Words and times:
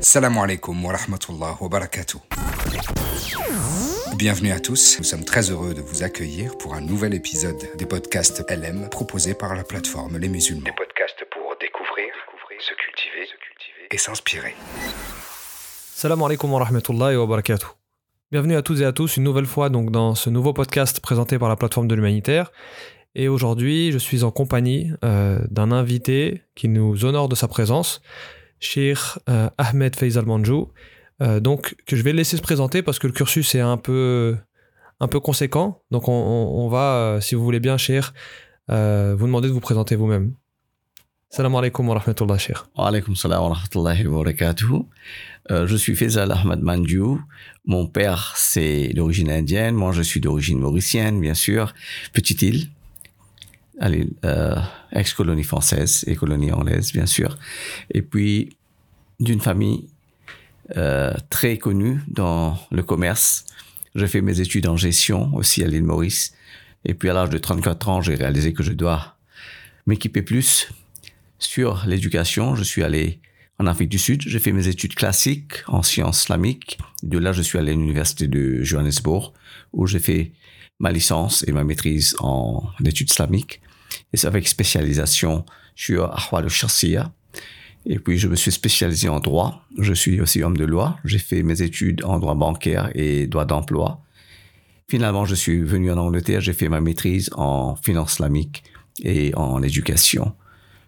Salam 0.00 0.36
alaikum 0.38 0.84
wa 0.84 0.92
rahmatullah 0.92 1.56
wa 1.60 1.68
barakatuh. 1.68 2.18
Bienvenue 4.16 4.52
à 4.52 4.60
tous, 4.60 4.98
nous 4.98 5.04
sommes 5.04 5.24
très 5.24 5.50
heureux 5.50 5.74
de 5.74 5.80
vous 5.80 6.02
accueillir 6.02 6.56
pour 6.58 6.74
un 6.74 6.80
nouvel 6.80 7.14
épisode 7.14 7.56
des 7.76 7.86
podcasts 7.86 8.44
LM 8.50 8.88
proposés 8.90 9.34
par 9.34 9.54
la 9.54 9.64
plateforme 9.64 10.18
Les 10.18 10.28
Musulmans. 10.28 10.64
Des 10.64 10.72
podcasts 10.72 11.24
pour 11.30 11.54
découvrir, 11.60 12.08
se 12.60 12.74
cultiver, 12.74 13.26
se 13.26 13.36
cultiver 13.36 13.88
et 13.90 13.98
s'inspirer. 13.98 14.54
Salam 15.94 16.22
alaikum 16.22 16.52
wa 16.52 16.64
rahmatullahi 16.64 17.16
wa 17.16 17.26
barakatuh. 17.26 17.68
Bienvenue 18.30 18.56
à 18.56 18.62
toutes 18.62 18.80
et 18.80 18.84
à 18.84 18.92
tous 18.92 19.16
une 19.16 19.24
nouvelle 19.24 19.46
fois 19.46 19.70
donc 19.70 19.90
dans 19.90 20.14
ce 20.14 20.30
nouveau 20.30 20.52
podcast 20.52 21.00
présenté 21.00 21.38
par 21.38 21.48
la 21.48 21.56
plateforme 21.56 21.88
de 21.88 21.94
l'humanitaire. 21.94 22.52
Et 23.14 23.28
aujourd'hui, 23.28 23.90
je 23.90 23.98
suis 23.98 24.22
en 24.22 24.30
compagnie 24.30 24.92
euh, 25.04 25.40
d'un 25.50 25.72
invité 25.72 26.42
qui 26.54 26.68
nous 26.68 27.04
honore 27.04 27.28
de 27.28 27.34
sa 27.34 27.48
présence, 27.48 28.00
Sheikh 28.60 28.98
euh, 29.28 29.48
Ahmed 29.58 29.96
Faisal 29.96 30.26
Manjou. 30.26 30.68
Euh, 31.20 31.40
donc, 31.40 31.74
que 31.86 31.96
je 31.96 32.02
vais 32.02 32.12
laisser 32.12 32.36
se 32.36 32.42
présenter 32.42 32.82
parce 32.82 32.98
que 32.98 33.06
le 33.06 33.12
cursus 33.12 33.54
est 33.54 33.60
un 33.60 33.76
peu, 33.76 34.36
un 35.00 35.08
peu 35.08 35.20
conséquent. 35.20 35.82
Donc, 35.90 36.08
on, 36.08 36.68
va, 36.68 36.94
euh, 36.94 37.20
si 37.20 37.34
vous 37.34 37.42
voulez 37.42 37.60
bien, 37.60 37.76
Sheikh, 37.76 38.04
euh, 38.70 39.14
vous 39.18 39.26
demander 39.26 39.48
de 39.48 39.52
vous 39.52 39.60
présenter 39.60 39.96
vous-même. 39.96 40.34
Salam 41.30 41.54
alaikum 41.56 41.88
wa 41.88 41.98
rahmatullah, 41.98 42.38
Sheikh. 42.38 42.56
Wa 42.76 42.88
alaykum 42.88 43.14
salam 43.14 43.42
wa 43.42 43.48
rahmatullahi 43.54 44.06
wa 44.06 44.18
barakatuh. 44.18 44.86
Je 45.50 45.76
suis 45.76 45.94
Faisal 45.94 46.30
Ahmad 46.30 46.60
Mandiou. 46.60 47.20
Mon 47.64 47.86
père, 47.86 48.34
c'est 48.36 48.88
d'origine 48.94 49.30
indienne. 49.30 49.74
Moi, 49.74 49.92
je 49.92 50.02
suis 50.02 50.20
d'origine 50.20 50.58
mauricienne, 50.58 51.20
bien 51.20 51.34
sûr. 51.34 51.74
Petite 52.12 52.42
île. 52.42 52.68
Allez, 53.80 54.08
euh, 54.24 54.56
ex-colonie 54.92 55.44
française 55.44 56.04
et 56.06 56.16
colonie 56.16 56.52
anglaise, 56.52 56.92
bien 56.92 57.06
sûr. 57.06 57.38
Et 57.92 58.02
puis, 58.02 58.56
d'une 59.20 59.40
famille 59.40 59.88
euh, 60.76 61.14
très 61.30 61.58
connue 61.58 62.00
dans 62.08 62.58
le 62.70 62.82
commerce. 62.82 63.44
J'ai 63.94 64.06
fait 64.06 64.20
mes 64.20 64.40
études 64.40 64.66
en 64.66 64.76
gestion 64.76 65.34
aussi 65.34 65.62
à 65.62 65.68
l'île 65.68 65.84
Maurice. 65.84 66.34
Et 66.84 66.94
puis, 66.94 67.08
à 67.08 67.12
l'âge 67.12 67.30
de 67.30 67.38
34 67.38 67.88
ans, 67.88 68.00
j'ai 68.02 68.14
réalisé 68.14 68.52
que 68.52 68.62
je 68.62 68.72
dois 68.72 69.16
m'équiper 69.86 70.22
plus 70.22 70.68
sur 71.38 71.84
l'éducation. 71.86 72.54
Je 72.54 72.64
suis 72.64 72.82
allé 72.82 73.20
en 73.58 73.66
Afrique 73.66 73.88
du 73.88 73.98
Sud. 73.98 74.22
J'ai 74.22 74.38
fait 74.38 74.52
mes 74.52 74.68
études 74.68 74.94
classiques 74.94 75.62
en 75.68 75.82
sciences 75.82 76.22
islamiques. 76.22 76.78
De 77.02 77.18
là, 77.18 77.32
je 77.32 77.42
suis 77.42 77.58
allé 77.58 77.72
à 77.72 77.74
l'université 77.74 78.26
de 78.26 78.62
Johannesburg 78.62 79.32
où 79.72 79.86
j'ai 79.86 79.98
fait 80.00 80.32
ma 80.80 80.92
licence 80.92 81.44
et 81.48 81.52
ma 81.52 81.64
maîtrise 81.64 82.14
en 82.20 82.62
études 82.84 83.10
islamiques. 83.10 83.60
Et 84.12 84.26
avec 84.26 84.48
spécialisation 84.48 85.44
sur 85.74 86.04
Ahwal 86.04 86.44
al-Shakhsiyya. 86.44 87.12
Et 87.86 87.98
puis, 87.98 88.18
je 88.18 88.28
me 88.28 88.36
suis 88.36 88.52
spécialisé 88.52 89.08
en 89.08 89.20
droit. 89.20 89.64
Je 89.78 89.92
suis 89.92 90.20
aussi 90.20 90.42
homme 90.42 90.56
de 90.56 90.64
loi. 90.64 90.98
J'ai 91.04 91.18
fait 91.18 91.42
mes 91.42 91.62
études 91.62 92.04
en 92.04 92.18
droit 92.18 92.34
bancaire 92.34 92.90
et 92.94 93.26
droit 93.26 93.44
d'emploi. 93.44 94.02
Finalement, 94.88 95.24
je 95.24 95.34
suis 95.34 95.60
venu 95.60 95.90
en 95.90 95.98
Angleterre. 95.98 96.40
J'ai 96.40 96.52
fait 96.52 96.68
ma 96.68 96.80
maîtrise 96.80 97.30
en 97.34 97.76
finance 97.76 98.14
islamique 98.14 98.64
et 99.02 99.34
en 99.34 99.62
éducation. 99.62 100.34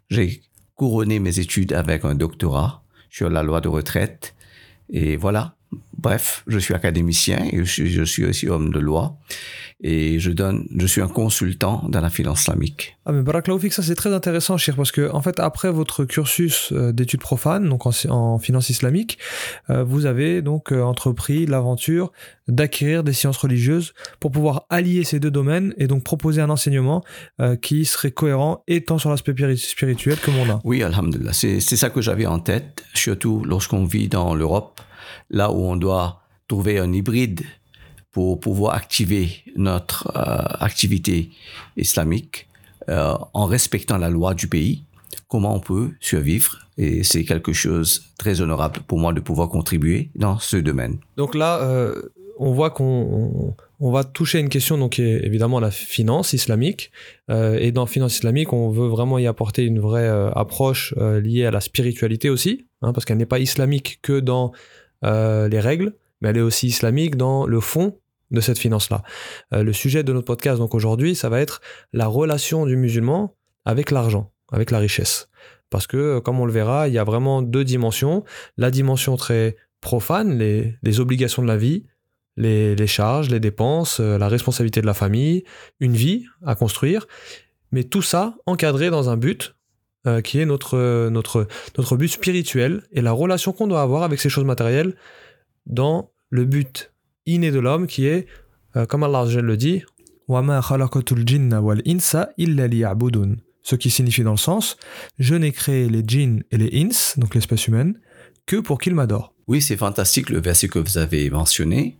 J'ai 0.08 0.42
couronné 0.74 1.18
mes 1.18 1.38
études 1.38 1.72
avec 1.72 2.04
un 2.04 2.14
doctorat 2.14 2.82
sur 3.10 3.28
la 3.28 3.42
loi 3.42 3.60
de 3.60 3.68
retraite. 3.68 4.34
Et 4.88 5.16
voilà. 5.16 5.54
Bref, 5.98 6.44
je 6.46 6.58
suis 6.58 6.74
académicien 6.74 7.44
et 7.52 7.58
je 7.58 7.64
suis, 7.64 7.90
je 7.90 8.02
suis 8.02 8.24
aussi 8.24 8.48
homme 8.48 8.72
de 8.72 8.78
loi. 8.78 9.16
Et 9.82 10.18
je 10.18 10.30
donne, 10.30 10.66
je 10.76 10.86
suis 10.86 11.00
un 11.00 11.08
consultant 11.08 11.86
dans 11.88 12.02
la 12.02 12.10
finance 12.10 12.42
islamique. 12.42 12.98
Ah 13.06 13.12
mais 13.12 13.22
Barakallahu 13.22 13.60
fik, 13.60 13.72
ça 13.72 13.82
c'est 13.82 13.94
très 13.94 14.12
intéressant, 14.12 14.58
Chir, 14.58 14.76
parce 14.76 14.92
que 14.92 15.10
en 15.10 15.22
fait 15.22 15.40
après 15.40 15.70
votre 15.72 16.04
cursus 16.04 16.70
euh, 16.72 16.92
d'études 16.92 17.20
profanes, 17.20 17.66
donc 17.66 17.86
en, 17.86 17.90
en 18.10 18.38
finance 18.38 18.68
islamique, 18.68 19.18
euh, 19.70 19.82
vous 19.82 20.04
avez 20.04 20.42
donc 20.42 20.70
euh, 20.70 20.82
entrepris 20.82 21.46
l'aventure 21.46 22.12
d'acquérir 22.46 23.04
des 23.04 23.14
sciences 23.14 23.38
religieuses 23.38 23.94
pour 24.20 24.32
pouvoir 24.32 24.66
allier 24.68 25.02
ces 25.04 25.18
deux 25.18 25.30
domaines 25.30 25.72
et 25.78 25.86
donc 25.86 26.04
proposer 26.04 26.42
un 26.42 26.50
enseignement 26.50 27.02
euh, 27.40 27.56
qui 27.56 27.86
serait 27.86 28.10
cohérent 28.10 28.62
et 28.68 28.84
tant 28.84 28.98
sur 28.98 29.08
l'aspect 29.08 29.32
piri- 29.32 29.56
spirituel 29.56 30.18
que 30.18 30.30
mondain. 30.30 30.60
Oui, 30.64 30.82
alhamdulillah. 30.82 31.32
C'est 31.32 31.60
ça 31.60 31.88
que 31.88 32.02
j'avais 32.02 32.26
en 32.26 32.38
tête, 32.38 32.84
surtout 32.92 33.44
lorsqu'on 33.46 33.84
vit 33.86 34.08
dans 34.08 34.34
l'Europe, 34.34 34.78
là 35.30 35.50
où 35.52 35.62
on 35.62 35.76
doit 35.76 36.20
trouver 36.48 36.78
un 36.78 36.92
hybride 36.92 37.42
pour 38.12 38.40
pouvoir 38.40 38.74
activer 38.74 39.30
notre 39.56 40.08
euh, 40.16 40.64
activité 40.64 41.30
islamique 41.76 42.48
euh, 42.88 43.14
en 43.34 43.46
respectant 43.46 43.98
la 43.98 44.10
loi 44.10 44.34
du 44.34 44.48
pays. 44.48 44.84
Comment 45.28 45.54
on 45.54 45.60
peut 45.60 45.90
survivre 46.00 46.58
Et 46.76 47.04
c'est 47.04 47.24
quelque 47.24 47.52
chose 47.52 48.00
de 48.00 48.04
très 48.18 48.40
honorable 48.40 48.80
pour 48.86 48.98
moi 48.98 49.12
de 49.12 49.20
pouvoir 49.20 49.48
contribuer 49.48 50.10
dans 50.16 50.40
ce 50.40 50.56
domaine. 50.56 50.98
Donc 51.16 51.36
là, 51.36 51.60
euh, 51.62 51.94
on 52.38 52.52
voit 52.52 52.70
qu'on 52.70 53.54
on, 53.78 53.92
va 53.92 54.02
toucher 54.02 54.40
une 54.40 54.48
question 54.48 54.76
donc 54.76 54.92
qui 54.92 55.02
est 55.02 55.24
évidemment 55.24 55.60
la 55.60 55.70
finance 55.70 56.32
islamique. 56.32 56.90
Et 57.28 57.70
dans 57.70 57.86
finance 57.86 58.14
islamique, 58.16 58.52
on 58.52 58.70
veut 58.70 58.88
vraiment 58.88 59.18
y 59.18 59.26
apporter 59.26 59.64
une 59.64 59.78
vraie 59.78 60.08
approche 60.34 60.94
liée 60.96 61.44
à 61.44 61.50
la 61.50 61.60
spiritualité 61.60 62.30
aussi, 62.30 62.66
hein, 62.80 62.92
parce 62.94 63.04
qu'elle 63.04 63.18
n'est 63.18 63.26
pas 63.26 63.40
islamique 63.40 64.00
que 64.02 64.18
dans 64.18 64.52
euh, 65.04 65.48
les 65.48 65.60
règles, 65.60 65.94
mais 66.20 66.30
elle 66.30 66.38
est 66.38 66.42
aussi 66.42 66.66
islamique 66.68 67.16
dans 67.16 67.46
le 67.46 67.60
fond 67.60 67.98
de 68.30 68.40
cette 68.40 68.58
finance-là. 68.58 69.02
Euh, 69.52 69.62
le 69.62 69.72
sujet 69.72 70.02
de 70.02 70.12
notre 70.12 70.26
podcast 70.26 70.58
donc 70.58 70.74
aujourd'hui, 70.74 71.14
ça 71.14 71.28
va 71.28 71.40
être 71.40 71.60
la 71.92 72.06
relation 72.06 72.66
du 72.66 72.76
musulman 72.76 73.34
avec 73.64 73.90
l'argent, 73.90 74.32
avec 74.52 74.70
la 74.70 74.78
richesse. 74.78 75.28
Parce 75.70 75.86
que, 75.86 75.96
euh, 75.96 76.20
comme 76.20 76.40
on 76.40 76.46
le 76.46 76.52
verra, 76.52 76.88
il 76.88 76.94
y 76.94 76.98
a 76.98 77.04
vraiment 77.04 77.42
deux 77.42 77.64
dimensions. 77.64 78.24
La 78.56 78.70
dimension 78.70 79.16
très 79.16 79.56
profane, 79.80 80.38
les, 80.38 81.00
obligations 81.00 81.42
de 81.42 81.48
la 81.48 81.56
vie, 81.56 81.86
les, 82.36 82.74
les 82.74 82.86
charges, 82.86 83.30
les 83.30 83.40
dépenses, 83.40 84.00
euh, 84.00 84.18
la 84.18 84.28
responsabilité 84.28 84.80
de 84.80 84.86
la 84.86 84.94
famille, 84.94 85.44
une 85.78 85.94
vie 85.94 86.26
à 86.44 86.54
construire, 86.54 87.06
mais 87.72 87.84
tout 87.84 88.02
ça 88.02 88.34
encadré 88.46 88.90
dans 88.90 89.10
un 89.10 89.16
but 89.16 89.54
euh, 90.06 90.22
qui 90.22 90.38
est 90.38 90.46
notre, 90.46 90.78
euh, 90.78 91.10
notre, 91.10 91.46
notre 91.76 91.94
but 91.94 92.08
spirituel 92.08 92.84
et 92.90 93.02
la 93.02 93.12
relation 93.12 93.52
qu'on 93.52 93.66
doit 93.66 93.82
avoir 93.82 94.02
avec 94.02 94.18
ces 94.18 94.30
choses 94.30 94.46
matérielles 94.46 94.94
dans 95.66 96.10
le 96.30 96.46
but 96.46 96.90
inné 97.26 97.50
de 97.50 97.58
l'homme 97.58 97.86
qui 97.86 98.06
est, 98.06 98.26
euh, 98.76 98.86
comme 98.86 99.02
Allah 99.02 99.26
le 99.26 99.56
dit, 99.58 99.82
ce 103.62 103.74
qui 103.74 103.90
signifie 103.90 104.22
dans 104.22 104.30
le 104.30 104.38
sens, 104.38 104.78
je 105.18 105.34
n'ai 105.34 105.52
créé 105.52 105.90
les 105.90 106.02
djinns 106.02 106.44
et 106.50 106.56
les 106.56 106.82
ins, 106.82 107.20
donc 107.20 107.34
l'espèce 107.34 107.68
humaine, 107.68 108.00
que 108.46 108.56
pour 108.56 108.78
qu'ils 108.78 108.94
m'adorent. 108.94 109.34
Oui, 109.48 109.60
c'est 109.60 109.76
fantastique 109.76 110.30
le 110.30 110.40
verset 110.40 110.68
que 110.68 110.78
vous 110.78 110.96
avez 110.96 111.28
mentionné. 111.28 111.98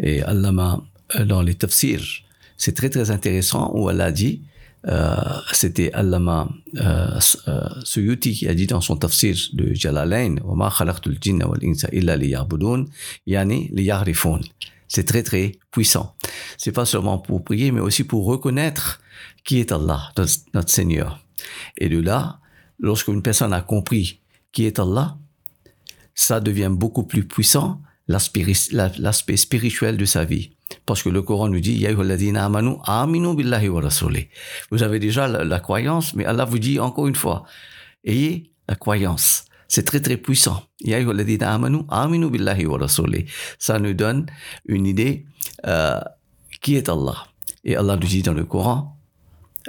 Et 0.00 0.22
Allah, 0.22 0.80
dans 1.24 1.42
les 1.42 1.54
tafsirs, 1.54 2.02
c'est 2.56 2.74
très 2.74 2.90
très 2.90 3.12
intéressant 3.12 3.70
où 3.72 3.88
Allah 3.88 4.10
dit 4.10 4.42
c'était 5.51 5.91
Allama 5.93 6.49
euh, 6.75 7.19
euh, 7.47 7.69
Suyuti 7.83 8.33
qui 8.33 8.47
a 8.47 8.53
dit 8.53 8.67
dans 8.67 8.81
son 8.81 8.97
tafsir 8.97 9.35
de 9.53 9.73
Jalalain, 9.73 10.35
وَمَا 10.43 10.69
خَلَقْتُ 10.69 11.07
الْجِنَّ 11.07 11.43
وَالْإِنسَ 11.43 11.85
إِلَّا 11.93 12.17
لِيَعْبُدُونَ 12.17 12.89
يعني 13.27 13.69
لِيَعْرِفُونَ. 13.73 14.41
C'est 14.87 15.05
très 15.05 15.23
très 15.23 15.53
puissant. 15.71 16.15
C'est 16.57 16.71
pas 16.71 16.85
seulement 16.85 17.17
pour 17.19 17.43
prier, 17.43 17.71
mais 17.71 17.79
aussi 17.79 18.03
pour 18.03 18.25
reconnaître 18.25 18.99
qui 19.45 19.59
est 19.59 19.71
Allah, 19.71 20.11
notre, 20.17 20.33
notre 20.53 20.69
Seigneur. 20.69 21.19
Et 21.77 21.87
de 21.87 21.99
là, 21.99 22.39
lorsqu'une 22.79 23.21
personne 23.21 23.53
a 23.53 23.61
compris 23.61 24.19
qui 24.51 24.65
est 24.65 24.79
Allah, 24.79 25.17
ça 26.13 26.39
devient 26.39 26.71
beaucoup 26.71 27.03
plus 27.03 27.25
puissant 27.25 27.81
l'aspect 28.08 28.44
la- 28.72 28.92
l'aspect 28.98 29.36
spirituel 29.36 29.96
de 29.96 30.04
sa 30.04 30.24
vie. 30.24 30.50
Parce 30.84 31.02
que 31.02 31.08
le 31.08 31.22
Coran 31.22 31.48
nous 31.48 31.60
dit. 31.60 31.86
Vous 34.70 34.82
avez 34.82 34.98
déjà 34.98 35.28
la, 35.28 35.60
croyance, 35.60 36.14
mais 36.14 36.24
Allah 36.24 36.44
vous 36.44 36.58
dit 36.58 36.80
encore 36.80 37.06
une 37.06 37.14
fois, 37.14 37.44
ayez 38.04 38.50
la 38.68 38.74
croyance. 38.74 39.44
C'est 39.68 39.84
très 39.84 40.00
très 40.00 40.16
puissant. 40.16 40.62
Ça 43.58 43.78
nous 43.78 43.94
donne 43.94 44.26
une 44.66 44.86
idée 44.86 45.26
euh, 45.66 46.00
qui 46.62 46.76
est 46.76 46.88
Allah. 46.88 47.26
Et 47.64 47.76
Allah 47.76 47.96
nous 47.96 48.06
dit 48.06 48.22
dans 48.22 48.32
le 48.34 48.44
Coran, 48.44 48.95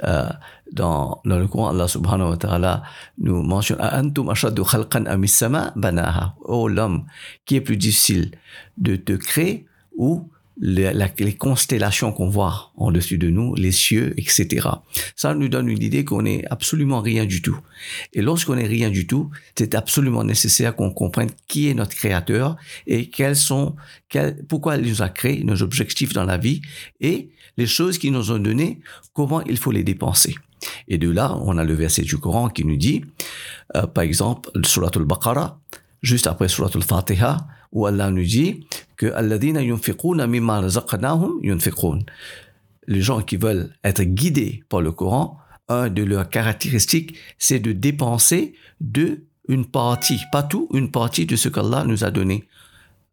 euh, 0.04 0.28
dans, 0.72 1.20
dans 1.24 1.38
le 1.38 1.46
Coran, 1.46 1.68
Allah 1.70 1.88
subhanahu 1.88 2.30
wa 2.30 2.36
ta'ala 2.36 2.82
nous 3.18 3.42
mentionne 3.42 3.80
Antum 3.80 4.28
ashaddu 4.28 4.62
khalqan 4.62 5.06
amis 5.06 5.28
sama 5.28 5.72
banaha. 5.76 6.34
Oh 6.42 6.68
l'homme, 6.68 7.04
qui 7.46 7.56
est 7.56 7.60
plus 7.60 7.76
difficile 7.76 8.32
de 8.76 8.96
te 8.96 9.12
créer 9.12 9.66
ou 9.96 10.30
les, 10.60 10.92
les 11.18 11.34
constellations 11.34 12.12
qu'on 12.12 12.28
voit 12.28 12.72
en 12.76 12.90
dessus 12.90 13.18
de 13.18 13.30
nous, 13.30 13.54
les 13.54 13.70
cieux, 13.70 14.14
etc. 14.16 14.66
Ça 15.14 15.34
nous 15.34 15.48
donne 15.48 15.68
une 15.68 15.82
idée 15.82 16.04
qu'on 16.04 16.24
est 16.24 16.44
absolument 16.50 17.00
rien 17.00 17.26
du 17.26 17.42
tout. 17.42 17.58
Et 18.12 18.22
lorsqu'on 18.22 18.58
est 18.58 18.66
rien 18.66 18.90
du 18.90 19.06
tout, 19.06 19.30
c'est 19.56 19.74
absolument 19.74 20.24
nécessaire 20.24 20.74
qu'on 20.74 20.90
comprenne 20.90 21.30
qui 21.46 21.68
est 21.68 21.74
notre 21.74 21.94
créateur 21.94 22.56
et 22.86 23.08
quels 23.08 23.36
sont, 23.36 23.76
quels, 24.08 24.44
pourquoi 24.46 24.76
il 24.76 24.88
nous 24.88 25.02
a 25.02 25.08
créé, 25.08 25.44
nos 25.44 25.62
objectifs 25.62 26.12
dans 26.12 26.24
la 26.24 26.38
vie 26.38 26.60
et 27.00 27.30
les 27.58 27.66
choses 27.66 27.98
qu'il 27.98 28.12
nous 28.12 28.30
ont 28.30 28.38
données, 28.38 28.80
comment 29.12 29.42
il 29.42 29.58
faut 29.58 29.72
les 29.72 29.84
dépenser. 29.84 30.36
Et 30.86 30.96
de 30.96 31.10
là, 31.10 31.36
on 31.42 31.58
a 31.58 31.64
le 31.64 31.74
verset 31.74 32.02
du 32.02 32.16
Coran 32.16 32.48
qui 32.48 32.64
nous 32.64 32.76
dit, 32.76 33.04
euh, 33.76 33.86
par 33.86 34.04
exemple, 34.04 34.48
Surat 34.64 34.90
al-Baqarah, 34.94 35.60
juste 36.00 36.26
après 36.26 36.48
Surat 36.48 36.70
al-Fatiha, 36.74 37.36
où 37.72 37.84
Allah 37.84 38.10
nous 38.10 38.24
dit 38.24 38.66
que 38.96 39.06
Les 42.86 43.02
gens 43.02 43.20
qui 43.20 43.36
veulent 43.36 43.72
être 43.84 44.02
guidés 44.02 44.62
par 44.68 44.80
le 44.80 44.92
Coran, 44.92 45.38
un 45.68 45.90
de 45.90 46.02
leurs 46.02 46.30
caractéristiques, 46.30 47.16
c'est 47.38 47.58
de 47.58 47.72
dépenser 47.72 48.54
de 48.80 49.24
une 49.48 49.66
partie, 49.66 50.20
pas 50.30 50.42
tout, 50.42 50.68
une 50.72 50.90
partie 50.90 51.26
de 51.26 51.34
ce 51.34 51.48
qu'Allah 51.48 51.84
nous 51.84 52.04
a 52.04 52.10
donné. 52.10 52.44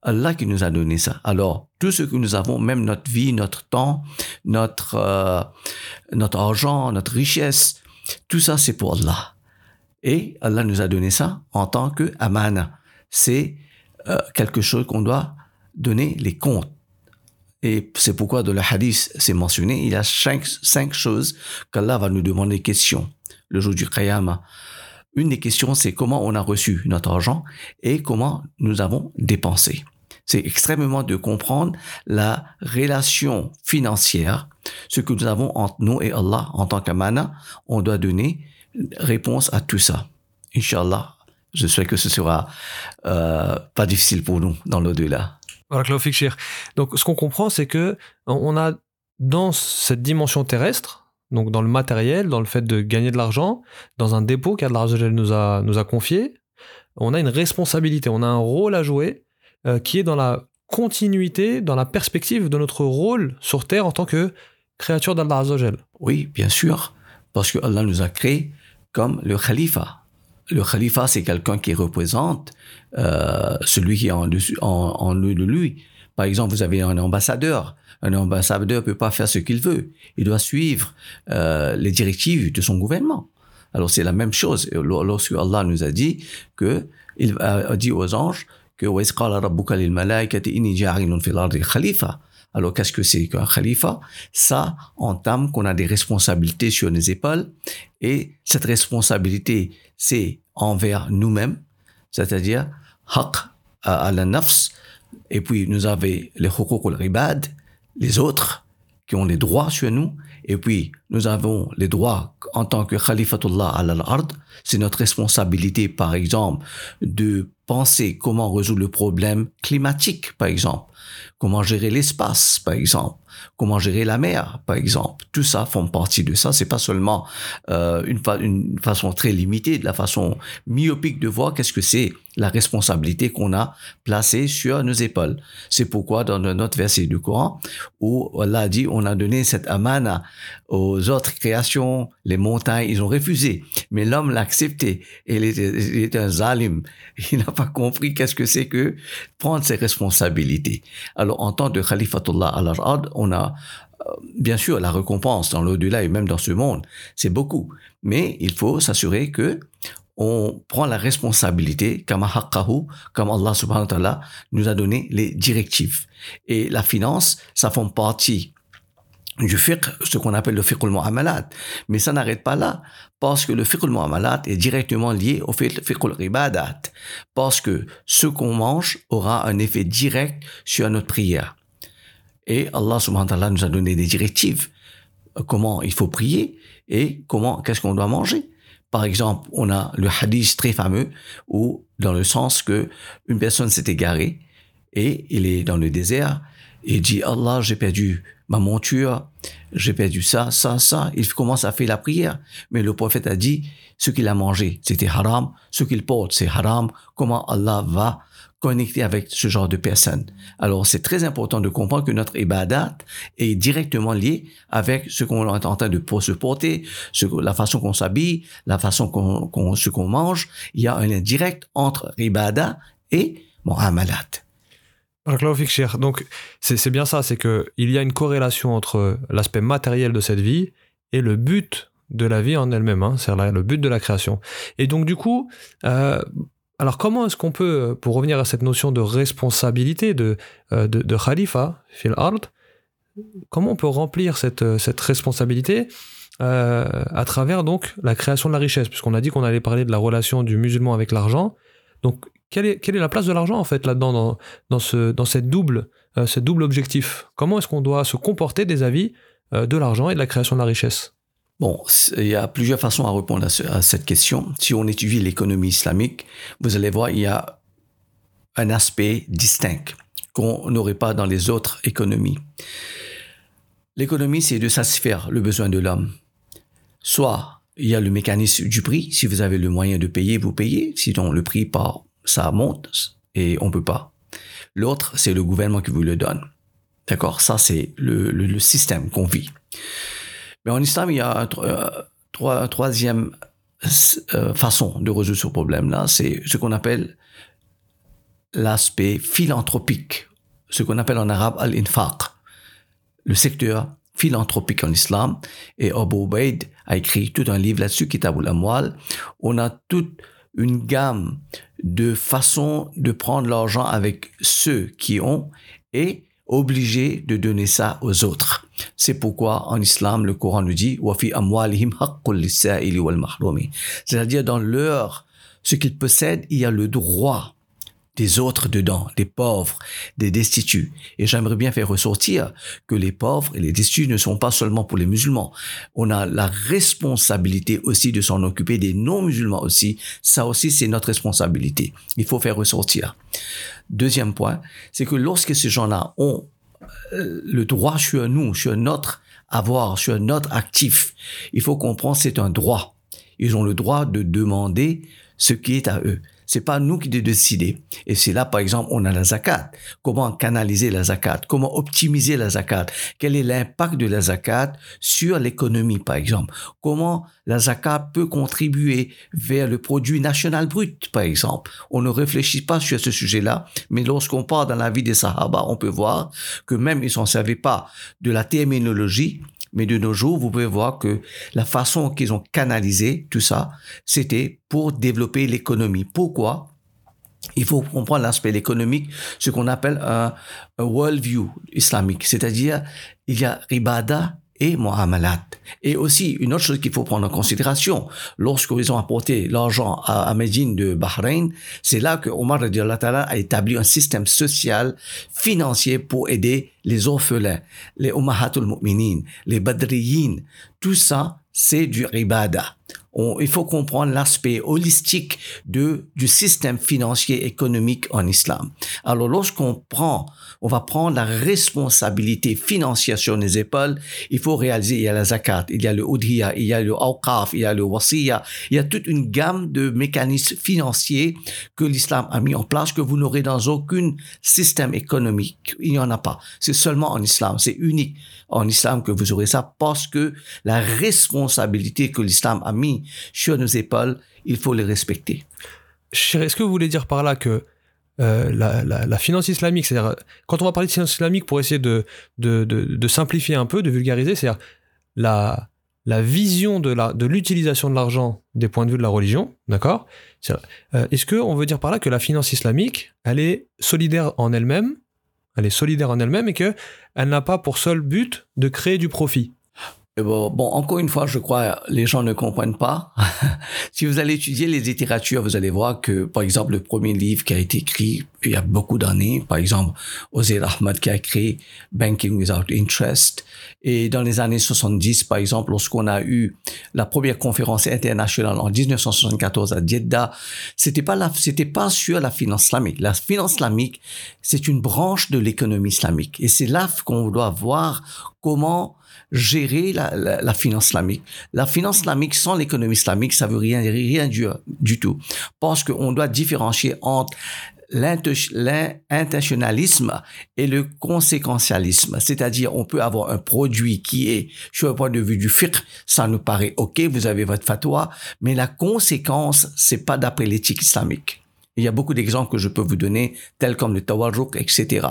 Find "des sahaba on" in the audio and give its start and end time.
375.04-375.78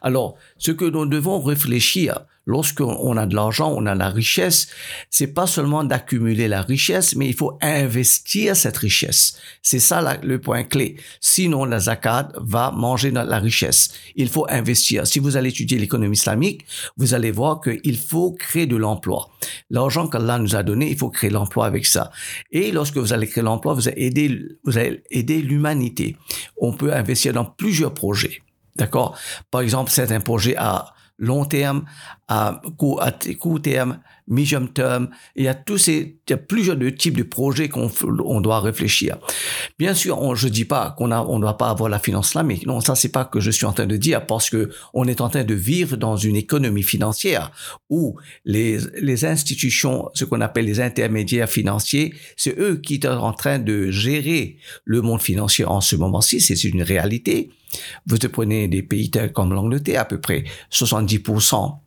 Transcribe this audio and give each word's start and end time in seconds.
Alors, 0.00 0.36
ce 0.58 0.70
que 0.70 0.84
nous 0.84 1.06
devons 1.06 1.40
réfléchir, 1.40 2.20
lorsqu'on 2.46 3.16
a 3.16 3.26
de 3.26 3.34
l'argent, 3.34 3.72
on 3.76 3.86
a 3.86 3.94
la 3.94 4.08
richesse, 4.08 4.68
c'est 5.10 5.28
pas 5.28 5.46
seulement 5.46 5.84
d'accumuler 5.84 6.48
la 6.48 6.62
richesse, 6.62 7.16
mais 7.16 7.26
il 7.26 7.34
faut 7.34 7.58
investir 7.62 8.56
cette 8.56 8.76
richesse. 8.76 9.38
C'est 9.62 9.78
ça 9.78 10.18
le 10.22 10.40
point 10.40 10.64
clé. 10.64 10.96
Sinon, 11.20 11.64
la 11.64 11.80
zakat 11.80 12.28
va 12.36 12.70
manger 12.70 13.10
la 13.10 13.38
richesse. 13.38 13.90
Il 14.16 14.28
faut 14.28 14.46
investir. 14.48 15.06
Si 15.06 15.18
vous 15.18 15.36
allez 15.36 15.50
étudier 15.50 15.78
l'économie 15.78 16.16
islamique, 16.16 16.66
vous 16.96 17.14
allez 17.14 17.30
voir 17.30 17.60
qu'il 17.60 17.98
faut 17.98 18.32
créer 18.32 18.66
de 18.66 18.76
l'emploi. 18.76 19.30
L'argent 19.70 20.08
qu'Allah 20.08 20.38
nous 20.38 20.56
a 20.56 20.62
donné, 20.62 20.90
il 20.90 20.96
faut 20.96 21.10
créer 21.10 21.30
l'emploi 21.30 21.66
avec 21.66 21.86
ça. 21.86 22.10
Et 22.50 22.72
lorsque 22.72 22.96
vous 22.96 23.12
allez 23.12 23.26
créer 23.26 23.44
l'emploi, 23.44 23.74
vous 23.74 23.88
allez 23.88 24.02
aider, 24.02 24.42
vous 24.64 24.78
allez 24.78 25.02
aider 25.10 25.40
l'humanité. 25.40 26.16
On 26.56 26.72
peut 26.72 26.92
investir 26.92 27.32
dans 27.32 27.44
plusieurs 27.44 27.94
projets. 27.94 28.42
D'accord? 28.76 29.16
Par 29.50 29.60
exemple, 29.60 29.90
c'est 29.90 30.10
un 30.10 30.20
projet 30.20 30.56
à 30.56 30.93
long 31.18 31.44
terme, 31.44 31.84
à 32.28 32.60
court, 32.78 33.02
terme, 33.58 34.00
medium 34.26 34.68
term. 34.68 35.08
Il 35.36 35.44
y 35.44 35.48
a 35.48 35.54
tous 35.54 35.78
ces, 35.78 36.18
il 36.26 36.30
y 36.30 36.32
a 36.32 36.36
plusieurs 36.36 36.76
types 36.96 37.16
de 37.16 37.22
projets 37.22 37.68
qu'on 37.68 37.90
on 38.24 38.40
doit 38.40 38.60
réfléchir. 38.60 39.18
Bien 39.78 39.94
sûr, 39.94 40.20
on, 40.20 40.34
je 40.34 40.48
dis 40.48 40.64
pas 40.64 40.94
qu'on 40.96 41.10
a, 41.10 41.20
on 41.20 41.38
doit 41.38 41.58
pas 41.58 41.68
avoir 41.68 41.88
la 41.88 41.98
finance 41.98 42.28
islamique. 42.28 42.66
Non, 42.66 42.80
ça 42.80 42.94
c'est 42.94 43.10
pas 43.10 43.24
que 43.24 43.40
je 43.40 43.50
suis 43.50 43.66
en 43.66 43.72
train 43.72 43.86
de 43.86 43.96
dire 43.96 44.26
parce 44.26 44.50
que 44.50 44.70
on 44.92 45.06
est 45.06 45.20
en 45.20 45.28
train 45.28 45.44
de 45.44 45.54
vivre 45.54 45.96
dans 45.96 46.16
une 46.16 46.36
économie 46.36 46.82
financière 46.82 47.52
où 47.90 48.16
les, 48.44 48.78
les 49.00 49.24
institutions, 49.24 50.08
ce 50.14 50.24
qu'on 50.24 50.40
appelle 50.40 50.64
les 50.64 50.80
intermédiaires 50.80 51.48
financiers, 51.48 52.14
c'est 52.36 52.58
eux 52.58 52.76
qui 52.76 53.00
sont 53.02 53.08
en 53.08 53.32
train 53.32 53.58
de 53.58 53.90
gérer 53.90 54.56
le 54.84 55.02
monde 55.02 55.20
financier 55.20 55.64
en 55.64 55.80
ce 55.80 55.96
moment-ci. 55.96 56.40
C'est 56.40 56.64
une 56.64 56.82
réalité. 56.82 57.50
Vous 58.06 58.18
prenez 58.32 58.68
des 58.68 58.82
pays 58.82 59.10
tels 59.10 59.32
comme 59.32 59.52
l'Angleterre, 59.52 60.02
à 60.02 60.04
peu 60.04 60.20
près 60.20 60.44
70% 60.70 61.83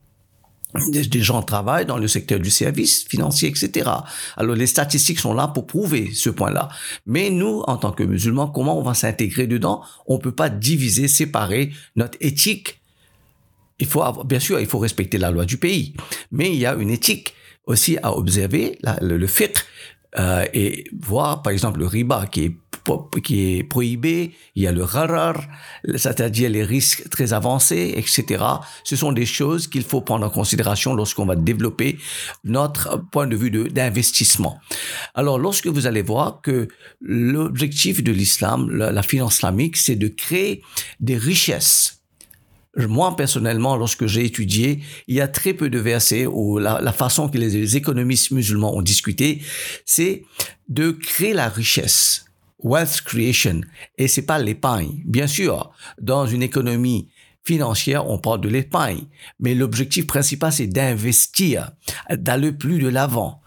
des, 0.90 1.22
gens 1.22 1.42
travaillent 1.42 1.86
dans 1.86 1.96
le 1.96 2.08
secteur 2.08 2.38
du 2.38 2.50
service 2.50 3.04
financier, 3.04 3.48
etc. 3.48 3.90
Alors 4.36 4.54
les 4.54 4.66
statistiques 4.66 5.18
sont 5.18 5.34
là 5.34 5.48
pour 5.48 5.66
prouver 5.66 6.10
ce 6.12 6.30
point-là. 6.30 6.68
Mais 7.06 7.30
nous, 7.30 7.62
en 7.66 7.76
tant 7.76 7.92
que 7.92 8.02
musulmans, 8.02 8.48
comment 8.48 8.78
on 8.78 8.82
va 8.82 8.94
s'intégrer 8.94 9.46
dedans? 9.46 9.82
On 10.06 10.18
peut 10.18 10.32
pas 10.32 10.50
diviser, 10.50 11.08
séparer 11.08 11.72
notre 11.96 12.18
éthique. 12.20 12.80
Il 13.78 13.86
faut 13.86 14.02
bien 14.24 14.40
sûr, 14.40 14.60
il 14.60 14.66
faut 14.66 14.78
respecter 14.78 15.18
la 15.18 15.30
loi 15.30 15.44
du 15.44 15.56
pays, 15.56 15.94
mais 16.32 16.52
il 16.52 16.58
y 16.58 16.66
a 16.66 16.74
une 16.74 16.90
éthique 16.90 17.34
aussi 17.64 17.96
à 18.02 18.16
observer. 18.16 18.78
le, 19.00 19.16
le 19.16 19.26
fiqh 19.26 19.58
euh, 20.18 20.46
et 20.54 20.84
voir 20.98 21.42
par 21.42 21.52
exemple 21.52 21.80
le 21.80 21.86
riba 21.86 22.26
qui 22.26 22.44
est 22.44 22.56
qui 23.22 23.58
est 23.58 23.64
prohibé, 23.64 24.34
il 24.54 24.62
y 24.62 24.66
a 24.66 24.72
le 24.72 24.84
gharar, 24.84 25.42
c'est-à-dire 25.96 26.48
les 26.50 26.64
risques 26.64 27.08
très 27.10 27.32
avancés, 27.32 27.92
etc. 27.96 28.44
Ce 28.84 28.96
sont 28.96 29.12
des 29.12 29.26
choses 29.26 29.66
qu'il 29.66 29.82
faut 29.82 30.00
prendre 30.00 30.26
en 30.26 30.30
considération 30.30 30.94
lorsqu'on 30.94 31.26
va 31.26 31.36
développer 31.36 31.98
notre 32.44 32.96
point 33.10 33.26
de 33.26 33.36
vue 33.36 33.50
d'investissement. 33.50 34.58
Alors, 35.14 35.38
lorsque 35.38 35.66
vous 35.66 35.86
allez 35.86 36.02
voir 36.02 36.40
que 36.42 36.68
l'objectif 37.00 38.02
de 38.02 38.12
l'islam, 38.12 38.70
la 38.70 39.02
finance 39.02 39.34
islamique, 39.36 39.76
c'est 39.76 39.96
de 39.96 40.08
créer 40.08 40.62
des 41.00 41.16
richesses 41.16 41.97
moi, 42.76 43.16
personnellement, 43.16 43.76
lorsque 43.76 44.06
j'ai 44.06 44.24
étudié, 44.24 44.80
il 45.06 45.16
y 45.16 45.20
a 45.20 45.28
très 45.28 45.54
peu 45.54 45.70
de 45.70 45.78
versets 45.78 46.26
où 46.26 46.58
la, 46.58 46.92
façon 46.92 47.28
que 47.28 47.38
les 47.38 47.76
économistes 47.76 48.30
musulmans 48.30 48.74
ont 48.76 48.82
discuté, 48.82 49.42
c'est 49.84 50.24
de 50.68 50.90
créer 50.90 51.32
la 51.32 51.48
richesse, 51.48 52.26
wealth 52.62 53.02
creation, 53.02 53.62
et 53.96 54.08
c'est 54.08 54.22
pas 54.22 54.38
l'épargne. 54.38 55.02
Bien 55.04 55.26
sûr, 55.26 55.70
dans 56.00 56.26
une 56.26 56.42
économie 56.42 57.08
financière, 57.44 58.08
on 58.08 58.18
parle 58.18 58.42
de 58.42 58.48
l'épargne, 58.48 59.04
mais 59.40 59.54
l'objectif 59.54 60.06
principal, 60.06 60.52
c'est 60.52 60.66
d'investir, 60.66 61.70
d'aller 62.10 62.52
plus 62.52 62.78
de 62.78 62.88
l'avant. 62.88 63.40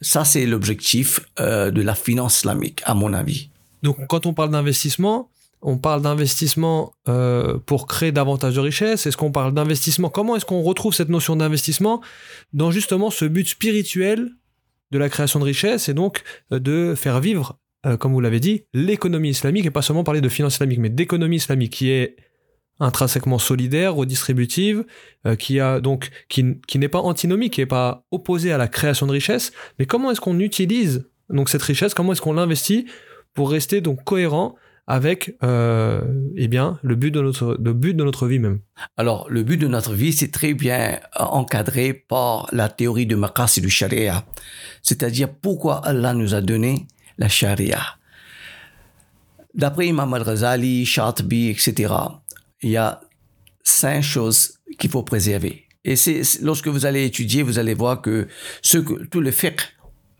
Ça, 0.00 0.24
c'est 0.24 0.46
l'objectif 0.46 1.20
euh, 1.40 1.72
de 1.72 1.82
la 1.82 1.96
finance 1.96 2.38
islamique, 2.38 2.82
à 2.84 2.94
mon 2.94 3.12
avis. 3.12 3.50
Donc, 3.82 3.96
quand 4.08 4.26
on 4.26 4.32
parle 4.32 4.50
d'investissement, 4.50 5.28
on 5.62 5.78
parle 5.78 6.02
d'investissement 6.02 6.92
euh, 7.08 7.58
pour 7.58 7.86
créer 7.86 8.12
davantage 8.12 8.54
de 8.54 8.60
richesses 8.60 9.06
Est-ce 9.06 9.16
qu'on 9.16 9.32
parle 9.32 9.52
d'investissement 9.54 10.08
Comment 10.08 10.36
est-ce 10.36 10.44
qu'on 10.44 10.62
retrouve 10.62 10.94
cette 10.94 11.08
notion 11.08 11.36
d'investissement 11.36 12.00
dans 12.52 12.70
justement 12.70 13.10
ce 13.10 13.24
but 13.24 13.48
spirituel 13.48 14.30
de 14.90 14.98
la 14.98 15.08
création 15.08 15.40
de 15.40 15.44
richesses 15.44 15.88
et 15.88 15.94
donc 15.94 16.22
euh, 16.52 16.60
de 16.60 16.94
faire 16.94 17.20
vivre, 17.20 17.58
euh, 17.86 17.96
comme 17.96 18.12
vous 18.12 18.20
l'avez 18.20 18.40
dit, 18.40 18.64
l'économie 18.72 19.30
islamique 19.30 19.66
et 19.66 19.70
pas 19.70 19.82
seulement 19.82 20.04
parler 20.04 20.20
de 20.20 20.28
finance 20.28 20.54
islamique, 20.54 20.78
mais 20.78 20.90
d'économie 20.90 21.36
islamique 21.36 21.72
qui 21.72 21.90
est 21.90 22.16
intrinsèquement 22.80 23.40
solidaire, 23.40 23.96
redistributive, 23.96 24.84
qui 25.40 25.58
a 25.58 25.80
donc 25.80 26.10
qui, 26.28 26.60
qui 26.68 26.78
n'est 26.78 26.88
pas 26.88 27.00
antinomique, 27.00 27.54
qui 27.54 27.60
n'est 27.60 27.66
pas 27.66 28.04
opposée 28.12 28.52
à 28.52 28.56
la 28.56 28.68
création 28.68 29.08
de 29.08 29.10
richesses. 29.10 29.50
Mais 29.80 29.86
comment 29.86 30.12
est-ce 30.12 30.20
qu'on 30.20 30.38
utilise 30.38 31.10
donc 31.28 31.48
cette 31.48 31.62
richesse? 31.62 31.92
Comment 31.92 32.12
est-ce 32.12 32.22
qu'on 32.22 32.34
l'investit 32.34 32.86
pour 33.34 33.50
rester 33.50 33.80
donc 33.80 34.04
cohérent 34.04 34.54
avec 34.88 35.36
euh, 35.42 36.00
eh 36.34 36.48
bien 36.48 36.78
le 36.82 36.96
but 36.96 37.10
de 37.10 37.20
notre 37.20 37.58
le 37.62 37.74
but 37.74 37.94
de 37.94 38.02
notre 38.02 38.26
vie 38.26 38.38
même. 38.38 38.60
Alors 38.96 39.28
le 39.28 39.42
but 39.42 39.58
de 39.58 39.68
notre 39.68 39.92
vie 39.92 40.14
c'est 40.14 40.32
très 40.32 40.54
bien 40.54 40.98
encadré 41.14 41.92
par 41.92 42.48
la 42.52 42.70
théorie 42.70 43.06
de 43.06 43.14
Maqasid 43.14 43.62
du 43.62 43.70
Sharia, 43.70 44.24
c'est-à-dire 44.82 45.28
pourquoi 45.28 45.86
Allah 45.86 46.14
nous 46.14 46.34
a 46.34 46.40
donné 46.40 46.88
la 47.18 47.28
Sharia? 47.28 47.80
D'après 49.54 49.88
Imam 49.88 50.14
al-Ghazali, 50.14 50.86
Shatibi, 50.86 51.48
etc., 51.48 51.92
il 52.62 52.70
y 52.70 52.76
a 52.76 53.00
cinq 53.62 54.02
choses 54.02 54.58
qu'il 54.78 54.90
faut 54.90 55.02
préserver. 55.02 55.66
Et 55.84 55.96
c'est 55.96 56.22
lorsque 56.40 56.68
vous 56.68 56.86
allez 56.86 57.04
étudier, 57.04 57.42
vous 57.42 57.58
allez 57.58 57.74
voir 57.74 58.00
que 58.00 58.26
ce 58.62 58.78
que 58.78 59.04
tout 59.04 59.20
le 59.20 59.32
fiqh 59.32 59.60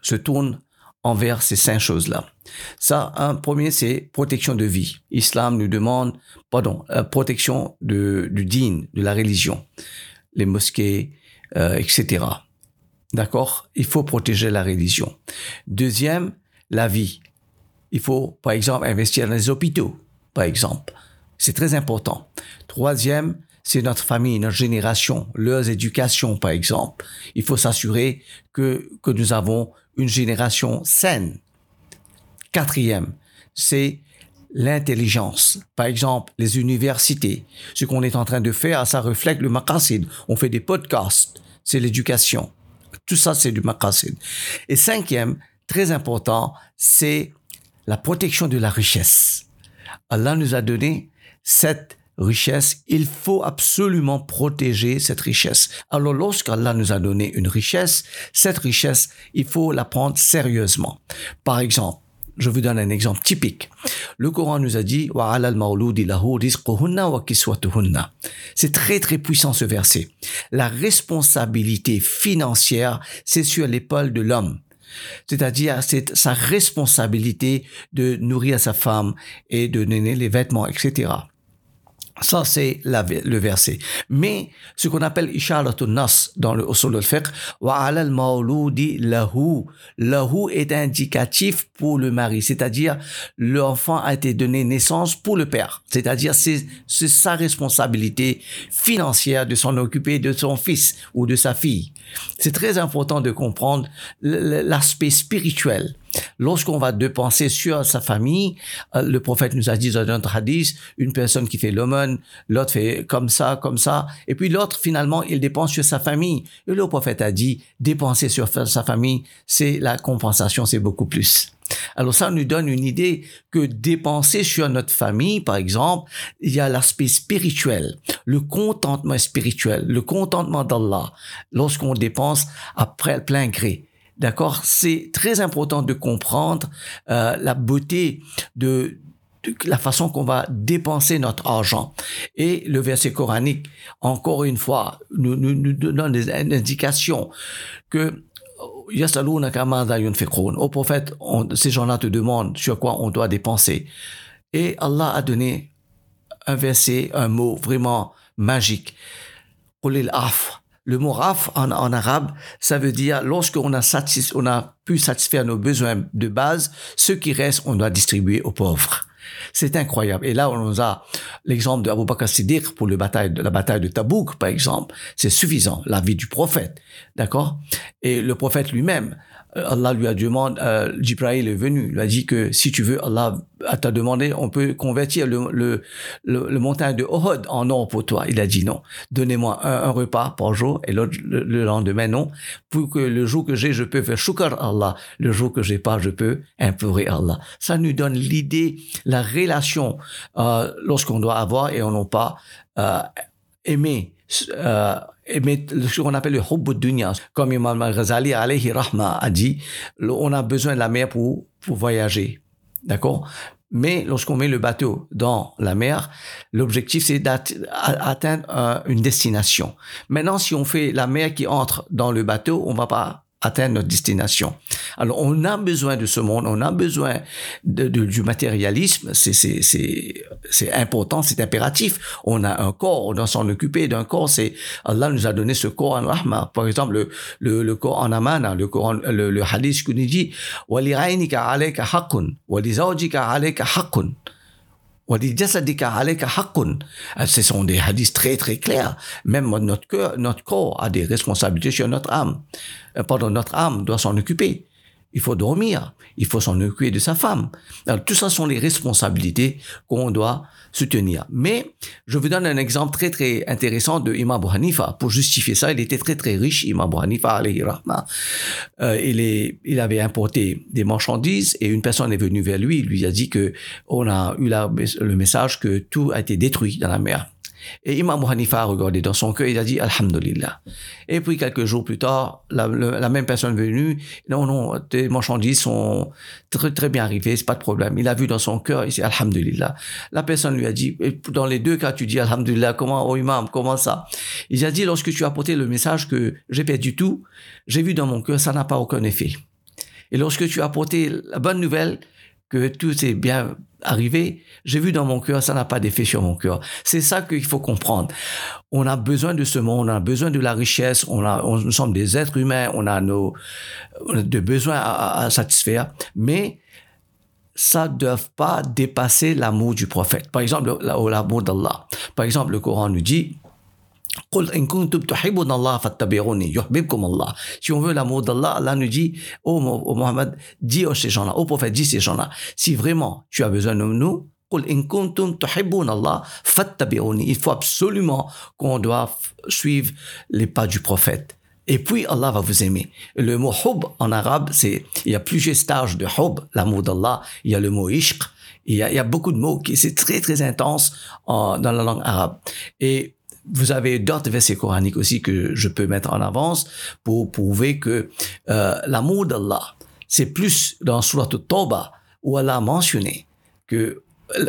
se 0.03 0.15
tourne 0.15 0.61
envers 1.03 1.43
ces 1.43 1.57
cinq 1.57 1.79
choses-là. 1.79 2.27
Ça, 2.79 3.13
un 3.17 3.35
premier, 3.35 3.71
c'est 3.71 4.11
protection 4.13 4.55
de 4.55 4.65
vie. 4.65 4.97
Islam 5.11 5.57
nous 5.57 5.69
demande, 5.69 6.19
pardon, 6.51 6.85
euh, 6.91 7.05
protection 7.05 7.77
de, 7.81 8.29
du 8.33 8.45
din, 8.45 8.85
de 8.95 9.03
la 9.03 9.15
religion, 9.15 9.65
les 10.35 10.47
mosquées, 10.47 11.13
euh, 11.57 11.77
etc. 11.77 12.25
D'accord? 13.13 13.69
Il 13.75 13.85
faut 13.85 14.03
protéger 14.03 14.51
la 14.51 14.63
religion. 14.63 15.17
Deuxième, 15.67 16.33
la 16.71 16.89
vie. 16.89 17.21
Il 17.91 18.01
faut, 18.01 18.39
par 18.43 18.53
exemple, 18.53 18.87
investir 18.87 19.27
dans 19.27 19.35
les 19.35 19.49
hôpitaux, 19.49 19.99
par 20.35 20.45
exemple. 20.45 20.93
C'est 21.39 21.55
très 21.55 21.75
important. 21.75 22.29
Troisième, 22.67 23.39
c'est 23.63 23.83
notre 23.83 24.05
famille, 24.05 24.39
notre 24.39 24.57
génération, 24.57 25.29
leurs 25.35 25.69
éducations, 25.69 26.37
par 26.37 26.51
exemple. 26.51 27.07
Il 27.35 27.45
faut 27.45 27.57
s'assurer 27.57 28.23
que, 28.53 28.91
que 29.03 29.11
nous 29.11 29.33
avons 29.33 29.73
une 29.99 30.09
génération 30.09 30.83
saine. 30.85 31.39
Quatrième, 32.53 33.13
c'est 33.55 34.01
l'intelligence. 34.55 35.59
Par 35.77 35.87
exemple, 35.87 36.33
les 36.39 36.59
universités. 36.59 37.45
Ce 37.75 37.85
qu'on 37.85 38.03
est 38.03 38.17
en 38.17 38.25
train 38.25 38.41
de 38.41 38.53
faire, 38.53 38.87
ça 38.87 39.01
reflète 39.01 39.41
le 39.41 39.51
maqasid. 39.51 40.07
On 40.29 40.37
fait 40.37 40.49
des 40.49 40.61
podcasts. 40.61 41.43
C'est 41.65 41.81
l'éducation. 41.81 42.51
Tout 43.05 43.17
ça, 43.17 43.35
c'est 43.35 43.53
du 43.53 43.61
maqasid. 43.61 44.17
Et 44.69 44.77
cinquième, 44.77 45.39
très 45.67 45.91
important, 45.91 46.55
c'est 46.77 47.35
la 47.87 47.99
protection 47.99 48.49
de 48.49 48.57
la 48.59 48.71
richesse. 48.71 49.47
Allah 50.09 50.37
nous 50.37 50.55
a 50.55 50.63
donné 50.63 51.11
cette 51.43 51.98
richesse, 52.19 52.83
il 52.87 53.07
faut 53.07 53.43
absolument 53.45 54.21
protéger 54.21 54.99
cette 54.99 55.21
richesse. 55.21 55.69
Alors 55.91 56.15
lorsqu'Allah 56.15 56.75
nous 56.75 56.93
a 56.93 56.99
donné 56.99 57.33
une 57.35 57.49
richesse, 57.49 58.05
cette 58.33 58.59
richesse, 58.59 59.09
il 59.35 59.47
faut 59.47 59.73
la 59.73 59.85
prendre 59.85 60.19
sérieusement. 60.19 61.01
Par 61.45 61.61
exemple, 61.61 62.03
je 62.39 62.51
vous 62.51 62.61
donne 62.61 62.79
un 62.79 62.91
exemple 62.91 63.21
typique. 63.23 63.69
Le 64.17 64.31
Coran 64.31 64.61
nous 64.61 64.77
a 64.77 64.83
dit 64.83 65.11
C'est 68.55 68.73
très 68.73 69.01
très 69.01 69.19
puissant 69.19 69.53
ce 69.53 69.65
verset. 69.65 70.09
La 70.53 70.69
responsabilité 70.69 72.01
financière, 72.01 73.01
c'est 73.25 73.43
sur 73.43 73.67
l'épaule 73.67 74.13
de 74.13 74.21
l'homme. 74.21 74.61
C'est-à-dire, 75.29 75.83
c'est 75.83 76.17
sa 76.17 76.33
responsabilité 76.33 77.65
de 77.93 78.17
nourrir 78.17 78.59
sa 78.59 78.73
femme 78.73 79.15
et 79.51 79.69
de 79.69 79.85
donner 79.85 80.15
les 80.15 80.29
vêtements, 80.29 80.67
etc. 80.67 81.11
Ça, 82.21 82.45
c'est 82.45 82.81
le 82.85 83.39
verset. 83.39 83.79
Mais 84.09 84.51
ce 84.77 84.89
qu'on 84.89 85.03
appelle 85.03 85.31
isharatun 85.35 85.87
nas 85.87 86.31
dans 86.37 86.55
le 86.55 86.69
usul 86.69 86.97
al-fiqh, 86.97 87.27
wa 87.61 87.77
al 87.77 88.11
mawludi 88.11 88.99
lahu. 88.99 89.65
Lahu 89.99 90.51
est 90.53 90.73
indicatif 90.73 91.69
pour 91.79 91.99
le 91.99 92.11
mari, 92.11 92.43
c'est-à-dire 92.43 92.99
l'enfant 93.37 93.99
a 93.99 94.15
été 94.15 94.35
donné 94.35 94.65
naissance 94.65 95.15
pour 95.15 95.37
le 95.37 95.47
père. 95.47 95.83
C'est-à-dire 95.91 96.35
c'est 96.35 96.67
sa 96.87 97.37
responsabilité 97.37 98.41
financière 98.71 99.47
de 99.47 99.55
s'en 99.55 99.77
occuper 99.77 100.19
de 100.19 100.33
son 100.33 100.57
fils 100.57 100.97
ou 101.15 101.27
de 101.27 101.37
sa 101.37 101.55
fille. 101.55 101.93
C'est 102.39 102.53
très 102.53 102.79
important 102.79 103.21
de 103.21 103.31
comprendre 103.31 103.89
l'aspect 104.23 105.11
spirituel. 105.11 105.95
Lorsqu'on 106.39 106.79
va 106.79 106.93
dépenser 106.93 107.49
sur 107.49 107.85
sa 107.85 108.01
famille, 108.01 108.57
euh, 108.95 109.03
le 109.03 109.21
prophète 109.21 109.55
nous 109.55 109.71
a 109.71 109.77
dit 109.77 109.91
dans 109.91 110.09
un 110.09 110.21
hadith, 110.21 110.77
une 110.97 111.13
personne 111.13 111.49
qui 111.49 111.59
fait 111.59 111.71
l'aumône, 111.71 112.19
l'autre 112.49 112.73
fait 112.73 113.05
comme 113.07 113.29
ça, 113.29 113.59
comme 113.61 113.79
ça, 113.79 114.07
et 114.27 114.35
puis 114.35 114.49
l'autre 114.49 114.79
finalement 114.79 115.23
il 115.23 115.41
dépense 115.41 115.73
sur 115.73 115.85
sa 115.85 115.99
famille. 115.99 116.45
Et 116.67 116.75
le 116.75 116.87
prophète 116.89 117.23
a 117.23 117.33
dit, 117.33 117.63
dépenser 117.81 118.29
sur 118.29 118.49
sa 118.49 118.83
famille, 118.83 119.25
c'est 119.47 119.79
la 119.81 119.99
compensation, 119.99 120.67
c'est 120.67 120.79
beaucoup 120.79 121.07
plus. 121.07 121.53
Alors 121.97 122.15
ça 122.15 122.31
nous 122.31 122.45
donne 122.45 122.69
une 122.69 122.85
idée 122.85 123.27
que 123.51 123.67
dépenser 123.67 124.43
sur 124.43 124.69
notre 124.69 124.93
famille, 124.93 125.41
par 125.41 125.57
exemple, 125.57 126.11
il 126.41 126.55
y 126.55 126.61
a 126.61 126.69
l'aspect 126.69 127.09
spirituel, 127.09 127.99
le 128.25 128.41
contentement 128.41 129.19
spirituel, 129.19 129.85
le 129.87 130.03
contentement 130.03 130.65
d'Allah, 130.65 131.13
lorsqu'on 131.53 131.95
dépense 131.95 132.47
après 132.77 133.25
plein 133.25 133.49
gré. 133.49 133.88
D'accord? 134.19 134.61
C'est 134.65 135.11
très 135.13 135.41
important 135.41 135.83
de 135.83 135.93
comprendre 135.93 136.69
euh, 137.09 137.37
la 137.37 137.55
beauté 137.55 138.21
de 138.57 138.99
la 139.65 139.79
façon 139.79 140.09
qu'on 140.09 140.25
va 140.25 140.47
dépenser 140.49 141.19
notre 141.19 141.47
argent. 141.47 141.95
Et 142.37 142.65
le 142.67 142.81
verset 142.81 143.13
coranique, 143.13 143.67
encore 144.01 144.45
une 144.45 144.57
fois, 144.57 144.99
nous, 145.17 145.55
donne 145.73 146.13
des 146.13 146.33
indications 146.33 147.31
que 147.91 148.25
au 150.57 150.69
prophète, 150.69 151.15
ces 151.55 151.71
gens-là 151.71 151.99
te 151.99 152.07
demandent 152.07 152.57
sur 152.57 152.79
quoi 152.79 153.01
on 153.01 153.11
doit 153.11 153.29
dépenser. 153.29 153.87
Et 154.53 154.75
Allah 154.79 155.13
a 155.15 155.23
donné 155.23 155.71
un 156.47 156.55
verset, 156.57 157.11
un 157.13 157.29
mot 157.29 157.57
vraiment 157.57 158.15
magique. 158.37 158.95
Le 160.89 160.97
mot 160.97 161.13
raf 161.13 161.51
en, 161.55 161.71
arabe, 161.71 162.33
ça 162.61 162.79
veut 162.79 162.93
dire 162.93 163.23
lorsqu'on 163.23 163.75
a, 163.75 163.81
on 164.35 164.47
a 164.47 164.75
pu 164.87 164.97
satisfaire 164.97 165.45
nos 165.45 165.59
besoins 165.59 166.05
de 166.15 166.29
base, 166.29 166.73
ce 166.97 167.13
qui 167.13 167.35
reste, 167.35 167.61
on 167.67 167.75
doit 167.75 167.91
distribuer 167.91 168.41
aux 168.41 168.53
pauvres. 168.53 169.07
C'est 169.53 169.77
incroyable. 169.77 170.25
Et 170.25 170.33
là, 170.33 170.49
on 170.49 170.57
nous 170.57 170.81
a 170.81 171.05
l'exemple 171.45 171.85
de 171.85 171.91
Abu 171.91 172.07
Bakr 172.07 172.27
Siddiq 172.27 172.75
pour 172.75 172.89
la 172.89 172.97
bataille 172.97 173.31
de 173.31 173.89
Tabouk, 173.89 174.37
par 174.37 174.49
exemple. 174.49 174.95
C'est 175.15 175.29
suffisant. 175.29 175.83
La 175.85 176.01
vie 176.01 176.17
du 176.17 176.27
prophète. 176.27 176.81
D'accord? 177.17 177.61
Et 178.01 178.23
le 178.23 178.35
prophète 178.35 178.73
lui-même, 178.73 179.15
Allah 179.55 179.93
lui 179.93 180.07
a 180.07 180.15
demandé, 180.15 180.61
euh, 180.63 180.93
Jibril 181.01 181.49
est 181.49 181.55
venu, 181.55 181.89
lui 181.89 182.01
a 182.01 182.07
dit 182.07 182.27
que 182.27 182.53
si 182.53 182.71
tu 182.71 182.83
veux, 182.83 183.03
Allah 183.05 183.39
t'a 183.81 183.91
demandé, 183.91 184.33
on 184.37 184.51
peut 184.51 184.75
convertir 184.75 185.27
le, 185.27 185.49
le, 185.51 185.83
le, 186.25 186.59
montagne 186.59 186.97
de 186.97 187.05
Ohod 187.05 187.47
en 187.49 187.71
or 187.71 187.89
pour 187.89 188.05
toi. 188.05 188.25
Il 188.29 188.41
a 188.41 188.47
dit 188.47 188.65
non. 188.65 188.83
Donnez-moi 189.11 189.67
un, 189.67 189.91
repas 189.91 190.35
par 190.37 190.55
jour 190.55 190.81
et 190.87 190.93
le, 190.93 191.11
le, 191.25 191.65
lendemain 191.65 192.09
non. 192.09 192.31
Pour 192.71 192.91
que 192.91 192.99
le 192.99 193.27
jour 193.27 193.45
que 193.45 193.55
j'ai, 193.55 193.73
je 193.73 193.85
peux 193.85 194.03
faire 194.03 194.19
shukr 194.19 194.55
Allah. 194.61 194.97
Le 195.19 195.33
jour 195.33 195.53
que 195.53 195.63
j'ai 195.63 195.79
pas, 195.79 195.99
je 195.99 196.11
peux 196.11 196.41
implorer 196.59 197.07
Allah. 197.07 197.39
Ça 197.59 197.79
nous 197.79 197.93
donne 197.93 198.15
l'idée, 198.15 198.77
la 199.05 199.23
relation 199.23 199.99
euh, 200.37 200.73
lorsqu'on 200.85 201.21
doit 201.21 201.37
avoir 201.37 201.71
et 201.71 201.83
on 201.83 201.91
n'a 201.91 202.05
pas 202.05 202.37
euh, 202.79 203.01
aimé 203.65 204.13
euh, 204.55 204.97
ce 205.27 206.01
qu'on 206.01 206.15
appelle 206.15 206.35
le 206.35 206.43
hubbu 206.51 206.75
dunya, 206.75 207.13
comme 207.33 207.53
Imam 207.53 207.81
al-Ghazali 207.81 208.35
alayhi 208.35 208.73
rahma 208.73 209.19
a 209.19 209.31
dit, 209.31 209.63
on 210.01 210.33
a 210.33 210.43
besoin 210.43 210.75
de 210.75 210.79
la 210.79 210.89
mer 210.89 211.09
pour, 211.09 211.47
pour 211.61 211.77
voyager. 211.77 212.41
D'accord? 212.85 213.29
Mais 213.71 214.05
lorsqu'on 214.05 214.37
met 214.37 214.49
le 214.49 214.59
bateau 214.59 215.09
dans 215.13 215.55
la 215.59 215.75
mer, 215.75 216.11
l'objectif 216.53 217.05
c'est 217.05 217.19
d'atteindre 217.19 218.83
une 218.87 219.03
destination. 219.03 219.77
Maintenant, 220.09 220.39
si 220.39 220.55
on 220.55 220.65
fait 220.65 220.93
la 220.93 221.07
mer 221.07 221.35
qui 221.35 221.47
entre 221.47 221.87
dans 221.91 222.11
le 222.11 222.23
bateau, 222.23 222.65
on 222.67 222.75
va 222.75 222.87
pas 222.87 223.27
atteindre 223.41 223.75
notre 223.75 223.89
destination. 223.89 224.55
Alors, 224.97 225.21
on 225.21 225.45
a 225.45 225.57
besoin 225.57 225.97
de 225.97 226.07
ce 226.07 226.19
monde, 226.19 226.47
on 226.47 226.61
a 226.61 226.73
besoin 226.73 227.21
de, 227.65 227.87
du 227.87 228.23
matérialisme, 228.23 229.13
c'est 229.15 230.73
important, 230.73 231.23
c'est 231.23 231.41
impératif. 231.41 232.01
On 232.25 232.43
a 232.43 232.63
un 232.63 232.73
corps, 232.73 233.07
on 233.07 233.13
doit 233.13 233.29
s'en 233.29 233.49
occuper 233.49 233.87
d'un 233.87 234.05
corps. 234.05 234.29
C'est 234.29 234.55
Allah 234.85 235.11
nous 235.11 235.27
a 235.27 235.33
donné 235.33 235.55
ce 235.55 235.69
corps 235.69 235.93
en 235.93 236.07
rahma. 236.07 236.51
Par 236.53 236.67
exemple, 236.67 236.95
le, 236.95 237.09
le, 237.39 237.63
le 237.63 237.77
corps 237.77 237.99
en 237.99 238.11
amana, 238.11 238.55
le, 238.55 238.67
corps, 238.67 238.95
le, 238.95 239.31
le 239.31 239.43
hadith 239.43 239.89
dit 239.89 240.33
«ce 247.27 247.41
sont 247.43 247.65
des 247.65 247.79
hadiths 247.79 248.13
très 248.13 248.37
très 248.37 248.59
clairs. 248.59 248.97
Même 249.25 249.49
notre 249.59 249.89
cœur, 249.89 250.19
notre 250.19 250.45
corps 250.45 250.83
a 250.83 250.91
des 250.91 251.05
responsabilités 251.05 251.71
sur 251.71 251.89
notre 251.89 252.13
âme. 252.13 252.43
Euh, 252.97 253.03
Pardon, 253.03 253.31
notre 253.31 253.55
âme 253.55 253.85
doit 253.85 253.99
s'en 253.99 254.17
occuper. 254.17 254.68
Il 255.19 255.21
faut 255.21 255.35
dormir, 255.35 255.95
il 256.17 256.27
faut 256.27 256.39
s'en 256.39 256.61
occuper 256.61 256.93
de 256.93 257.01
sa 257.01 257.17
femme. 257.17 257.51
Alors, 257.89 258.05
tout 258.05 258.15
ça 258.15 258.31
sont 258.31 258.47
les 258.47 258.61
responsabilités 258.61 259.59
qu'on 259.89 260.13
doit 260.13 260.45
soutenir. 260.71 261.25
Mais 261.29 261.75
je 262.07 262.19
vous 262.19 262.29
donne 262.29 262.47
un 262.47 262.57
exemple 262.57 262.93
très 262.93 263.11
très 263.11 263.45
intéressant 263.49 263.99
de 263.99 264.15
Imam 264.15 264.41
Hanifa. 264.45 264.97
Pour 265.01 265.11
justifier 265.11 265.57
ça, 265.57 265.73
il 265.73 265.81
était 265.81 265.99
très 265.99 266.15
très 266.15 266.37
riche, 266.37 266.63
Imam 266.63 266.95
Hanifa, 266.95 267.31
alayhi. 267.31 267.65
Euh, 268.81 269.01
il, 269.03 269.19
est, 269.19 269.59
il 269.65 269.81
avait 269.81 269.99
importé 269.99 270.65
des 270.71 270.85
marchandises 270.85 271.57
et 271.61 271.67
une 271.67 271.83
personne 271.83 272.13
est 272.13 272.23
venue 272.29 272.43
vers 272.43 272.59
lui, 272.59 272.79
il 272.79 272.87
lui 272.87 273.05
a 273.05 273.11
dit 273.11 273.29
que 273.29 273.53
on 273.89 274.07
a 274.09 274.37
eu 274.39 274.49
le 274.49 275.17
message 275.17 275.59
que 275.59 275.79
tout 275.79 276.13
a 276.15 276.21
été 276.21 276.37
détruit 276.37 276.79
dans 276.79 276.87
la 276.89 277.01
mer. 277.01 277.29
Et 277.85 277.99
Imam 277.99 278.25
Hanifa 278.25 278.63
a 278.63 278.65
regardé 278.65 279.03
dans 279.03 279.13
son 279.13 279.33
cœur, 279.33 279.47
il 279.47 279.59
a 279.59 279.65
dit 279.65 279.81
Alhamdulillah. 279.81 280.61
Et 281.09 281.21
puis 281.21 281.37
quelques 281.37 281.65
jours 281.65 281.85
plus 281.85 281.99
tard, 281.99 282.45
la, 282.51 282.69
même 283.09 283.27
personne 283.27 283.59
est 283.59 283.63
venue, 283.63 284.03
non, 284.29 284.47
non, 284.47 284.79
tes 284.81 285.09
marchandises 285.09 285.61
sont 285.61 286.11
très, 286.51 286.73
très 286.73 286.89
bien 286.89 287.05
arrivées, 287.05 287.37
c'est 287.37 287.45
pas 287.45 287.55
de 287.55 287.61
problème. 287.61 287.99
Il 287.99 288.09
a 288.09 288.15
vu 288.15 288.27
dans 288.27 288.39
son 288.39 288.59
cœur, 288.59 288.85
il 288.85 288.93
dit 288.93 289.03
Alhamdulillah. 289.03 289.75
La 290.13 290.23
personne 290.23 290.57
lui 290.57 290.67
a 290.67 290.73
dit, 290.73 290.99
dans 291.31 291.47
les 291.47 291.59
deux 291.59 291.77
cas, 291.77 291.93
tu 291.93 292.07
dis 292.07 292.21
Alhamdulillah, 292.21 292.75
comment, 292.75 293.09
oh 293.09 293.17
Imam, 293.17 293.49
comment 293.53 293.77
ça? 293.77 294.07
Il 294.51 294.65
a 294.65 294.71
dit, 294.71 294.85
lorsque 294.85 295.11
tu 295.11 295.25
as 295.25 295.29
apporté 295.29 295.57
le 295.57 295.67
message 295.67 296.09
que 296.09 296.35
j'ai 296.51 296.65
perdu 296.65 296.97
tout, 296.97 297.23
j'ai 297.67 297.83
vu 297.83 297.95
dans 297.95 298.07
mon 298.07 298.23
cœur, 298.23 298.41
ça 298.41 298.53
n'a 298.53 298.65
pas 298.65 298.79
aucun 298.79 299.03
effet. 299.03 299.33
Et 300.11 300.17
lorsque 300.17 300.49
tu 300.49 300.61
as 300.61 300.65
apporté 300.65 301.11
la 301.31 301.39
bonne 301.39 301.61
nouvelle, 301.61 302.01
que 302.49 302.69
tout 302.69 302.93
s'est 302.93 303.15
bien 303.15 303.57
arrivé, 303.83 304.43
j'ai 304.65 304.81
vu 304.81 304.93
dans 304.93 305.05
mon 305.05 305.21
cœur, 305.21 305.43
ça 305.43 305.55
n'a 305.55 305.65
pas 305.65 305.81
d'effet 305.81 306.05
sur 306.05 306.23
mon 306.23 306.37
cœur. 306.37 306.61
C'est 306.85 307.01
ça 307.01 307.23
qu'il 307.23 307.45
faut 307.45 307.61
comprendre. 307.61 308.09
On 308.73 308.87
a 308.87 308.97
besoin 308.97 309.35
de 309.35 309.45
ce 309.45 309.59
monde, 309.59 309.89
on 309.89 309.93
a 309.93 310.01
besoin 310.01 310.31
de 310.31 310.41
la 310.41 310.55
richesse, 310.55 311.07
on 311.09 311.25
a, 311.25 311.43
on, 311.45 311.59
nous 311.59 311.73
sommes 311.73 311.93
des 311.93 312.17
êtres 312.17 312.37
humains, 312.37 312.71
on 312.75 312.87
a 312.87 313.01
nos, 313.01 313.35
des 314.15 314.41
besoins 314.41 314.81
à, 314.81 315.31
satisfaire, 315.31 315.93
mais 316.17 316.59
ça 317.55 317.89
ne 317.89 317.97
doit 317.97 318.19
pas 318.37 318.63
dépasser 318.63 319.35
l'amour 319.35 319.75
du 319.75 319.87
prophète. 319.87 320.31
Par 320.31 320.43
exemple, 320.43 320.79
l'amour 320.81 321.43
d'Allah. 321.43 321.87
Par 322.15 322.25
exemple, 322.25 322.53
le 322.53 322.61
Coran 322.61 322.89
nous 322.89 323.01
dit, 323.01 323.39
si 327.61 327.73
on 327.73 327.81
veut 327.81 327.93
l'amour 327.93 328.23
d'Allah, 328.23 328.51
Allah 328.53 328.75
nous 328.75 328.89
dit, 328.89 329.19
oh, 329.45 329.83
oh 329.85 329.95
Mohammed, 329.95 330.37
dis 330.61 330.87
à 330.87 330.95
ces 330.95 331.11
gens-là, 331.11 331.35
oh 331.37 331.45
prophète, 331.45 331.73
dis 331.73 331.85
ces 331.85 332.01
gens-là, 332.01 332.31
si 332.57 332.75
vraiment 332.75 333.27
tu 333.31 333.45
as 333.45 333.49
besoin 333.49 333.75
de 333.75 333.85
nous, 333.85 334.29
il 334.51 334.87
faut 337.37 337.51
absolument 337.51 338.31
qu'on 338.57 338.79
doit 338.79 339.19
suivre 339.49 339.93
les 340.31 340.47
pas 340.47 340.67
du 340.67 340.81
prophète. 340.81 341.37
Et 341.67 341.79
puis 341.79 342.07
Allah 342.07 342.31
va 342.31 342.41
vous 342.41 342.63
aimer. 342.63 342.91
Le 343.15 343.37
mot 343.37 343.53
hub 343.53 343.85
en 343.99 344.11
arabe, 344.11 344.49
c'est 344.53 344.87
il 345.05 345.13
y 345.13 345.15
a 345.15 345.21
plusieurs 345.21 345.55
stages 345.55 345.99
de 345.99 346.07
hub, 346.07 346.41
l'amour 346.55 346.83
d'Allah. 346.83 347.21
Il 347.45 347.51
y 347.51 347.55
a 347.55 347.61
le 347.61 347.69
mot 347.69 347.91
ishq. 347.91 348.23
Il 348.65 348.77
y 348.77 348.83
a, 348.83 348.91
il 348.91 348.95
y 348.95 348.99
a 348.99 349.05
beaucoup 349.05 349.33
de 349.33 349.39
mots 349.39 349.59
qui 349.59 349.77
c'est 349.77 349.95
très 349.95 350.23
très 350.23 350.41
intense 350.41 350.95
dans 351.27 351.61
la 351.61 351.83
langue 351.83 352.01
arabe. 352.05 352.39
Et 352.81 353.18
vous 353.53 353.73
avez 353.73 353.99
d'autres 353.99 354.31
versets 354.31 354.57
coraniques 354.57 354.97
aussi 354.97 355.23
que 355.23 355.55
je 355.55 355.69
peux 355.69 355.87
mettre 355.87 356.13
en 356.13 356.21
avance 356.21 356.67
pour 357.05 357.31
prouver 357.31 357.79
que 357.79 358.11
euh, 358.49 358.81
l'amour 358.87 359.27
d'Allah, 359.27 359.75
c'est 360.07 360.27
plus 360.27 360.77
dans 360.81 361.03
Surah 361.03 361.27
Tawbah 361.27 361.93
où 362.23 362.37
Allah 362.37 362.57
a 362.57 362.61
mentionné 362.61 363.27
que 363.67 364.03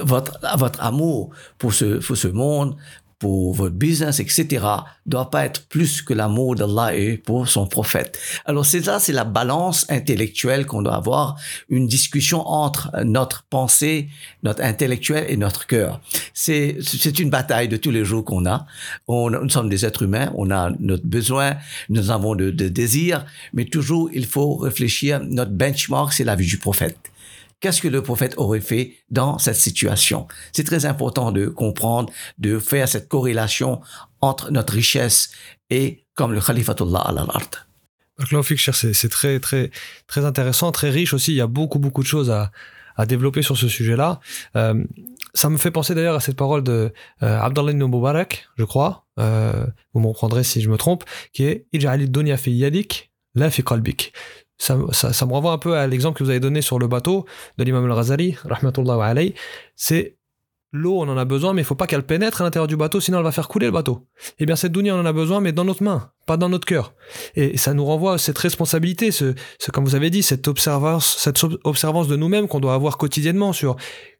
votre, 0.03 0.39
votre 0.57 0.81
amour 0.83 1.29
pour 1.57 1.73
ce, 1.73 1.99
pour 1.99 2.17
ce 2.17 2.27
monde, 2.27 2.75
pour 3.19 3.53
votre 3.53 3.75
business, 3.75 4.19
etc., 4.21 4.65
doit 5.05 5.29
pas 5.29 5.45
être 5.45 5.67
plus 5.67 6.01
que 6.01 6.13
l'amour 6.13 6.55
d'Allah 6.55 6.95
et 6.95 7.17
pour 7.17 7.49
son 7.49 7.67
prophète. 7.67 8.17
Alors 8.45 8.65
c'est 8.65 8.84
ça, 8.84 8.99
c'est 8.99 9.12
la 9.12 9.25
balance 9.25 9.86
intellectuelle 9.89 10.65
qu'on 10.65 10.82
doit 10.82 10.95
avoir, 10.95 11.36
une 11.67 11.88
discussion 11.88 12.47
entre 12.47 12.89
notre 13.03 13.43
pensée, 13.43 14.08
notre 14.43 14.63
intellectuel 14.63 15.25
et 15.27 15.36
notre 15.36 15.67
cœur. 15.67 15.99
C'est 16.34 16.77
c'est 16.82 17.19
une 17.19 17.29
bataille 17.29 17.67
de 17.67 17.77
tous 17.77 17.91
les 17.91 18.05
jours 18.05 18.23
qu'on 18.23 18.45
a. 18.45 18.65
On, 19.08 19.29
nous 19.29 19.49
sommes 19.49 19.69
des 19.69 19.86
êtres 19.86 20.03
humains, 20.03 20.32
on 20.36 20.49
a 20.49 20.71
notre 20.79 21.05
besoin, 21.05 21.58
nous 21.89 22.12
avons 22.12 22.36
de, 22.36 22.49
de 22.51 22.69
désirs, 22.69 23.25
mais 23.53 23.65
toujours 23.65 24.10
il 24.13 24.25
faut 24.25 24.55
réfléchir. 24.55 25.19
Notre 25.21 25.51
benchmark, 25.51 26.13
c'est 26.13 26.23
la 26.23 26.36
vie 26.36 26.47
du 26.47 26.58
prophète 26.58 27.12
qu'est-ce 27.60 27.82
que 27.82 27.88
le 27.88 28.02
prophète 28.02 28.34
aurait 28.38 28.62
fait 28.62 28.93
dans 29.10 29.38
cette 29.38 29.56
situation? 29.56 30.28
C'est 30.52 30.63
très 30.63 30.86
important 30.86 31.32
de 31.32 31.48
comprendre, 31.48 32.12
de 32.38 32.60
faire 32.60 32.88
cette 32.88 33.08
corrélation 33.08 33.82
entre 34.22 34.52
notre 34.52 34.74
richesse 34.74 35.32
et 35.69 36.06
comme 36.13 36.34
le 36.34 36.41
Khalifatullah 36.41 37.00
al-Ard. 37.00 37.67
C'est 38.74 39.10
très, 39.10 39.39
très, 39.39 39.72
très 40.08 40.26
intéressant, 40.26 40.72
très 40.72 40.89
riche 40.89 41.13
aussi. 41.13 41.32
Il 41.32 41.38
y 41.38 41.41
a 41.41 41.48
beaucoup, 41.48 41.80
beaucoup 41.80 42.04
de 42.04 42.08
choses 42.08 42.30
à, 42.30 42.52
à 42.98 43.06
développer 43.06 43.41
sur 43.41 43.58
ce 43.58 43.69
sujet-là. 43.69 44.19
Euh, 44.58 44.84
ça 45.34 45.50
me 45.50 45.58
fait 45.58 45.72
penser 45.72 45.95
d'ailleurs 45.95 46.15
à 46.15 46.19
cette 46.19 46.36
parole 46.36 46.63
de 46.63 46.91
euh, 47.24 47.39
Abdallah 47.39 47.72
ibn 47.72 47.86
Mubarak, 47.86 48.50
je 48.58 48.65
crois, 48.65 49.06
euh, 49.19 49.65
vous 49.93 50.02
me 50.02 50.08
reprendrez 50.08 50.43
si 50.43 50.62
je 50.62 50.69
me 50.69 50.76
trompe, 50.76 51.06
qui 51.32 51.45
est 51.45 51.65
«Ij'al 51.74 52.12
dunya 52.12 52.36
fi 52.36 52.52
yadik, 52.52 53.12
la 53.36 53.50
fi 53.50 53.63
qalbik» 53.63 54.12
ça, 54.60 54.78
ça, 54.91 55.26
me 55.26 55.32
renvoie 55.32 55.54
un 55.54 55.58
peu 55.58 55.76
à 55.76 55.88
l'exemple 55.88 56.17
que 56.17 56.24
vous 56.24 56.30
avez 56.30 56.39
donné 56.39 56.62
sur 56.62 56.80
le 56.80 56.88
bateau 56.88 57.26
de 57.58 57.63
l'imam 57.63 57.89
al-Ghazali, 57.89 58.38
alayhi. 59.02 59.34
C'est 59.76 60.17
l'eau, 60.72 61.00
on 61.00 61.08
en 61.08 61.17
a 61.17 61.26
besoin, 61.26 61.54
mais 61.54 61.62
il 61.62 61.65
faut 61.65 61.76
pas 61.76 61.88
qu'elle 61.88 62.04
pénètre 62.04 62.41
à 62.41 62.43
l'intérieur 62.43 62.67
du 62.67 62.76
bateau, 62.76 63.00
sinon 63.00 63.19
elle 63.19 63.24
va 63.24 63.32
faire 63.32 63.48
couler 63.48 63.67
le 63.67 63.72
bateau. 63.72 64.06
Eh 64.38 64.45
bien, 64.45 64.56
cette 64.56 64.72
dunya, 64.72 64.95
on 64.95 65.00
en 65.00 65.06
a 65.06 65.13
besoin, 65.13 65.39
mais 65.39 65.52
dans 65.52 65.63
notre 65.63 65.82
main, 65.82 66.12
pas 66.28 66.38
dans 66.38 66.50
notre 66.50 66.67
cœur. 66.67 66.93
Et 67.36 67.58
ça 67.58 67.74
nous 67.74 67.86
renvoie 67.86 68.15
à 68.15 68.17
cette 68.17 68.38
responsabilité, 68.38 69.12
ce, 69.12 69.34
comme 69.72 69.86
vous 69.86 69.95
avez 69.95 70.10
dit, 70.10 70.22
cette 70.22 70.48
observance, 70.48 71.17
cette 71.17 71.41
observance 71.63 72.08
de 72.08 72.15
nous-mêmes 72.15 72.48
qu'on 72.48 72.60
doit 72.60 72.74
avoir 72.74 72.98
quotidiennement 72.98 73.54
sur 73.54 73.78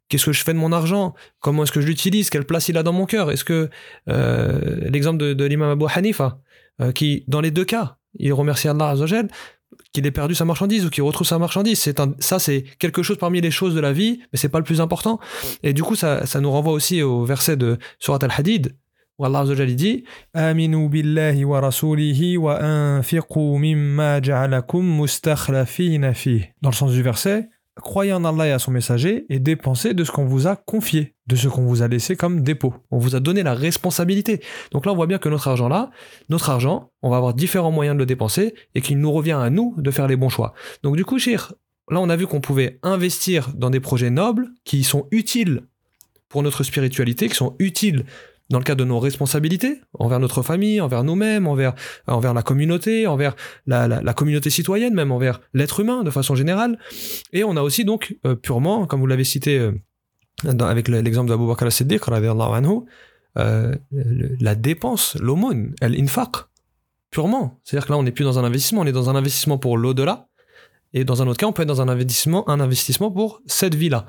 Qu'est-ce 0.08 0.26
que 0.26 0.32
je 0.32 0.42
fais 0.42 0.52
de 0.52 0.58
mon 0.58 0.72
argent 0.72 1.14
Comment 1.38 1.62
est-ce 1.62 1.70
que 1.70 1.80
je 1.80 1.86
l'utilise 1.86 2.30
Quelle 2.30 2.44
place 2.44 2.68
il 2.68 2.76
a 2.76 2.82
dans 2.82 2.92
mon 2.92 3.06
cœur 3.06 3.30
Est-ce 3.30 3.44
que 3.44 3.70
euh, 4.08 4.76
l'exemple 4.90 5.18
de, 5.18 5.44
l'imam 5.44 5.70
Abu 5.70 5.84
Hanifa, 5.94 6.40
euh, 6.80 6.90
qui 6.90 7.22
dans 7.28 7.40
les 7.40 7.52
deux 7.52 7.64
cas, 7.64 7.98
il 8.18 8.32
remercie 8.32 8.66
Allah 8.66 8.88
Azzawajal 8.88 9.28
qu'il 9.92 10.06
ait 10.06 10.10
perdu 10.10 10.34
sa 10.34 10.44
marchandise 10.44 10.84
ou 10.86 10.90
qu'il 10.90 11.02
retrouve 11.02 11.26
sa 11.26 11.38
marchandise. 11.38 11.78
C'est 11.78 12.00
ça, 12.18 12.38
c'est 12.38 12.64
quelque 12.78 13.02
chose 13.02 13.18
parmi 13.18 13.40
les 13.40 13.50
choses 13.50 13.74
de 13.74 13.80
la 13.80 13.92
vie, 13.92 14.20
mais 14.32 14.38
c'est 14.38 14.48
pas 14.48 14.58
le 14.58 14.64
plus 14.64 14.80
important. 14.80 15.18
Et 15.62 15.72
du 15.72 15.82
coup, 15.82 15.94
ça, 15.94 16.26
ça 16.26 16.40
nous 16.40 16.50
renvoie 16.50 16.72
aussi 16.72 17.02
au 17.02 17.24
verset 17.24 17.56
de 17.56 17.78
Surat 17.98 18.18
Al-Hadid, 18.22 18.76
où 19.18 19.24
Allah 19.24 19.40
Azzawajal 19.40 19.74
dit 19.74 20.04
Aminu 20.32 20.88
billahi 20.88 21.44
wa 21.44 21.60
rasulihi 21.60 22.36
wa 22.36 22.58
anfiqu 22.62 23.58
mimma 23.58 24.22
ja'alakum 24.22 24.82
mustakhlafina 24.82 26.14
fi. 26.14 26.44
Dans 26.62 26.70
le 26.70 26.74
sens 26.74 26.92
du 26.92 27.02
verset, 27.02 27.50
croyez 27.76 28.12
en 28.12 28.24
Allah 28.24 28.48
et 28.48 28.52
à 28.52 28.58
son 28.58 28.70
messager 28.70 29.26
et 29.28 29.38
dépensez 29.38 29.94
de 29.94 30.04
ce 30.04 30.10
qu'on 30.10 30.24
vous 30.24 30.46
a 30.46 30.56
confié, 30.56 31.14
de 31.30 31.36
ce 31.36 31.48
qu'on 31.48 31.62
vous 31.62 31.82
a 31.82 31.88
laissé 31.88 32.16
comme 32.16 32.42
dépôt. 32.42 32.74
On 32.90 32.98
vous 32.98 33.14
a 33.14 33.20
donné 33.20 33.42
la 33.42 33.54
responsabilité. 33.54 34.40
Donc 34.72 34.84
là, 34.84 34.92
on 34.92 34.96
voit 34.96 35.06
bien 35.06 35.18
que 35.18 35.28
notre 35.28 35.48
argent 35.48 35.68
là, 35.68 35.90
notre 36.28 36.50
argent, 36.50 36.90
on 37.02 37.10
va 37.10 37.16
avoir 37.16 37.34
différents 37.34 37.70
moyens 37.70 37.94
de 37.94 38.00
le 38.00 38.06
dépenser 38.06 38.54
et 38.74 38.80
qu'il 38.80 38.98
nous 38.98 39.12
revient 39.12 39.38
à 39.40 39.48
nous 39.48 39.74
de 39.78 39.90
faire 39.90 40.08
les 40.08 40.16
bons 40.16 40.28
choix. 40.28 40.52
Donc 40.82 40.96
du 40.96 41.04
coup, 41.04 41.18
Shir, 41.18 41.54
là, 41.90 42.00
on 42.00 42.08
a 42.08 42.16
vu 42.16 42.26
qu'on 42.26 42.40
pouvait 42.40 42.78
investir 42.82 43.50
dans 43.54 43.70
des 43.70 43.80
projets 43.80 44.10
nobles 44.10 44.48
qui 44.64 44.82
sont 44.82 45.06
utiles 45.10 45.62
pour 46.28 46.42
notre 46.42 46.62
spiritualité, 46.62 47.28
qui 47.28 47.34
sont 47.34 47.56
utiles 47.58 48.04
dans 48.50 48.58
le 48.58 48.64
cadre 48.64 48.80
de 48.80 48.88
nos 48.88 48.98
responsabilités 48.98 49.80
envers 49.94 50.18
notre 50.18 50.42
famille, 50.42 50.80
envers 50.80 51.04
nous-mêmes, 51.04 51.46
envers, 51.46 51.74
la 52.08 52.42
communauté, 52.42 53.06
envers 53.06 53.36
la, 53.66 53.86
la, 53.86 54.12
communauté 54.12 54.50
citoyenne, 54.50 54.92
même 54.92 55.12
envers 55.12 55.40
l'être 55.54 55.80
humain 55.80 56.02
de 56.02 56.10
façon 56.10 56.34
générale. 56.34 56.78
Et 57.32 57.44
on 57.44 57.56
a 57.56 57.62
aussi 57.62 57.84
donc 57.84 58.16
euh, 58.26 58.34
purement, 58.34 58.86
comme 58.86 59.00
vous 59.00 59.06
l'avez 59.06 59.24
cité 59.24 59.58
euh, 59.58 59.72
avec 60.44 60.88
l'exemple 60.88 61.28
d'Abu 61.28 61.46
Bakr 61.46 61.64
al-Siddiq, 61.64 62.02
euh, 63.38 63.76
la 64.40 64.54
dépense, 64.54 65.16
l'aumône, 65.20 65.74
l'infaq, 65.80 66.30
purement. 67.10 67.60
C'est-à-dire 67.64 67.86
que 67.86 67.92
là, 67.92 67.98
on 67.98 68.02
n'est 68.02 68.12
plus 68.12 68.24
dans 68.24 68.38
un 68.38 68.44
investissement, 68.44 68.80
on 68.80 68.86
est 68.86 68.92
dans 68.92 69.08
un 69.10 69.16
investissement 69.16 69.58
pour 69.58 69.78
l'au-delà, 69.78 70.28
et 70.92 71.04
dans 71.04 71.22
un 71.22 71.28
autre 71.28 71.38
cas, 71.38 71.46
on 71.46 71.52
peut 71.52 71.62
être 71.62 71.68
dans 71.68 71.80
un 71.80 71.88
investissement, 71.88 72.48
un 72.50 72.58
investissement 72.58 73.12
pour 73.12 73.42
cette 73.46 73.76
vie-là. 73.76 74.06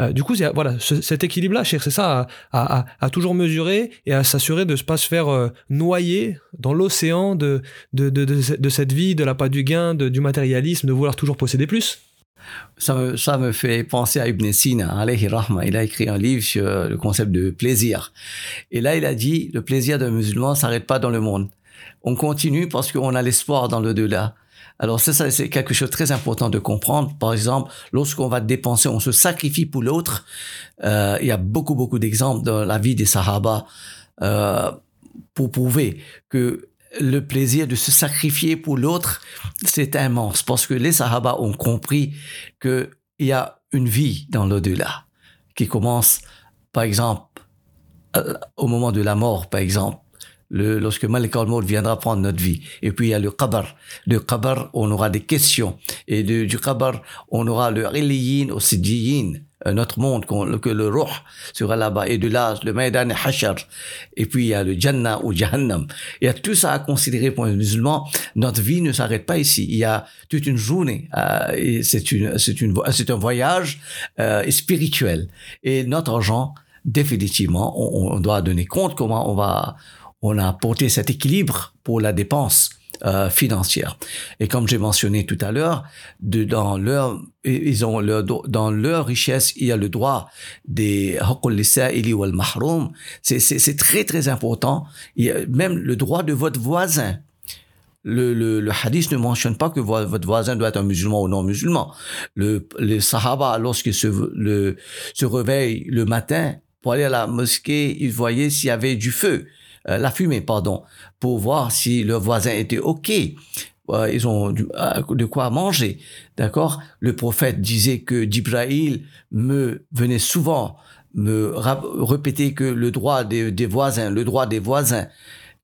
Euh, 0.00 0.12
du 0.12 0.22
coup, 0.22 0.34
voilà, 0.54 0.78
cet 0.78 1.24
équilibre-là, 1.24 1.64
c'est 1.64 1.78
ça, 1.90 2.26
à, 2.52 3.10
toujours 3.10 3.34
mesurer 3.34 3.90
et 4.06 4.14
à 4.14 4.24
s'assurer 4.24 4.64
de 4.64 4.72
ne 4.74 4.82
pas 4.82 4.96
se 4.96 5.06
faire 5.06 5.28
euh, 5.28 5.48
noyer 5.68 6.38
dans 6.58 6.72
l'océan 6.72 7.34
de 7.34 7.60
de, 7.92 8.08
de, 8.08 8.24
de, 8.24 8.68
cette 8.70 8.92
vie, 8.92 9.14
de 9.14 9.24
la 9.24 9.34
pas 9.34 9.50
du 9.50 9.62
gain, 9.62 9.94
du 9.94 10.20
matérialisme, 10.20 10.86
de 10.86 10.92
vouloir 10.92 11.16
toujours 11.16 11.36
posséder 11.36 11.66
plus. 11.66 11.98
Ça 12.78 13.38
me, 13.38 13.52
fait 13.52 13.84
penser 13.84 14.20
à 14.20 14.28
Ibn 14.28 14.52
Sina, 14.52 14.98
alayhi 14.98 15.28
rahma. 15.28 15.64
Il 15.64 15.76
a 15.76 15.82
écrit 15.82 16.08
un 16.08 16.18
livre 16.18 16.42
sur 16.42 16.64
le 16.64 16.96
concept 16.96 17.30
de 17.30 17.50
plaisir. 17.50 18.12
Et 18.70 18.80
là, 18.80 18.96
il 18.96 19.04
a 19.04 19.14
dit, 19.14 19.50
le 19.52 19.62
plaisir 19.62 19.98
d'un 19.98 20.10
musulman 20.10 20.54
s'arrête 20.54 20.86
pas 20.86 20.98
dans 20.98 21.10
le 21.10 21.20
monde. 21.20 21.48
On 22.02 22.14
continue 22.14 22.68
parce 22.68 22.90
qu'on 22.92 23.14
a 23.14 23.22
l'espoir 23.22 23.68
dans 23.68 23.80
le 23.80 23.94
delà. 23.94 24.34
Alors 24.78 24.98
ça, 24.98 25.30
c'est 25.30 25.48
quelque 25.48 25.74
chose 25.74 25.90
de 25.90 25.92
très 25.92 26.10
important 26.10 26.50
de 26.50 26.58
comprendre. 26.58 27.16
Par 27.18 27.32
exemple, 27.32 27.70
lorsqu'on 27.92 28.28
va 28.28 28.40
dépenser, 28.40 28.88
on 28.88 28.98
se 28.98 29.12
sacrifie 29.12 29.66
pour 29.66 29.82
l'autre. 29.82 30.24
Euh, 30.82 31.18
il 31.20 31.28
y 31.28 31.30
a 31.30 31.36
beaucoup, 31.36 31.76
beaucoup 31.76 32.00
d'exemples 32.00 32.44
dans 32.44 32.64
la 32.64 32.78
vie 32.78 32.96
des 32.96 33.04
Sahaba 33.04 33.66
euh, 34.22 34.72
pour 35.34 35.52
prouver 35.52 36.02
que 36.28 36.68
le 37.00 37.20
plaisir 37.20 37.66
de 37.66 37.74
se 37.74 37.90
sacrifier 37.90 38.56
pour 38.56 38.76
l'autre, 38.76 39.22
c'est 39.64 39.94
immense. 39.94 40.42
Parce 40.42 40.66
que 40.66 40.74
les 40.74 40.92
Sahaba 40.92 41.40
ont 41.40 41.52
compris 41.52 42.14
qu'il 42.60 42.90
y 43.18 43.32
a 43.32 43.60
une 43.72 43.88
vie 43.88 44.26
dans 44.30 44.46
l'au-delà 44.46 45.06
qui 45.54 45.66
commence, 45.66 46.20
par 46.72 46.82
exemple, 46.82 47.42
euh, 48.16 48.34
au 48.56 48.66
moment 48.66 48.92
de 48.92 49.00
la 49.00 49.14
mort, 49.14 49.48
par 49.48 49.60
exemple 49.60 50.02
le, 50.52 50.78
lorsque 50.78 51.04
Malik 51.06 51.34
al 51.34 51.48
viendra 51.64 51.98
prendre 51.98 52.22
notre 52.22 52.40
vie. 52.40 52.60
Et 52.82 52.92
puis 52.92 53.08
il 53.08 53.10
y 53.10 53.14
a 53.14 53.18
le 53.18 53.30
Qabr. 53.30 53.74
Le 54.06 54.20
Qabr, 54.20 54.70
on 54.74 54.90
aura 54.90 55.10
des 55.10 55.20
questions. 55.20 55.78
Et 56.06 56.22
du 56.22 56.58
Qabr, 56.58 57.02
on 57.30 57.46
aura 57.46 57.70
le 57.70 57.88
Iliyin 57.96 58.50
au 58.50 58.60
Sidiyin, 58.60 59.40
notre 59.66 60.00
monde, 60.00 60.26
que 60.26 60.68
le 60.68 60.88
Ruh 60.88 61.10
sera 61.52 61.76
là-bas. 61.76 62.08
Et 62.08 62.18
de 62.18 62.28
là, 62.28 62.54
le 62.62 62.72
Maïdan 62.72 63.08
et 63.10 63.14
Hashar. 63.14 63.56
Et 64.16 64.26
puis 64.26 64.44
il 64.44 64.48
y 64.48 64.54
a 64.54 64.64
le 64.64 64.78
Jannah 64.78 65.20
ou 65.24 65.32
Jahannam. 65.32 65.86
Il 66.20 66.26
y 66.26 66.28
a 66.28 66.34
tout 66.34 66.54
ça 66.54 66.72
à 66.72 66.78
considérer 66.78 67.30
pour 67.30 67.44
un 67.44 67.52
musulman. 67.52 68.08
Notre 68.36 68.60
vie 68.60 68.80
ne 68.80 68.92
s'arrête 68.92 69.26
pas 69.26 69.38
ici. 69.38 69.66
Il 69.68 69.76
y 69.76 69.84
a 69.84 70.06
toute 70.28 70.46
une 70.46 70.56
journée. 70.56 71.08
Euh, 71.16 71.80
c'est 71.82 72.12
une, 72.12 72.38
c'est 72.38 72.60
une, 72.60 72.74
c'est 72.90 73.10
un 73.10 73.16
voyage 73.16 73.80
euh, 74.18 74.48
spirituel. 74.50 75.28
Et 75.62 75.84
notre 75.84 76.12
argent, 76.12 76.54
définitivement, 76.84 77.74
on, 77.78 78.14
on 78.16 78.20
doit 78.20 78.42
donner 78.42 78.66
compte 78.66 78.96
comment 78.96 79.30
on 79.30 79.34
va 79.34 79.76
on 80.22 80.38
a 80.38 80.46
apporté 80.46 80.88
cet 80.88 81.10
équilibre 81.10 81.74
pour 81.82 82.00
la 82.00 82.12
dépense 82.12 82.70
euh, 83.04 83.30
financière. 83.30 83.98
Et 84.40 84.48
comme 84.48 84.68
j'ai 84.68 84.78
mentionné 84.78 85.26
tout 85.26 85.38
à 85.40 85.52
l'heure, 85.52 85.84
dans 86.20 86.78
leur 86.78 87.20
ils 87.44 87.84
ont 87.84 87.98
leur, 87.98 88.22
dans 88.22 88.70
leur 88.70 89.06
richesse, 89.06 89.52
il 89.56 89.66
y 89.66 89.72
a 89.72 89.76
le 89.76 89.88
droit 89.88 90.28
des 90.66 91.18
c'est 93.22 93.76
très 93.76 94.04
très 94.04 94.28
important. 94.28 94.86
Il 95.16 95.24
y 95.24 95.30
a 95.30 95.46
même 95.48 95.76
le 95.76 95.96
droit 95.96 96.22
de 96.22 96.32
votre 96.32 96.60
voisin. 96.60 97.18
Le, 98.04 98.34
le, 98.34 98.60
le, 98.60 98.72
hadith 98.72 99.12
ne 99.12 99.16
mentionne 99.16 99.56
pas 99.56 99.70
que 99.70 99.78
votre 99.78 100.26
voisin 100.26 100.56
doit 100.56 100.68
être 100.68 100.76
un 100.76 100.82
musulman 100.82 101.22
ou 101.22 101.28
non 101.28 101.44
musulman. 101.44 101.94
Le, 102.34 102.66
les 102.80 103.00
sahaba, 103.00 103.58
lorsqu'ils 103.58 103.94
se, 103.94 104.08
le, 104.08 104.76
se 105.14 105.24
réveillent 105.24 105.86
le 105.88 106.04
matin 106.04 106.56
pour 106.80 106.92
aller 106.92 107.04
à 107.04 107.08
la 107.08 107.28
mosquée, 107.28 107.96
ils 108.00 108.12
voyaient 108.12 108.50
s'il 108.50 108.68
y 108.68 108.70
avait 108.70 108.96
du 108.96 109.12
feu. 109.12 109.46
Euh, 109.88 109.98
la 109.98 110.10
fumée, 110.10 110.40
pardon, 110.40 110.82
pour 111.20 111.38
voir 111.38 111.72
si 111.72 112.04
le 112.04 112.14
voisin 112.14 112.52
était 112.52 112.78
OK. 112.78 113.12
Euh, 113.90 114.10
ils 114.12 114.28
ont 114.28 114.54
euh, 114.54 115.02
de 115.10 115.24
quoi 115.24 115.50
manger, 115.50 115.98
d'accord? 116.36 116.80
Le 117.00 117.16
prophète 117.16 117.60
disait 117.60 118.00
que 118.00 118.30
Jibraïl 118.30 119.04
me 119.30 119.84
venait 119.92 120.20
souvent 120.20 120.76
me 121.14 121.52
répéter 122.02 122.54
que 122.54 122.64
le 122.64 122.90
droit 122.90 123.24
des, 123.24 123.52
des, 123.52 123.66
voisins, 123.66 124.08
le 124.08 124.24
droit 124.24 124.46
des 124.46 124.60
voisins, 124.60 125.08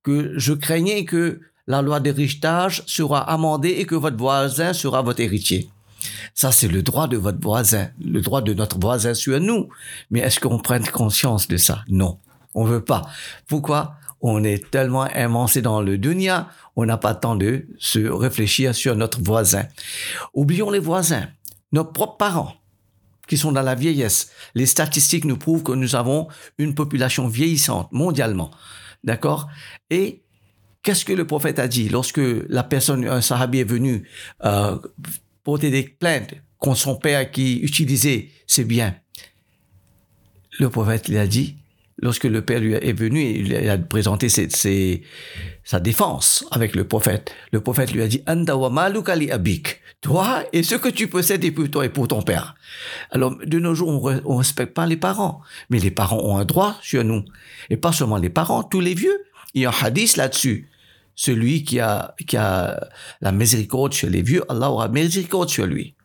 que 0.02 0.38
je 0.38 0.52
craignais 0.52 1.04
que 1.06 1.40
la 1.66 1.80
loi 1.80 2.00
d'héritage 2.00 2.82
sera 2.86 3.20
amendée 3.20 3.70
et 3.70 3.86
que 3.86 3.94
votre 3.94 4.16
voisin 4.16 4.72
sera 4.72 5.00
votre 5.00 5.20
héritier. 5.20 5.70
Ça, 6.34 6.52
c'est 6.52 6.68
le 6.68 6.82
droit 6.82 7.08
de 7.08 7.16
votre 7.16 7.40
voisin, 7.40 7.88
le 8.00 8.20
droit 8.20 8.42
de 8.42 8.54
notre 8.54 8.78
voisin 8.78 9.14
sur 9.14 9.40
nous. 9.40 9.68
Mais 10.10 10.20
est-ce 10.20 10.40
qu'on 10.40 10.58
prenne 10.58 10.86
conscience 10.86 11.48
de 11.48 11.56
ça? 11.56 11.82
Non, 11.88 12.18
on 12.54 12.64
veut 12.64 12.84
pas. 12.84 13.02
Pourquoi? 13.46 13.97
On 14.20 14.42
est 14.44 14.70
tellement 14.70 15.06
immense 15.14 15.58
dans 15.58 15.80
le 15.80 15.98
dunya, 15.98 16.48
on 16.76 16.86
n'a 16.86 16.96
pas 16.96 17.12
le 17.12 17.20
temps 17.20 17.36
de 17.36 17.66
se 17.78 17.98
réfléchir 18.00 18.74
sur 18.74 18.96
notre 18.96 19.22
voisin. 19.22 19.64
Oublions 20.34 20.70
les 20.70 20.78
voisins, 20.78 21.28
nos 21.72 21.84
propres 21.84 22.16
parents 22.16 22.54
qui 23.28 23.36
sont 23.36 23.52
dans 23.52 23.62
la 23.62 23.74
vieillesse. 23.74 24.30
Les 24.54 24.66
statistiques 24.66 25.24
nous 25.24 25.36
prouvent 25.36 25.62
que 25.62 25.72
nous 25.72 25.94
avons 25.94 26.28
une 26.56 26.74
population 26.74 27.28
vieillissante 27.28 27.92
mondialement. 27.92 28.50
D'accord? 29.04 29.48
Et 29.90 30.22
qu'est-ce 30.82 31.04
que 31.04 31.12
le 31.12 31.26
prophète 31.26 31.58
a 31.58 31.68
dit 31.68 31.88
lorsque 31.88 32.20
la 32.48 32.62
personne, 32.62 33.06
un 33.06 33.20
sahabi 33.20 33.60
est 33.60 33.64
venu 33.64 34.08
euh, 34.44 34.78
porter 35.44 35.70
des 35.70 35.82
plaintes 35.82 36.34
contre 36.58 36.78
son 36.78 36.96
père 36.96 37.30
qui 37.30 37.58
utilisait 37.58 38.30
ses 38.46 38.64
biens? 38.64 38.96
Le 40.58 40.70
prophète 40.70 41.08
lui 41.08 41.18
a 41.18 41.26
dit, 41.26 41.56
lorsque 41.98 42.24
le 42.24 42.42
père 42.42 42.60
lui 42.60 42.74
est 42.74 42.92
venu, 42.92 43.22
il 43.22 43.68
a 43.68 43.78
présenté 43.78 44.28
ses, 44.28 45.02
sa 45.64 45.80
défense 45.80 46.44
avec 46.50 46.74
le 46.74 46.84
prophète. 46.84 47.34
Le 47.52 47.60
prophète 47.60 47.92
lui 47.92 48.02
a 48.02 48.08
dit, 48.08 48.22
abik. 48.26 49.80
Toi 50.00 50.44
et 50.52 50.62
ce 50.62 50.76
que 50.76 50.88
tu 50.88 51.08
possèdes 51.08 51.44
est 51.44 51.50
pour 51.50 51.68
toi 51.68 51.84
et 51.84 51.88
pour 51.88 52.06
ton 52.06 52.22
père. 52.22 52.54
Alors, 53.10 53.36
de 53.36 53.58
nos 53.58 53.74
jours, 53.74 53.88
on, 53.88 54.10
ne 54.10 54.38
respecte 54.38 54.72
pas 54.72 54.86
les 54.86 54.96
parents. 54.96 55.40
Mais 55.70 55.80
les 55.80 55.90
parents 55.90 56.20
ont 56.22 56.36
un 56.36 56.44
droit 56.44 56.78
sur 56.82 57.02
nous. 57.02 57.24
Et 57.68 57.76
pas 57.76 57.92
seulement 57.92 58.16
les 58.16 58.30
parents, 58.30 58.62
tous 58.62 58.80
les 58.80 58.94
vieux. 58.94 59.24
Il 59.54 59.62
y 59.62 59.66
a 59.66 59.70
un 59.70 59.74
hadith 59.82 60.16
là-dessus. 60.16 60.68
Celui 61.16 61.64
qui 61.64 61.80
a, 61.80 62.14
qui 62.28 62.36
a 62.36 62.88
la 63.20 63.32
miséricorde 63.32 63.92
sur 63.92 64.08
les 64.08 64.22
vieux, 64.22 64.44
Allah 64.48 64.70
aura 64.70 64.86
miséricorde 64.86 65.48
sur 65.48 65.66
lui. 65.66 65.96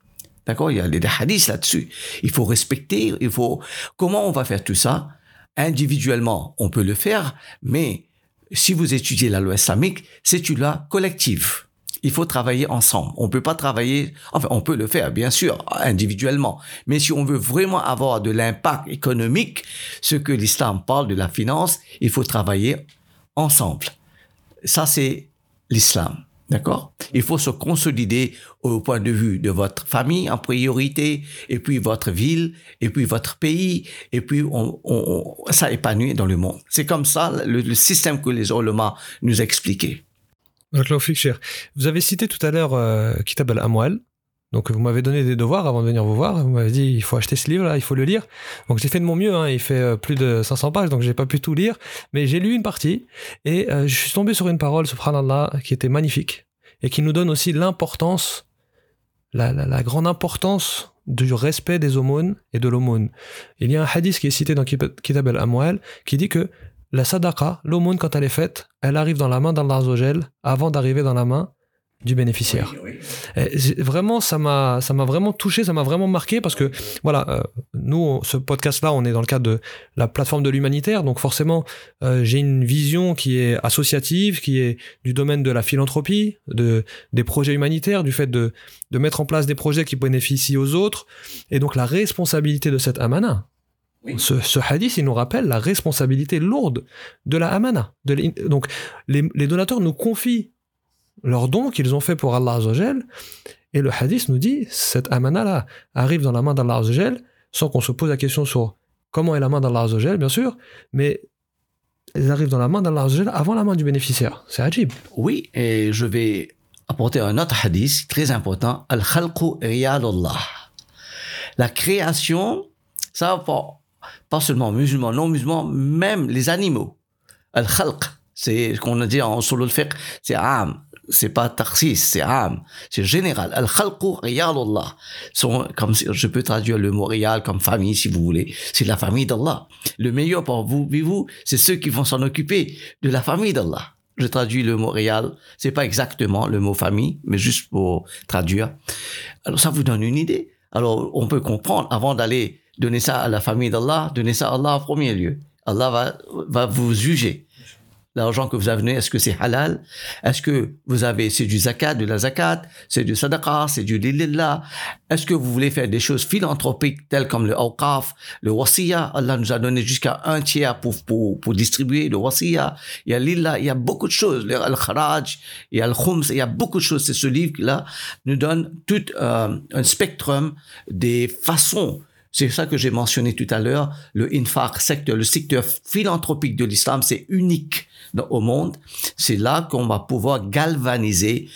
D'accord? 0.48 0.72
Il 0.72 0.78
y 0.78 0.82
a 0.82 0.88
des 0.88 1.00
hadiths 1.20 1.48
là-dessus. 1.48 1.90
Il 2.24 2.32
faut 2.32 2.46
respecter, 2.46 3.14
il 3.22 3.30
faut, 3.30 3.62
comment 3.96 4.28
on 4.28 4.32
va 4.32 4.44
faire 4.44 4.64
tout 4.64 4.74
ça? 4.74 5.10
Individuellement, 5.58 6.56
on 6.58 6.70
peut 6.70 6.84
le 6.84 6.96
faire, 6.96 7.36
mais 7.62 8.06
si 8.52 8.74
vous 8.74 8.94
étudiez 8.94 9.30
la 9.30 9.40
loi 9.40 9.56
islamique, 9.56 10.06
c'est 10.24 10.50
une 10.50 10.60
loi 10.60 10.88
collective. 10.90 11.66
Il 12.02 12.12
faut 12.12 12.26
travailler 12.26 12.70
ensemble. 12.70 13.14
On 13.16 13.30
peut 13.30 13.42
pas 13.42 13.56
travailler, 13.56 14.14
enfin, 14.34 14.48
on 14.52 14.62
peut 14.62 14.76
le 14.76 14.88
faire, 14.88 15.12
bien 15.12 15.30
sûr, 15.30 15.64
individuellement. 15.72 16.60
Mais 16.86 17.00
si 17.00 17.14
on 17.14 17.24
veut 17.24 17.38
vraiment 17.38 17.82
avoir 17.82 18.20
de 18.20 18.30
l'impact 18.30 18.88
économique, 18.90 19.64
ce 20.02 20.16
que 20.16 20.34
l'islam 20.34 20.84
parle 20.86 21.08
de 21.08 21.16
la 21.16 21.30
finance, 21.30 21.80
il 22.02 22.10
faut 22.10 22.24
travailler 22.24 22.86
ensemble. 23.36 23.88
Ça, 24.66 24.86
c'est 24.86 25.30
l'islam. 25.70 26.26
D'accord? 26.50 26.94
Il 27.14 27.22
faut 27.22 27.38
se 27.38 27.50
consolider 27.50 28.34
au 28.62 28.82
point 28.82 29.00
de 29.00 29.12
vue 29.12 29.40
de 29.40 29.50
votre 29.50 29.88
famille 29.88 30.30
en 30.30 30.38
priorité, 30.38 31.24
et 31.50 31.60
puis 31.60 31.78
votre 31.78 32.12
ville, 32.12 32.54
et 32.82 32.90
puis 32.90 33.06
votre 33.06 33.38
pays, 33.38 33.88
et 34.12 34.22
puis 34.22 34.44
ça 35.50 35.72
épanouit 35.72 36.14
dans 36.14 36.26
le 36.26 36.38
monde. 36.38 36.60
C'est 36.70 36.86
comme 36.86 37.06
ça 37.06 37.32
le, 37.46 37.74
système 37.76 38.22
que 38.22 38.30
les 38.30 38.52
ulama 38.52 38.96
nous 39.22 39.42
expliquaient. 39.42 40.04
Vous 41.76 41.88
avez 41.88 42.02
cité 42.02 42.28
tout 42.28 42.44
à 42.46 42.52
l'heure 42.52 42.74
euh, 42.74 43.14
Kitab 43.26 43.52
al-Amwal, 43.52 44.00
donc 44.54 44.70
vous 44.70 44.80
m'avez 44.80 45.02
donné 45.02 45.24
des 45.24 45.36
devoirs 45.36 45.66
avant 45.66 45.82
de 45.82 45.88
venir 45.88 46.06
vous 46.06 46.14
voir. 46.14 46.44
Vous 46.44 46.50
m'avez 46.50 46.70
dit 46.70 46.86
il 46.86 47.02
faut 47.02 47.18
acheter 47.18 47.36
ce 47.36 47.50
livre 47.50 47.66
là, 47.66 47.76
il 47.76 47.82
faut 47.82 47.96
le 47.96 48.04
lire. 48.04 48.28
Donc 48.70 48.78
j'ai 48.78 48.88
fait 48.88 49.00
de 49.00 49.04
mon 49.04 49.16
mieux. 49.16 49.34
Hein. 49.34 49.50
Il 49.50 49.60
fait 49.60 49.80
euh, 49.80 49.98
plus 49.98 50.14
de 50.14 50.44
500 50.44 50.72
pages, 50.72 50.90
donc 50.90 51.02
j'ai 51.02 51.16
pas 51.16 51.26
pu 51.26 51.42
tout 51.42 51.56
lire, 51.56 51.80
mais 52.14 52.28
j'ai 52.28 52.40
lu 52.40 52.54
une 52.54 52.62
partie 52.62 53.08
et 53.46 53.70
euh, 53.72 53.88
je 53.88 53.96
suis 53.96 54.12
tombé 54.12 54.36
sur 54.36 54.48
une 54.48 54.60
parole, 54.60 54.86
subhanallah, 54.86 55.54
qui 55.64 55.74
était 55.74 55.90
magnifique 55.90 56.46
et 56.84 56.92
qui 56.92 57.02
nous 57.02 57.14
donne 57.14 57.32
aussi 57.32 57.52
l'importance, 57.52 58.48
la, 59.34 59.52
la, 59.52 59.84
grande 59.84 60.06
importance 60.06 60.94
du 61.08 61.34
respect 61.34 61.80
des 61.80 61.98
aumônes 61.98 62.36
et 62.54 62.60
de 62.60 62.70
l'aumône. 62.70 63.10
Il 63.60 63.72
y 63.72 63.76
a 63.76 63.82
un 63.82 63.88
hadith 63.92 64.20
qui 64.20 64.28
est 64.28 64.32
cité 64.32 64.54
dans 64.54 64.66
Kitab 64.66 65.28
al-Amwal 65.28 65.82
qui 66.06 66.18
dit 66.18 66.30
que 66.30 66.52
la 66.92 67.06
sadaqa, 67.06 67.60
l'aumône 67.64 67.98
quand 67.98 68.16
elle 68.16 68.24
est 68.24 68.30
faite, 68.30 68.68
elle 68.82 68.98
arrive 68.98 69.18
dans 69.18 69.30
la 69.30 69.40
main 69.40 69.52
d'Allah 69.52 69.82
avant 70.44 70.70
d'arriver 70.70 71.02
dans 71.02 71.16
la 71.16 71.26
main 71.26 71.52
du 72.06 72.16
bénéficiaire. 72.16 72.76
Vraiment, 73.78 74.22
ça 74.22 74.38
m'a, 74.38 74.80
ça 74.82 74.94
m'a 74.94 75.06
vraiment 75.06 75.34
touché, 75.34 75.64
ça 75.64 75.74
m'a 75.74 75.84
vraiment 75.84 76.08
marqué 76.08 76.42
parce 76.42 76.56
que 76.56 76.72
voilà, 77.04 77.26
euh, 77.30 77.42
nous, 77.74 78.20
ce 78.24 78.38
podcast-là, 78.38 78.94
on 78.94 79.06
est 79.06 79.12
dans 79.12 79.22
le 79.22 79.26
cadre 79.26 79.50
de 79.50 79.60
la 79.96 80.08
plateforme 80.08 80.44
de 80.44 80.50
l'humanitaire, 80.50 81.04
donc 81.04 81.20
forcément, 81.20 81.64
euh, 82.04 82.24
j'ai 82.24 82.40
une 82.40 82.64
vision 82.66 83.16
qui 83.16 83.38
est 83.38 83.58
associative, 83.64 84.42
qui 84.42 84.60
est 84.60 84.78
du 85.04 85.14
domaine 85.14 85.44
de 85.44 85.52
la 85.52 85.62
philanthropie, 85.62 86.38
de 86.48 86.84
des 87.14 87.24
projets 87.24 87.54
humanitaires, 87.54 88.04
du 88.04 88.12
fait 88.12 88.30
de 88.30 88.54
de 88.92 88.98
mettre 88.98 89.22
en 89.22 89.26
place 89.26 89.46
des 89.46 89.56
projets 89.56 89.86
qui 89.86 89.96
bénéficient 89.96 90.58
aux 90.58 90.76
autres, 90.76 91.08
et 91.52 91.60
donc 91.60 91.76
la 91.76 91.86
responsabilité 91.86 92.72
de 92.72 92.78
cette 92.78 93.00
amana. 93.00 93.48
Ce, 94.18 94.40
ce, 94.42 94.60
hadith, 94.60 94.98
il 94.98 95.06
nous 95.06 95.14
rappelle 95.14 95.46
la 95.46 95.60
responsabilité 95.60 96.40
lourde 96.40 96.84
de 97.26 97.38
la 97.38 97.48
amana. 97.48 97.94
De 98.04 98.16
donc, 98.48 98.68
les, 99.08 99.24
les 99.34 99.48
donateurs 99.48 99.80
nous 99.80 99.94
confient 99.94 100.52
leurs 101.22 101.48
dons 101.48 101.70
qu'ils 101.70 101.94
ont 101.94 102.00
fait 102.00 102.16
pour 102.16 102.36
Allah 102.36 102.54
Azzawajal. 102.54 103.04
Et 103.74 103.82
le 103.82 103.92
hadith 103.92 104.30
nous 104.30 104.38
dit, 104.38 104.68
cette 104.70 105.12
amana-là 105.12 105.66
arrive 105.96 106.22
dans 106.22 106.32
la 106.32 106.42
main 106.42 106.54
d'Allah 106.54 106.78
Azzawajal, 106.78 107.22
sans 107.52 107.70
qu'on 107.70 107.82
se 107.82 107.92
pose 107.92 108.10
la 108.10 108.18
question 108.18 108.46
sur 108.46 108.76
comment 109.12 109.36
est 109.36 109.40
la 109.40 109.50
main 109.50 109.62
d'Allah 109.62 109.82
Azzawajal, 109.82 110.18
bien 110.18 110.30
sûr, 110.30 110.58
mais 110.92 111.22
elles 112.16 112.32
arrivent 112.32 112.50
dans 112.50 112.60
la 112.60 112.68
main 112.68 112.82
d'Allah 112.82 113.04
Azzawajal 113.04 113.34
avant 113.34 113.54
la 113.54 113.64
main 113.64 113.76
du 113.76 113.84
bénéficiaire. 113.84 114.44
C'est 114.48 114.62
ajib. 114.62 114.92
Oui, 115.16 115.50
et 115.54 115.92
je 115.94 116.06
vais 116.06 116.50
apporter 116.88 117.20
un 117.20 117.38
autre 117.38 117.56
hadith 117.66 118.08
très 118.08 118.32
important. 118.32 118.86
Al-khalqu 118.90 119.58
riyadullah. 119.62 120.40
La 121.58 121.70
création, 121.70 122.66
ça 123.14 123.36
va 123.36 123.44
pas, 123.44 123.80
pas 124.30 124.40
seulement 124.40 124.72
musulmans, 124.72 125.12
non 125.12 125.28
musulmans, 125.28 125.64
même 125.64 126.30
les 126.30 126.50
animaux. 126.50 126.98
Al-khalq, 127.54 128.04
c'est 128.34 128.76
ce 128.76 128.80
qu'on 128.80 129.00
a 129.02 129.08
dit 129.08 129.22
en 129.22 129.42
solo 129.42 129.66
le 129.66 129.72
c'est 130.22 130.36
am, 130.36 130.84
c'est 131.16 131.30
pas 131.30 131.50
tarsis, 131.50 131.96
c'est 131.96 132.22
am, 132.22 132.64
c'est 132.90 133.04
général. 133.04 133.52
Al 133.54 133.68
khalqu 133.68 134.20
riyalullah. 134.22 134.96
Comme 135.76 135.94
je 135.94 136.28
peux 136.28 136.44
traduire 136.44 136.78
le 136.78 136.92
mot 136.92 137.06
riyal 137.06 137.44
comme 137.44 137.60
famille 137.60 137.96
si 137.96 138.08
vous 138.08 138.24
voulez. 138.24 138.54
C'est 138.74 138.86
la 138.86 138.98
famille 138.98 139.26
d'Allah. 139.26 139.68
Le 139.98 140.12
meilleur 140.12 140.44
pour 140.44 140.66
vous, 140.66 140.88
vous, 141.04 141.28
c'est 141.46 141.58
ceux 141.58 141.76
qui 141.76 141.90
vont 141.90 142.04
s'en 142.04 142.22
occuper 142.22 142.78
de 143.02 143.10
la 143.10 143.22
famille 143.22 143.54
d'Allah. 143.54 143.94
Je 144.18 144.28
traduis 144.28 144.64
le 144.64 144.78
mot 144.78 144.90
riyal. 144.90 145.34
C'est 145.58 145.72
pas 145.72 145.86
exactement 145.86 146.48
le 146.48 146.60
mot 146.60 146.74
famille, 146.74 147.20
mais 147.24 147.38
juste 147.38 147.70
pour 147.70 148.06
traduire. 148.28 148.74
Alors 149.46 149.60
ça 149.60 149.70
vous 149.70 149.84
donne 149.84 150.04
une 150.04 150.18
idée. 150.18 150.52
Alors 150.72 151.12
on 151.14 151.28
peut 151.28 151.42
comprendre 151.42 151.88
avant 151.92 152.16
d'aller 152.16 152.62
donner 152.78 153.00
ça 153.00 153.22
à 153.22 153.28
la 153.28 153.42
famille 153.42 153.70
d'Allah, 153.70 154.12
donner 154.14 154.34
ça 154.34 154.50
à 154.50 154.56
Allah 154.56 154.76
en 154.76 154.80
premier 154.80 155.14
lieu. 155.14 155.40
Allah 155.66 155.90
va, 155.90 156.18
va 156.50 156.66
vous 156.66 156.94
juger 156.94 157.43
l'argent 158.16 158.48
que 158.48 158.56
vous 158.56 158.70
avez, 158.70 158.92
est-ce 158.92 159.10
que 159.10 159.20
c'est 159.20 159.38
halal? 159.40 159.82
Est-ce 160.24 160.42
que 160.42 160.76
vous 160.86 161.04
avez, 161.04 161.30
c'est 161.30 161.46
du 161.46 161.58
zakat, 161.58 161.96
de 161.96 162.06
la 162.06 162.20
zakat, 162.20 162.64
c'est 162.90 163.04
du 163.04 163.16
sadaqa, 163.16 163.66
c'est 163.68 163.84
du 163.84 163.98
lilillah 163.98 164.64
Est-ce 165.10 165.26
que 165.26 165.34
vous 165.34 165.52
voulez 165.52 165.72
faire 165.72 165.88
des 165.88 166.00
choses 166.00 166.24
philanthropiques 166.26 167.10
telles 167.10 167.28
comme 167.28 167.48
le 167.48 167.58
awqaf, 167.58 168.14
le 168.42 168.52
wasiya? 168.52 169.12
Allah 169.16 169.38
nous 169.38 169.52
a 169.52 169.60
donné 169.60 169.82
jusqu'à 169.82 170.22
un 170.26 170.42
tiers 170.42 170.80
pour, 170.80 170.96
pour, 171.04 171.40
pour 171.40 171.54
distribuer 171.54 172.10
le 172.10 172.18
wasiya. 172.18 172.76
Il 173.06 173.12
y 173.12 173.16
a 173.16 173.20
lillah, 173.20 173.60
il 173.60 173.66
y 173.66 173.70
a 173.70 173.76
beaucoup 173.76 174.08
de 174.08 174.12
choses, 174.12 174.46
le 174.46 174.62
al-kharaj, 174.62 175.40
il 175.72 175.80
y 175.80 175.82
a 175.82 175.88
le 175.88 175.94
khums, 175.94 176.24
il 176.30 176.38
y 176.38 176.42
a 176.42 176.46
beaucoup 176.46 176.80
de 176.80 176.84
choses. 176.84 177.06
C'est 177.06 177.14
ce 177.14 177.28
livre-là 177.28 177.86
nous 178.26 178.36
donne 178.36 178.72
tout 178.86 179.06
euh, 179.20 179.58
un 179.74 179.84
spectrum 179.84 180.56
des 180.90 181.28
façons. 181.28 182.02
C'est 182.32 182.50
ça 182.50 182.66
que 182.66 182.78
j'ai 182.78 182.90
mentionné 182.90 183.36
tout 183.36 183.48
à 183.52 183.60
l'heure, 183.60 183.96
le 184.14 184.28
infaq 184.34 184.82
secteur, 184.82 185.16
le 185.16 185.24
secteur 185.24 185.64
philanthropique 185.64 186.56
de 186.56 186.66
l'islam, 186.66 187.04
c'est 187.04 187.28
unique 187.30 187.88
au 188.30 188.40
monde. 188.40 188.78
C'est 189.18 189.38
là 189.38 189.68
qu'on 189.70 189.88
va 189.88 190.00
pouvoir 190.00 190.50
galvaniser 190.50 191.50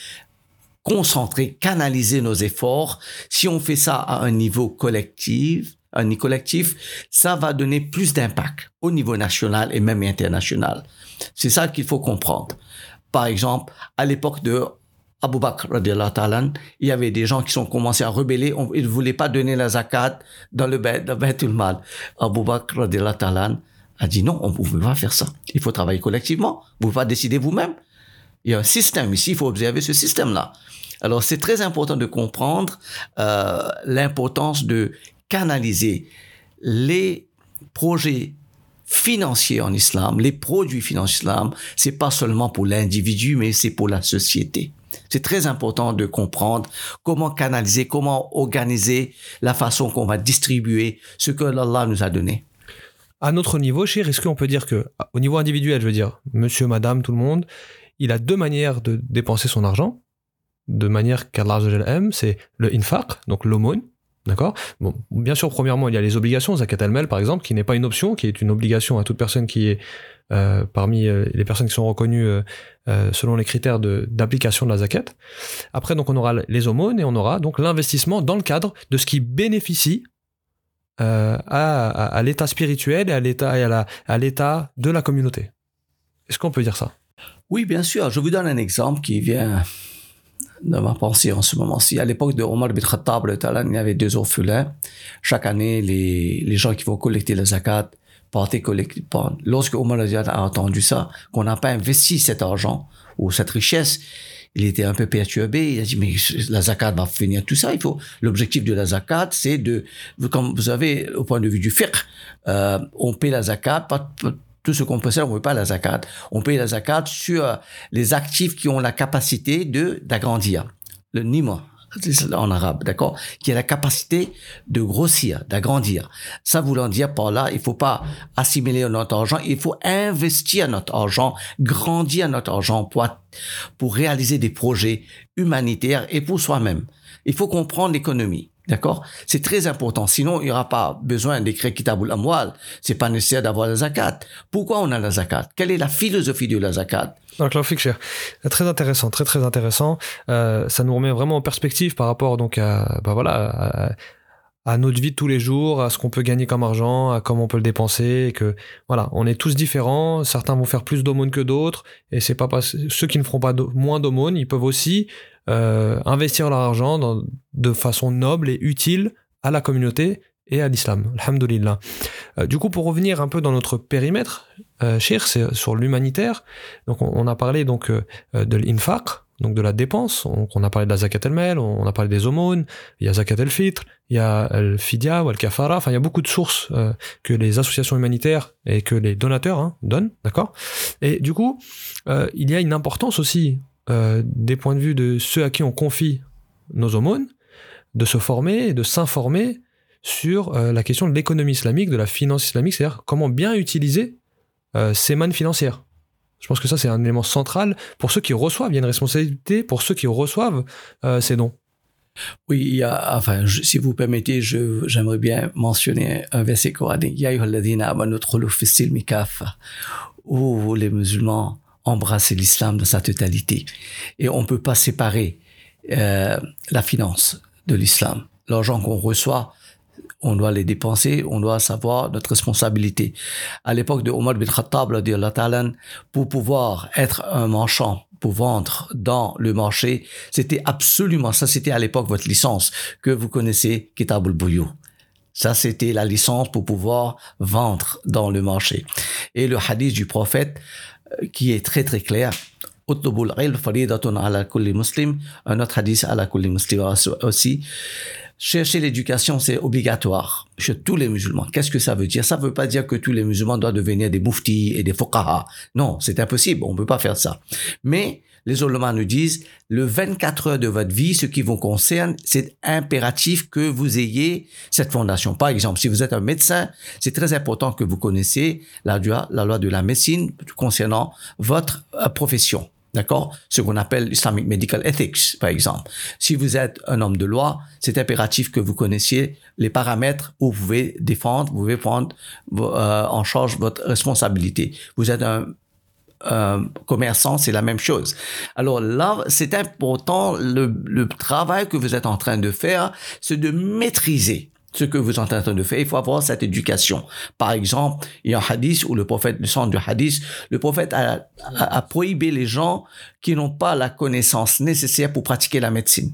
concentrer, 0.88 1.58
canaliser 1.60 2.22
nos 2.22 2.34
efforts. 2.34 3.00
Si 3.30 3.50
on 3.50 3.60
fait 3.60 3.76
ça 3.76 3.96
à 3.96 4.22
un 4.22 4.32
niveau 4.32 4.70
collectif, 4.70 5.76
un 5.92 6.16
collectif, 6.16 6.76
ça 7.12 7.36
va 7.36 7.52
donner 7.52 7.82
plus 7.82 8.14
d'impact 8.14 8.72
au 8.82 8.90
niveau 8.90 9.18
national 9.18 9.70
et 9.74 9.82
même 9.82 10.02
international. 10.04 10.84
C'est 11.36 11.50
ça 11.50 11.68
qu'il 11.68 11.84
faut 11.84 12.00
comprendre. 12.00 12.56
Par 13.12 13.26
exemple, 13.26 13.74
à 13.98 14.06
l'époque 14.06 14.42
de 14.44 14.64
Abu 15.22 15.40
Bakr, 15.40 15.68
il 16.80 16.88
y 16.88 16.92
avait 16.92 17.12
des 17.12 17.26
gens 17.26 17.42
qui 17.42 17.52
sont 17.52 17.66
commencés 17.66 18.04
à 18.06 18.10
rebeller. 18.10 18.54
ils 18.76 18.84
ne 18.84 18.88
voulaient 18.88 19.14
pas 19.14 19.28
donner 19.28 19.56
la 19.58 19.70
zakat 19.70 20.20
dans 20.54 20.68
le 20.68 20.78
Baitul 20.78 21.50
Mal. 21.50 21.80
Abu 22.20 22.44
Bakr, 22.44 22.88
a 24.00 24.08
dit 24.08 24.24
non, 24.24 24.40
on 24.42 24.50
ne 24.50 24.54
pouvait 24.54 24.80
pas 24.80 24.96
faire 24.96 25.14
ça. 25.14 25.28
Il 25.54 25.62
faut 25.62 25.72
travailler 25.72 26.00
collectivement. 26.00 26.62
Vous 26.80 26.88
ne 26.88 26.92
pouvez 26.92 27.02
pas 27.02 27.06
décider 27.06 27.38
vous-même. 27.38 27.76
Il 28.46 28.52
y 28.52 28.54
a 28.54 28.60
un 28.60 28.64
système 28.64 29.14
ici, 29.14 29.32
il 29.32 29.38
faut 29.38 29.48
observer 29.48 29.82
ce 29.82 29.94
système-là. 29.94 30.54
Alors 31.02 31.24
c'est 31.24 31.38
très 31.38 31.62
important 31.62 31.96
de 31.96 32.06
comprendre 32.06 32.80
euh, 33.20 33.68
l'importance 33.86 34.66
de 34.66 34.94
canaliser 35.30 36.10
les 36.62 37.28
projets 37.74 38.34
financiers 38.86 39.62
en 39.62 39.74
islam, 39.74 40.20
les 40.20 40.32
produits 40.32 40.82
financiers 40.82 41.28
en 41.28 41.50
islam, 41.50 41.52
c'est 41.76 41.92
pas 41.92 42.10
seulement 42.10 42.50
pour 42.50 42.66
l'individu, 42.66 43.36
mais 43.36 43.52
c'est 43.52 43.72
pour 43.72 43.90
la 43.90 44.02
société. 44.02 44.72
C'est 45.10 45.22
très 45.22 45.46
important 45.46 45.94
de 45.94 46.06
comprendre 46.06 46.70
comment 47.04 47.30
canaliser, 47.30 47.88
comment 47.88 48.36
organiser 48.38 49.14
la 49.42 49.54
façon 49.54 49.90
qu'on 49.90 50.06
va 50.06 50.18
distribuer 50.18 51.00
ce 51.18 51.32
que 51.32 51.44
Allah 51.44 51.86
nous 51.86 52.02
a 52.02 52.10
donné 52.10 52.47
à 53.22 53.32
notre 53.32 53.60
niveau, 53.60 53.86
cher, 53.86 54.08
est-ce 54.08 54.22
qu'on 54.22 54.36
peut 54.36 54.48
dire 54.48 54.66
que, 54.66 54.86
au 55.14 55.20
niveau 55.20 55.38
individuel, 55.38 55.82
je 55.82 55.88
veux 55.88 55.94
dire, 55.94 56.22
monsieur, 56.34 56.68
madame, 56.68 57.02
tout 57.02 57.12
le 57.12 57.18
monde, 57.18 57.46
il 58.00 58.12
a 58.12 58.20
deux 58.20 58.38
manières 58.38 58.82
de 58.82 59.00
dépenser 59.10 59.48
son 59.48 59.64
argent, 59.64 60.02
de 60.68 60.88
manière 60.88 61.32
qu'Allah 61.32 61.60
aime, 61.88 62.12
c'est 62.12 62.38
le 62.58 62.74
infaq, 62.74 63.14
donc 63.28 63.46
l'aumône, 63.46 63.82
d'accord? 64.28 64.54
Bon, 64.80 64.94
bien 65.10 65.34
sûr, 65.34 65.50
premièrement, 65.50 65.90
il 65.90 65.96
y 65.96 65.98
a 65.98 66.02
les 66.02 66.16
obligations, 66.16 66.56
zakat 66.56 66.84
al 66.84 67.08
par 67.08 67.20
exemple, 67.20 67.44
qui 67.44 67.54
n'est 67.54 67.64
pas 67.64 67.76
une 67.76 67.86
option, 67.86 68.16
qui 68.16 68.28
est 68.28 68.42
une 68.42 68.52
obligation 68.52 69.00
à 69.00 69.04
toute 69.04 69.18
personne 69.18 69.48
qui 69.48 69.68
est 69.68 69.80
euh, 70.32 70.66
parmi 70.66 71.08
euh, 71.08 71.26
les 71.34 71.46
personnes 71.46 71.68
qui 71.68 71.74
sont 71.74 71.88
reconnues 71.88 72.28
euh, 72.28 72.44
selon 73.14 73.36
les 73.36 73.46
critères 73.46 73.80
d'application 73.80 74.66
de, 74.66 74.72
la 74.72 74.78
zakat. 74.78 75.06
Après, 75.74 75.96
donc, 75.96 76.10
on 76.10 76.16
aura 76.18 76.34
les 76.48 76.68
aumônes 76.68 77.00
et 77.00 77.04
on 77.04 77.16
aura 77.16 77.40
donc 77.40 77.58
l'investissement 77.58 78.22
dans 78.22 78.36
le 78.36 78.42
cadre 78.42 78.74
de 78.92 78.98
ce 78.98 79.06
qui 79.06 79.22
bénéficie 79.22 80.04
euh, 81.00 81.38
à, 81.48 82.22
l'état 82.24 82.48
spirituel 82.48 83.10
et 83.10 83.14
à 83.14 83.20
l'état 83.20 83.52
à 84.08 84.18
l'état 84.18 84.72
de 84.78 84.90
la 84.90 85.02
communauté. 85.02 85.52
Est-ce 86.28 86.40
qu'on 86.40 86.52
peut 86.52 86.64
dire 86.64 86.76
ça? 86.76 86.94
Oui, 87.50 87.66
bien 87.66 87.84
sûr. 87.84 88.10
Je 88.10 88.20
vous 88.20 88.30
donne 88.30 88.48
un 88.48 88.58
exemple 88.58 89.02
qui 89.02 89.22
vient 89.22 89.64
de 90.64 90.80
ma 90.80 90.94
pensée 90.94 91.32
en 91.32 91.42
ce 91.42 91.56
moment-ci. 91.56 92.00
À 92.00 92.06
l'époque 92.06 92.36
de 92.36 92.44
Omar 92.44 92.70
bin 92.70 92.82
Khattab, 92.82 93.24
il 93.30 93.74
y 93.74 93.78
avait 93.78 93.94
deux 93.94 94.18
orphelins. 94.18 94.74
Chaque 95.22 95.46
année, 95.46 95.82
les, 95.82 96.44
les 96.46 96.58
gens 96.58 96.74
qui 96.74 96.84
vont 96.84 96.98
collecter 96.98 97.36
la 97.36 97.46
zakat 97.46 97.92
partaient 98.32 98.62
collecter. 98.62 99.04
Lorsque 99.46 99.76
Omar 99.76 100.00
a 100.00 100.42
entendu 100.42 100.82
ça, 100.82 101.10
qu'on 101.32 101.44
n'a 101.44 101.56
pas 101.56 101.70
investi 101.70 102.20
cet 102.20 102.42
argent 102.42 102.90
ou 103.18 103.32
cette 103.32 103.50
richesse, 103.50 104.00
il 104.56 104.66
était 104.66 104.84
un 104.84 104.94
peu 104.94 105.06
perturbé. 105.06 105.74
Il 105.74 105.80
a 105.80 105.84
dit, 105.84 105.96
mais 105.96 106.16
la 106.50 106.62
zakat 106.62 106.92
va 106.92 107.06
finir 107.06 107.44
tout 107.46 107.56
ça. 107.56 107.74
Il 107.74 107.82
faut, 107.82 108.00
l'objectif 108.22 108.64
de 108.64 108.74
la 108.74 108.86
zakat, 108.86 109.30
c'est 109.32 109.58
de, 109.58 109.86
comme 110.32 110.54
vous 110.56 110.64
savez, 110.64 111.10
au 111.14 111.24
point 111.24 111.40
de 111.40 111.48
vue 111.48 111.60
du 111.60 111.72
fiqh, 111.72 111.96
euh, 112.48 112.80
on 112.94 113.14
paie 113.14 113.30
la 113.30 113.44
zakat, 113.44 113.82
pas, 113.82 114.14
tout 114.64 114.74
ce 114.74 114.84
qu'on 114.84 115.00
possède, 115.00 115.24
on 115.24 115.34
ne 115.34 115.40
paie 115.40 115.44
pas 115.44 115.54
la 115.54 115.66
zakat. 115.66 116.02
On 116.32 116.42
paye 116.42 116.58
la 116.58 116.68
zakat 116.68 117.04
sur 117.06 117.60
les 117.92 118.14
actifs 118.14 118.56
qui 118.56 118.68
ont 118.68 118.80
la 118.80 118.92
capacité 118.92 119.64
de, 119.66 120.02
d'agrandir. 120.04 120.66
Le 121.14 121.24
nima, 121.24 121.66
en 122.34 122.52
arabe, 122.52 122.84
d'accord, 122.84 123.18
qui 123.40 123.52
a 123.52 123.56
la 123.56 123.64
capacité 123.64 124.34
de 124.68 124.82
grossir, 124.82 125.44
d'agrandir. 125.50 126.10
Ça 126.44 126.62
voulant 126.62 126.90
dire 126.90 127.14
par 127.14 127.32
là, 127.32 127.50
il 127.52 127.60
faut 127.60 127.74
pas 127.74 128.04
assimiler 128.36 128.88
notre 128.90 129.16
argent, 129.16 129.40
il 129.46 129.60
faut 129.60 129.76
investir 129.84 130.68
notre 130.68 130.96
argent, 130.96 131.36
grandir 131.60 132.30
notre 132.30 132.52
argent 132.52 132.86
pour, 132.86 133.08
pour 133.78 133.96
réaliser 133.96 134.38
des 134.38 134.50
projets 134.50 135.04
humanitaires 135.36 136.08
et 136.10 136.22
pour 136.22 136.40
soi-même. 136.40 136.86
Il 137.26 137.34
faut 137.34 137.48
comprendre 137.48 137.94
l'économie. 137.94 138.52
D'accord? 138.68 139.06
C'est 139.26 139.42
très 139.42 139.66
important. 139.68 140.08
Sinon, 140.08 140.42
il 140.42 140.46
n'y 140.46 140.52
aura 140.52 140.68
pas 140.68 141.00
besoin 141.02 141.40
d'écrire 141.40 141.74
Kitabul 141.74 142.12
Amwal. 142.12 142.54
C'est 142.82 142.96
pas 142.96 143.10
nécessaire 143.10 143.42
d'avoir 143.42 143.68
la 143.68 143.76
zakat. 143.76 144.20
Pourquoi 144.52 144.80
on 144.82 144.92
a 144.92 145.00
la 145.00 145.12
zakat? 145.12 145.48
Quelle 145.56 145.72
est 145.72 145.78
la 145.78 145.88
philosophie 145.88 146.50
de 146.50 146.58
la 146.58 146.74
zakat? 146.74 147.16
Donc, 147.40 147.54
cher. 147.78 148.00
Très 148.50 148.68
intéressant, 148.68 149.10
très 149.10 149.24
très 149.24 149.44
intéressant. 149.44 149.98
Euh, 150.30 150.68
ça 150.70 150.84
nous 150.84 150.94
remet 150.94 151.12
vraiment 151.12 151.38
en 151.38 151.42
perspective 151.42 151.96
par 151.96 152.08
rapport 152.08 152.36
donc 152.36 152.58
à, 152.58 153.00
bah 153.04 153.14
voilà, 153.14 153.96
à, 154.66 154.78
notre 154.78 155.00
vie 155.00 155.12
de 155.12 155.16
tous 155.16 155.28
les 155.28 155.40
jours, 155.40 155.82
à 155.82 155.90
ce 155.90 155.98
qu'on 155.98 156.10
peut 156.10 156.24
gagner 156.24 156.46
comme 156.46 156.64
argent, 156.64 157.12
à 157.12 157.22
comment 157.22 157.44
on 157.44 157.48
peut 157.48 157.58
le 157.58 157.64
dépenser. 157.64 158.34
Que 158.36 158.56
voilà, 158.90 159.08
on 159.14 159.26
est 159.28 159.36
tous 159.36 159.56
différents. 159.56 160.24
Certains 160.24 160.56
vont 160.56 160.66
faire 160.66 160.84
plus 160.84 161.04
d'aumônes 161.04 161.32
que 161.32 161.42
d'autres, 161.42 161.84
et 162.12 162.20
c'est 162.20 162.36
pas 162.36 162.48
parce 162.48 162.76
ceux 162.90 163.08
qui 163.08 163.18
ne 163.18 163.24
feront 163.24 163.40
pas 163.40 163.54
moins 163.74 164.00
d'aumônes, 164.00 164.36
ils 164.36 164.48
peuvent 164.48 164.64
aussi 164.64 165.08
euh, 165.50 166.00
investir 166.06 166.50
leur 166.50 166.60
argent 166.60 167.22
de 167.54 167.74
façon 167.74 168.12
noble 168.12 168.50
et 168.50 168.58
utile 168.62 169.14
à 169.44 169.52
la 169.52 169.62
communauté 169.62 170.22
et 170.50 170.62
à 170.62 170.68
l'islam. 170.68 171.14
Alhamdulillah. 171.20 171.80
Euh, 172.40 172.48
du 172.48 172.58
coup, 172.58 172.70
pour 172.70 172.86
revenir 172.86 173.22
un 173.22 173.28
peu 173.28 173.42
dans 173.42 173.52
notre 173.52 173.78
périmètre, 173.78 174.46
euh, 174.84 175.00
c'est 175.00 175.54
sur 175.54 175.76
l'humanitaire. 175.76 176.44
Donc, 176.88 177.02
on, 177.02 177.28
a 177.28 177.36
parlé 177.36 177.66
donc 177.66 177.90
euh, 177.90 178.04
de 178.34 178.58
l'infaq, 178.58 179.04
donc 179.42 179.56
de 179.56 179.62
la 179.62 179.74
dépense. 179.74 180.26
On, 180.26 180.64
a 180.64 180.70
parlé 180.70 180.86
de 180.86 180.92
la 180.92 180.98
zakat 180.98 181.20
el-mel, 181.26 181.60
on, 181.60 181.86
a 181.86 181.92
parlé 181.92 182.10
des 182.10 182.26
aumônes, 182.26 182.66
il 183.00 183.08
y 183.08 183.10
a 183.10 183.14
zakat 183.14 183.36
el-fitr, 183.36 183.84
il 184.10 184.18
y 184.18 184.20
a 184.20 184.50
le 184.62 184.78
fidia 184.78 185.24
ou 185.24 185.30
al-kafara. 185.30 185.78
Enfin, 185.78 185.92
il 185.92 185.96
y 185.96 185.98
a 185.98 186.02
beaucoup 186.02 186.22
de 186.22 186.28
sources 186.28 186.72
que 187.24 187.34
les 187.34 187.60
associations 187.60 187.98
humanitaires 187.98 188.54
et 188.66 188.82
que 188.82 188.96
les 188.96 189.16
donateurs 189.16 189.60
hein, 189.60 189.76
donnent, 189.84 190.12
d'accord? 190.24 190.54
Et 191.02 191.20
du 191.20 191.34
coup, 191.34 191.60
il 192.08 192.50
y 192.50 192.56
a 192.56 192.60
une 192.62 192.74
importance 192.74 193.20
aussi 193.20 193.60
euh, 193.90 194.22
des 194.26 194.56
points 194.56 194.76
de 194.76 194.80
vue 194.80 194.96
de 194.96 195.18
ceux 195.20 195.44
à 195.44 195.50
qui 195.50 195.64
on 195.64 195.72
confie 195.72 196.22
nos 196.74 196.96
aumônes, 196.96 197.28
de 197.96 198.06
se 198.06 198.18
former 198.18 198.74
de 198.74 198.84
s'informer 198.84 199.62
sur 200.02 200.56
euh, 200.56 200.72
la 200.74 200.84
question 200.84 201.08
de 201.08 201.14
l'économie 201.14 201.54
islamique, 201.54 201.90
de 201.90 201.96
la 201.96 202.06
finance 202.06 202.46
islamique, 202.46 202.74
c'est-à-dire 202.74 203.04
comment 203.06 203.30
bien 203.30 203.56
utiliser 203.56 204.18
euh, 204.76 204.94
ces 204.94 205.16
mannes 205.16 205.34
financières. 205.34 205.84
Je 206.40 206.48
pense 206.48 206.60
que 206.60 206.68
ça, 206.68 206.78
c'est 206.78 206.90
un 206.90 207.02
élément 207.02 207.24
central 207.24 207.76
pour 207.98 208.12
ceux 208.12 208.22
qui 208.22 208.34
reçoivent. 208.34 208.72
Il 208.72 208.76
y 208.76 208.78
a 208.78 208.80
une 208.80 208.86
responsabilité 208.86 209.64
pour 209.64 209.82
ceux 209.82 209.96
qui 209.96 210.06
reçoivent 210.06 210.66
ces 211.20 211.36
dons. 211.36 211.54
Oui, 212.48 212.62
il 212.62 212.76
y 212.76 212.84
a, 212.84 213.18
enfin, 213.18 213.46
si 213.48 213.80
vous 213.80 213.96
permettez, 213.96 214.40
j'aimerais 214.42 215.18
bien 215.18 215.52
mentionner 215.56 216.26
un 216.32 216.44
verset 216.44 216.74
coranique. 216.74 217.20
Où 220.26 220.76
les 220.76 220.90
musulmans 220.92 221.60
embrasser 221.88 222.36
l'islam 222.36 222.78
dans 222.78 222.86
sa 222.86 223.02
totalité. 223.02 223.66
Et 224.20 224.30
on 224.30 224.42
ne 224.42 224.48
peut 224.48 224.62
pas 224.62 224.76
séparer 224.76 225.40
euh, 225.92 226.38
la 226.72 226.82
finance 226.82 227.42
de 227.68 227.76
l'islam. 227.76 228.26
L'argent 228.48 228.80
qu'on 228.80 228.98
reçoit, 228.98 229.54
on 230.22 230.36
doit 230.36 230.52
les 230.52 230.64
dépenser, 230.64 231.24
on 231.30 231.40
doit 231.40 231.60
savoir 231.60 232.12
notre 232.12 232.32
responsabilité. 232.32 233.14
À 233.64 233.74
l'époque 233.74 234.04
de 234.04 234.12
Omar 234.12 234.36
bin 234.36 234.46
Khattab, 234.46 234.94
pour 236.12 236.30
pouvoir 236.30 236.90
être 236.96 237.24
un 237.32 237.48
marchand, 237.48 238.04
pour 238.20 238.32
vendre 238.32 238.90
dans 238.96 239.36
le 239.38 239.54
marché, 239.54 240.06
c'était 240.32 240.62
absolument, 240.66 241.32
ça 241.32 241.46
c'était 241.46 241.72
à 241.72 241.80
l'époque 241.80 242.08
votre 242.08 242.28
licence 242.28 242.72
que 243.02 243.12
vous 243.12 243.30
connaissez, 243.30 243.92
Kitabul 243.96 244.34
Bouyou. 244.34 244.72
Ça, 245.38 245.54
c'était 245.54 245.94
la 245.94 246.04
licence 246.04 246.52
pour 246.52 246.66
pouvoir 246.66 247.18
vendre 247.40 248.00
dans 248.06 248.32
le 248.32 248.42
marché. 248.42 248.88
Et 249.36 249.48
le 249.48 249.58
hadith 249.58 249.94
du 249.94 250.08
prophète, 250.08 250.60
qui 251.34 251.52
est 251.52 251.66
très 251.66 251.84
très 251.84 252.02
clair. 252.02 252.32
Un 255.46 255.60
autre 255.60 255.78
hadith 255.78 256.06
aussi. 257.22 257.66
Chercher 258.40 258.80
l'éducation, 258.80 259.40
c'est 259.40 259.58
obligatoire 259.58 260.48
chez 260.60 260.78
tous 260.78 260.96
les 260.96 261.10
musulmans. 261.10 261.48
Qu'est-ce 261.52 261.72
que 261.72 261.80
ça 261.80 261.96
veut 261.96 262.06
dire? 262.06 262.24
Ça 262.24 262.38
ne 262.38 262.44
veut 262.44 262.54
pas 262.54 262.68
dire 262.68 262.86
que 262.86 262.96
tous 262.96 263.12
les 263.12 263.24
musulmans 263.24 263.58
doivent 263.58 263.74
devenir 263.74 264.12
des 264.12 264.20
muftis 264.20 264.74
et 264.76 264.84
des 264.84 264.94
fuqaha. 264.94 265.48
Non, 265.74 266.00
c'est 266.00 266.20
impossible. 266.20 266.64
On 266.64 266.74
ne 266.74 266.78
peut 266.78 266.86
pas 266.86 267.00
faire 267.00 267.18
ça. 267.18 267.42
Mais 267.84 268.22
les 268.48 268.62
ulama 268.64 268.94
nous 268.94 269.04
disent, 269.04 269.44
le 269.68 269.84
24 269.84 270.48
heures 270.48 270.60
de 270.60 270.70
votre 270.70 270.96
vie, 270.96 271.14
ce 271.14 271.26
qui 271.26 271.42
vous 271.42 271.58
concerne, 271.58 272.16
c'est 272.24 272.56
impératif 272.64 273.50
que 273.50 273.60
vous 273.60 274.00
ayez 274.00 274.48
cette 274.72 274.94
fondation. 274.94 275.36
Par 275.36 275.50
exemple, 275.50 275.80
si 275.80 275.90
vous 275.90 276.02
êtes 276.02 276.14
un 276.14 276.22
médecin, 276.22 276.70
c'est 277.02 277.14
très 277.14 277.34
important 277.34 277.74
que 277.74 277.84
vous 277.84 277.98
connaissiez 277.98 278.62
la 278.86 279.00
la 279.30 279.46
loi 279.46 279.60
de 279.60 279.68
la 279.68 279.84
médecine 279.84 280.32
concernant 280.56 281.14
votre 281.38 281.84
euh, 281.94 282.08
profession. 282.08 282.70
D'accord? 282.94 283.38
Ce 283.50 283.62
qu'on 283.62 283.76
appelle 283.76 284.12
Islamic 284.12 284.48
Medical 284.48 284.82
Ethics, 284.86 285.38
par 285.40 285.50
exemple. 285.50 285.92
Si 286.18 286.34
vous 286.36 286.56
êtes 286.56 286.80
un 286.88 287.02
homme 287.02 287.18
de 287.18 287.26
loi, 287.26 287.60
c'est 287.82 287.98
impératif 287.98 288.50
que 288.50 288.62
vous 288.62 288.74
connaissiez 288.74 289.38
les 289.58 289.70
paramètres 289.70 290.34
où 290.40 290.54
vous 290.54 290.62
pouvez 290.62 290.96
défendre, 291.02 291.52
vous 291.52 291.60
pouvez 291.60 291.78
prendre 291.78 292.16
euh, 292.58 293.06
en 293.06 293.26
charge 293.26 293.60
votre 293.60 293.84
responsabilité. 293.84 294.74
Vous 294.96 295.12
êtes 295.12 295.22
un 295.22 295.48
euh, 296.26 296.62
commerçant, 296.86 297.38
c'est 297.38 297.52
la 297.52 297.62
même 297.62 297.80
chose. 297.80 298.16
Alors 298.56 298.82
là, 298.82 299.24
c'est 299.28 299.54
important, 299.54 300.36
le, 300.36 300.74
le 300.86 301.08
travail 301.08 301.68
que 301.68 301.78
vous 301.78 301.96
êtes 301.96 302.06
en 302.06 302.18
train 302.18 302.38
de 302.38 302.52
faire, 302.52 302.92
c'est 303.22 303.38
de 303.38 303.52
maîtriser 303.52 304.52
ce 304.74 304.84
que 304.84 304.98
vous 304.98 305.12
êtes 305.12 305.20
en 305.20 305.26
train 305.26 305.42
de 305.42 305.64
faire. 305.64 305.80
Il 305.80 305.88
faut 305.88 305.98
avoir 305.98 306.22
cette 306.22 306.44
éducation. 306.44 307.06
Par 307.38 307.52
exemple, 307.52 308.08
il 308.24 308.32
y 308.32 308.34
a 308.36 308.40
un 308.40 308.44
hadith 308.48 308.84
où 308.86 308.96
le 308.96 309.06
prophète, 309.06 309.38
le 309.40 309.48
centre 309.48 309.70
du 309.70 309.78
hadith, 309.86 310.22
le 310.50 310.60
prophète 310.60 310.94
a, 310.94 311.28
a, 311.56 311.78
a 311.78 311.82
prohibé 311.82 312.32
les 312.32 312.46
gens 312.46 312.86
qui 313.22 313.36
n'ont 313.36 313.50
pas 313.50 313.76
la 313.76 313.90
connaissance 313.90 314.60
nécessaire 314.60 315.12
pour 315.12 315.24
pratiquer 315.24 315.60
la 315.60 315.72
médecine. 315.72 316.14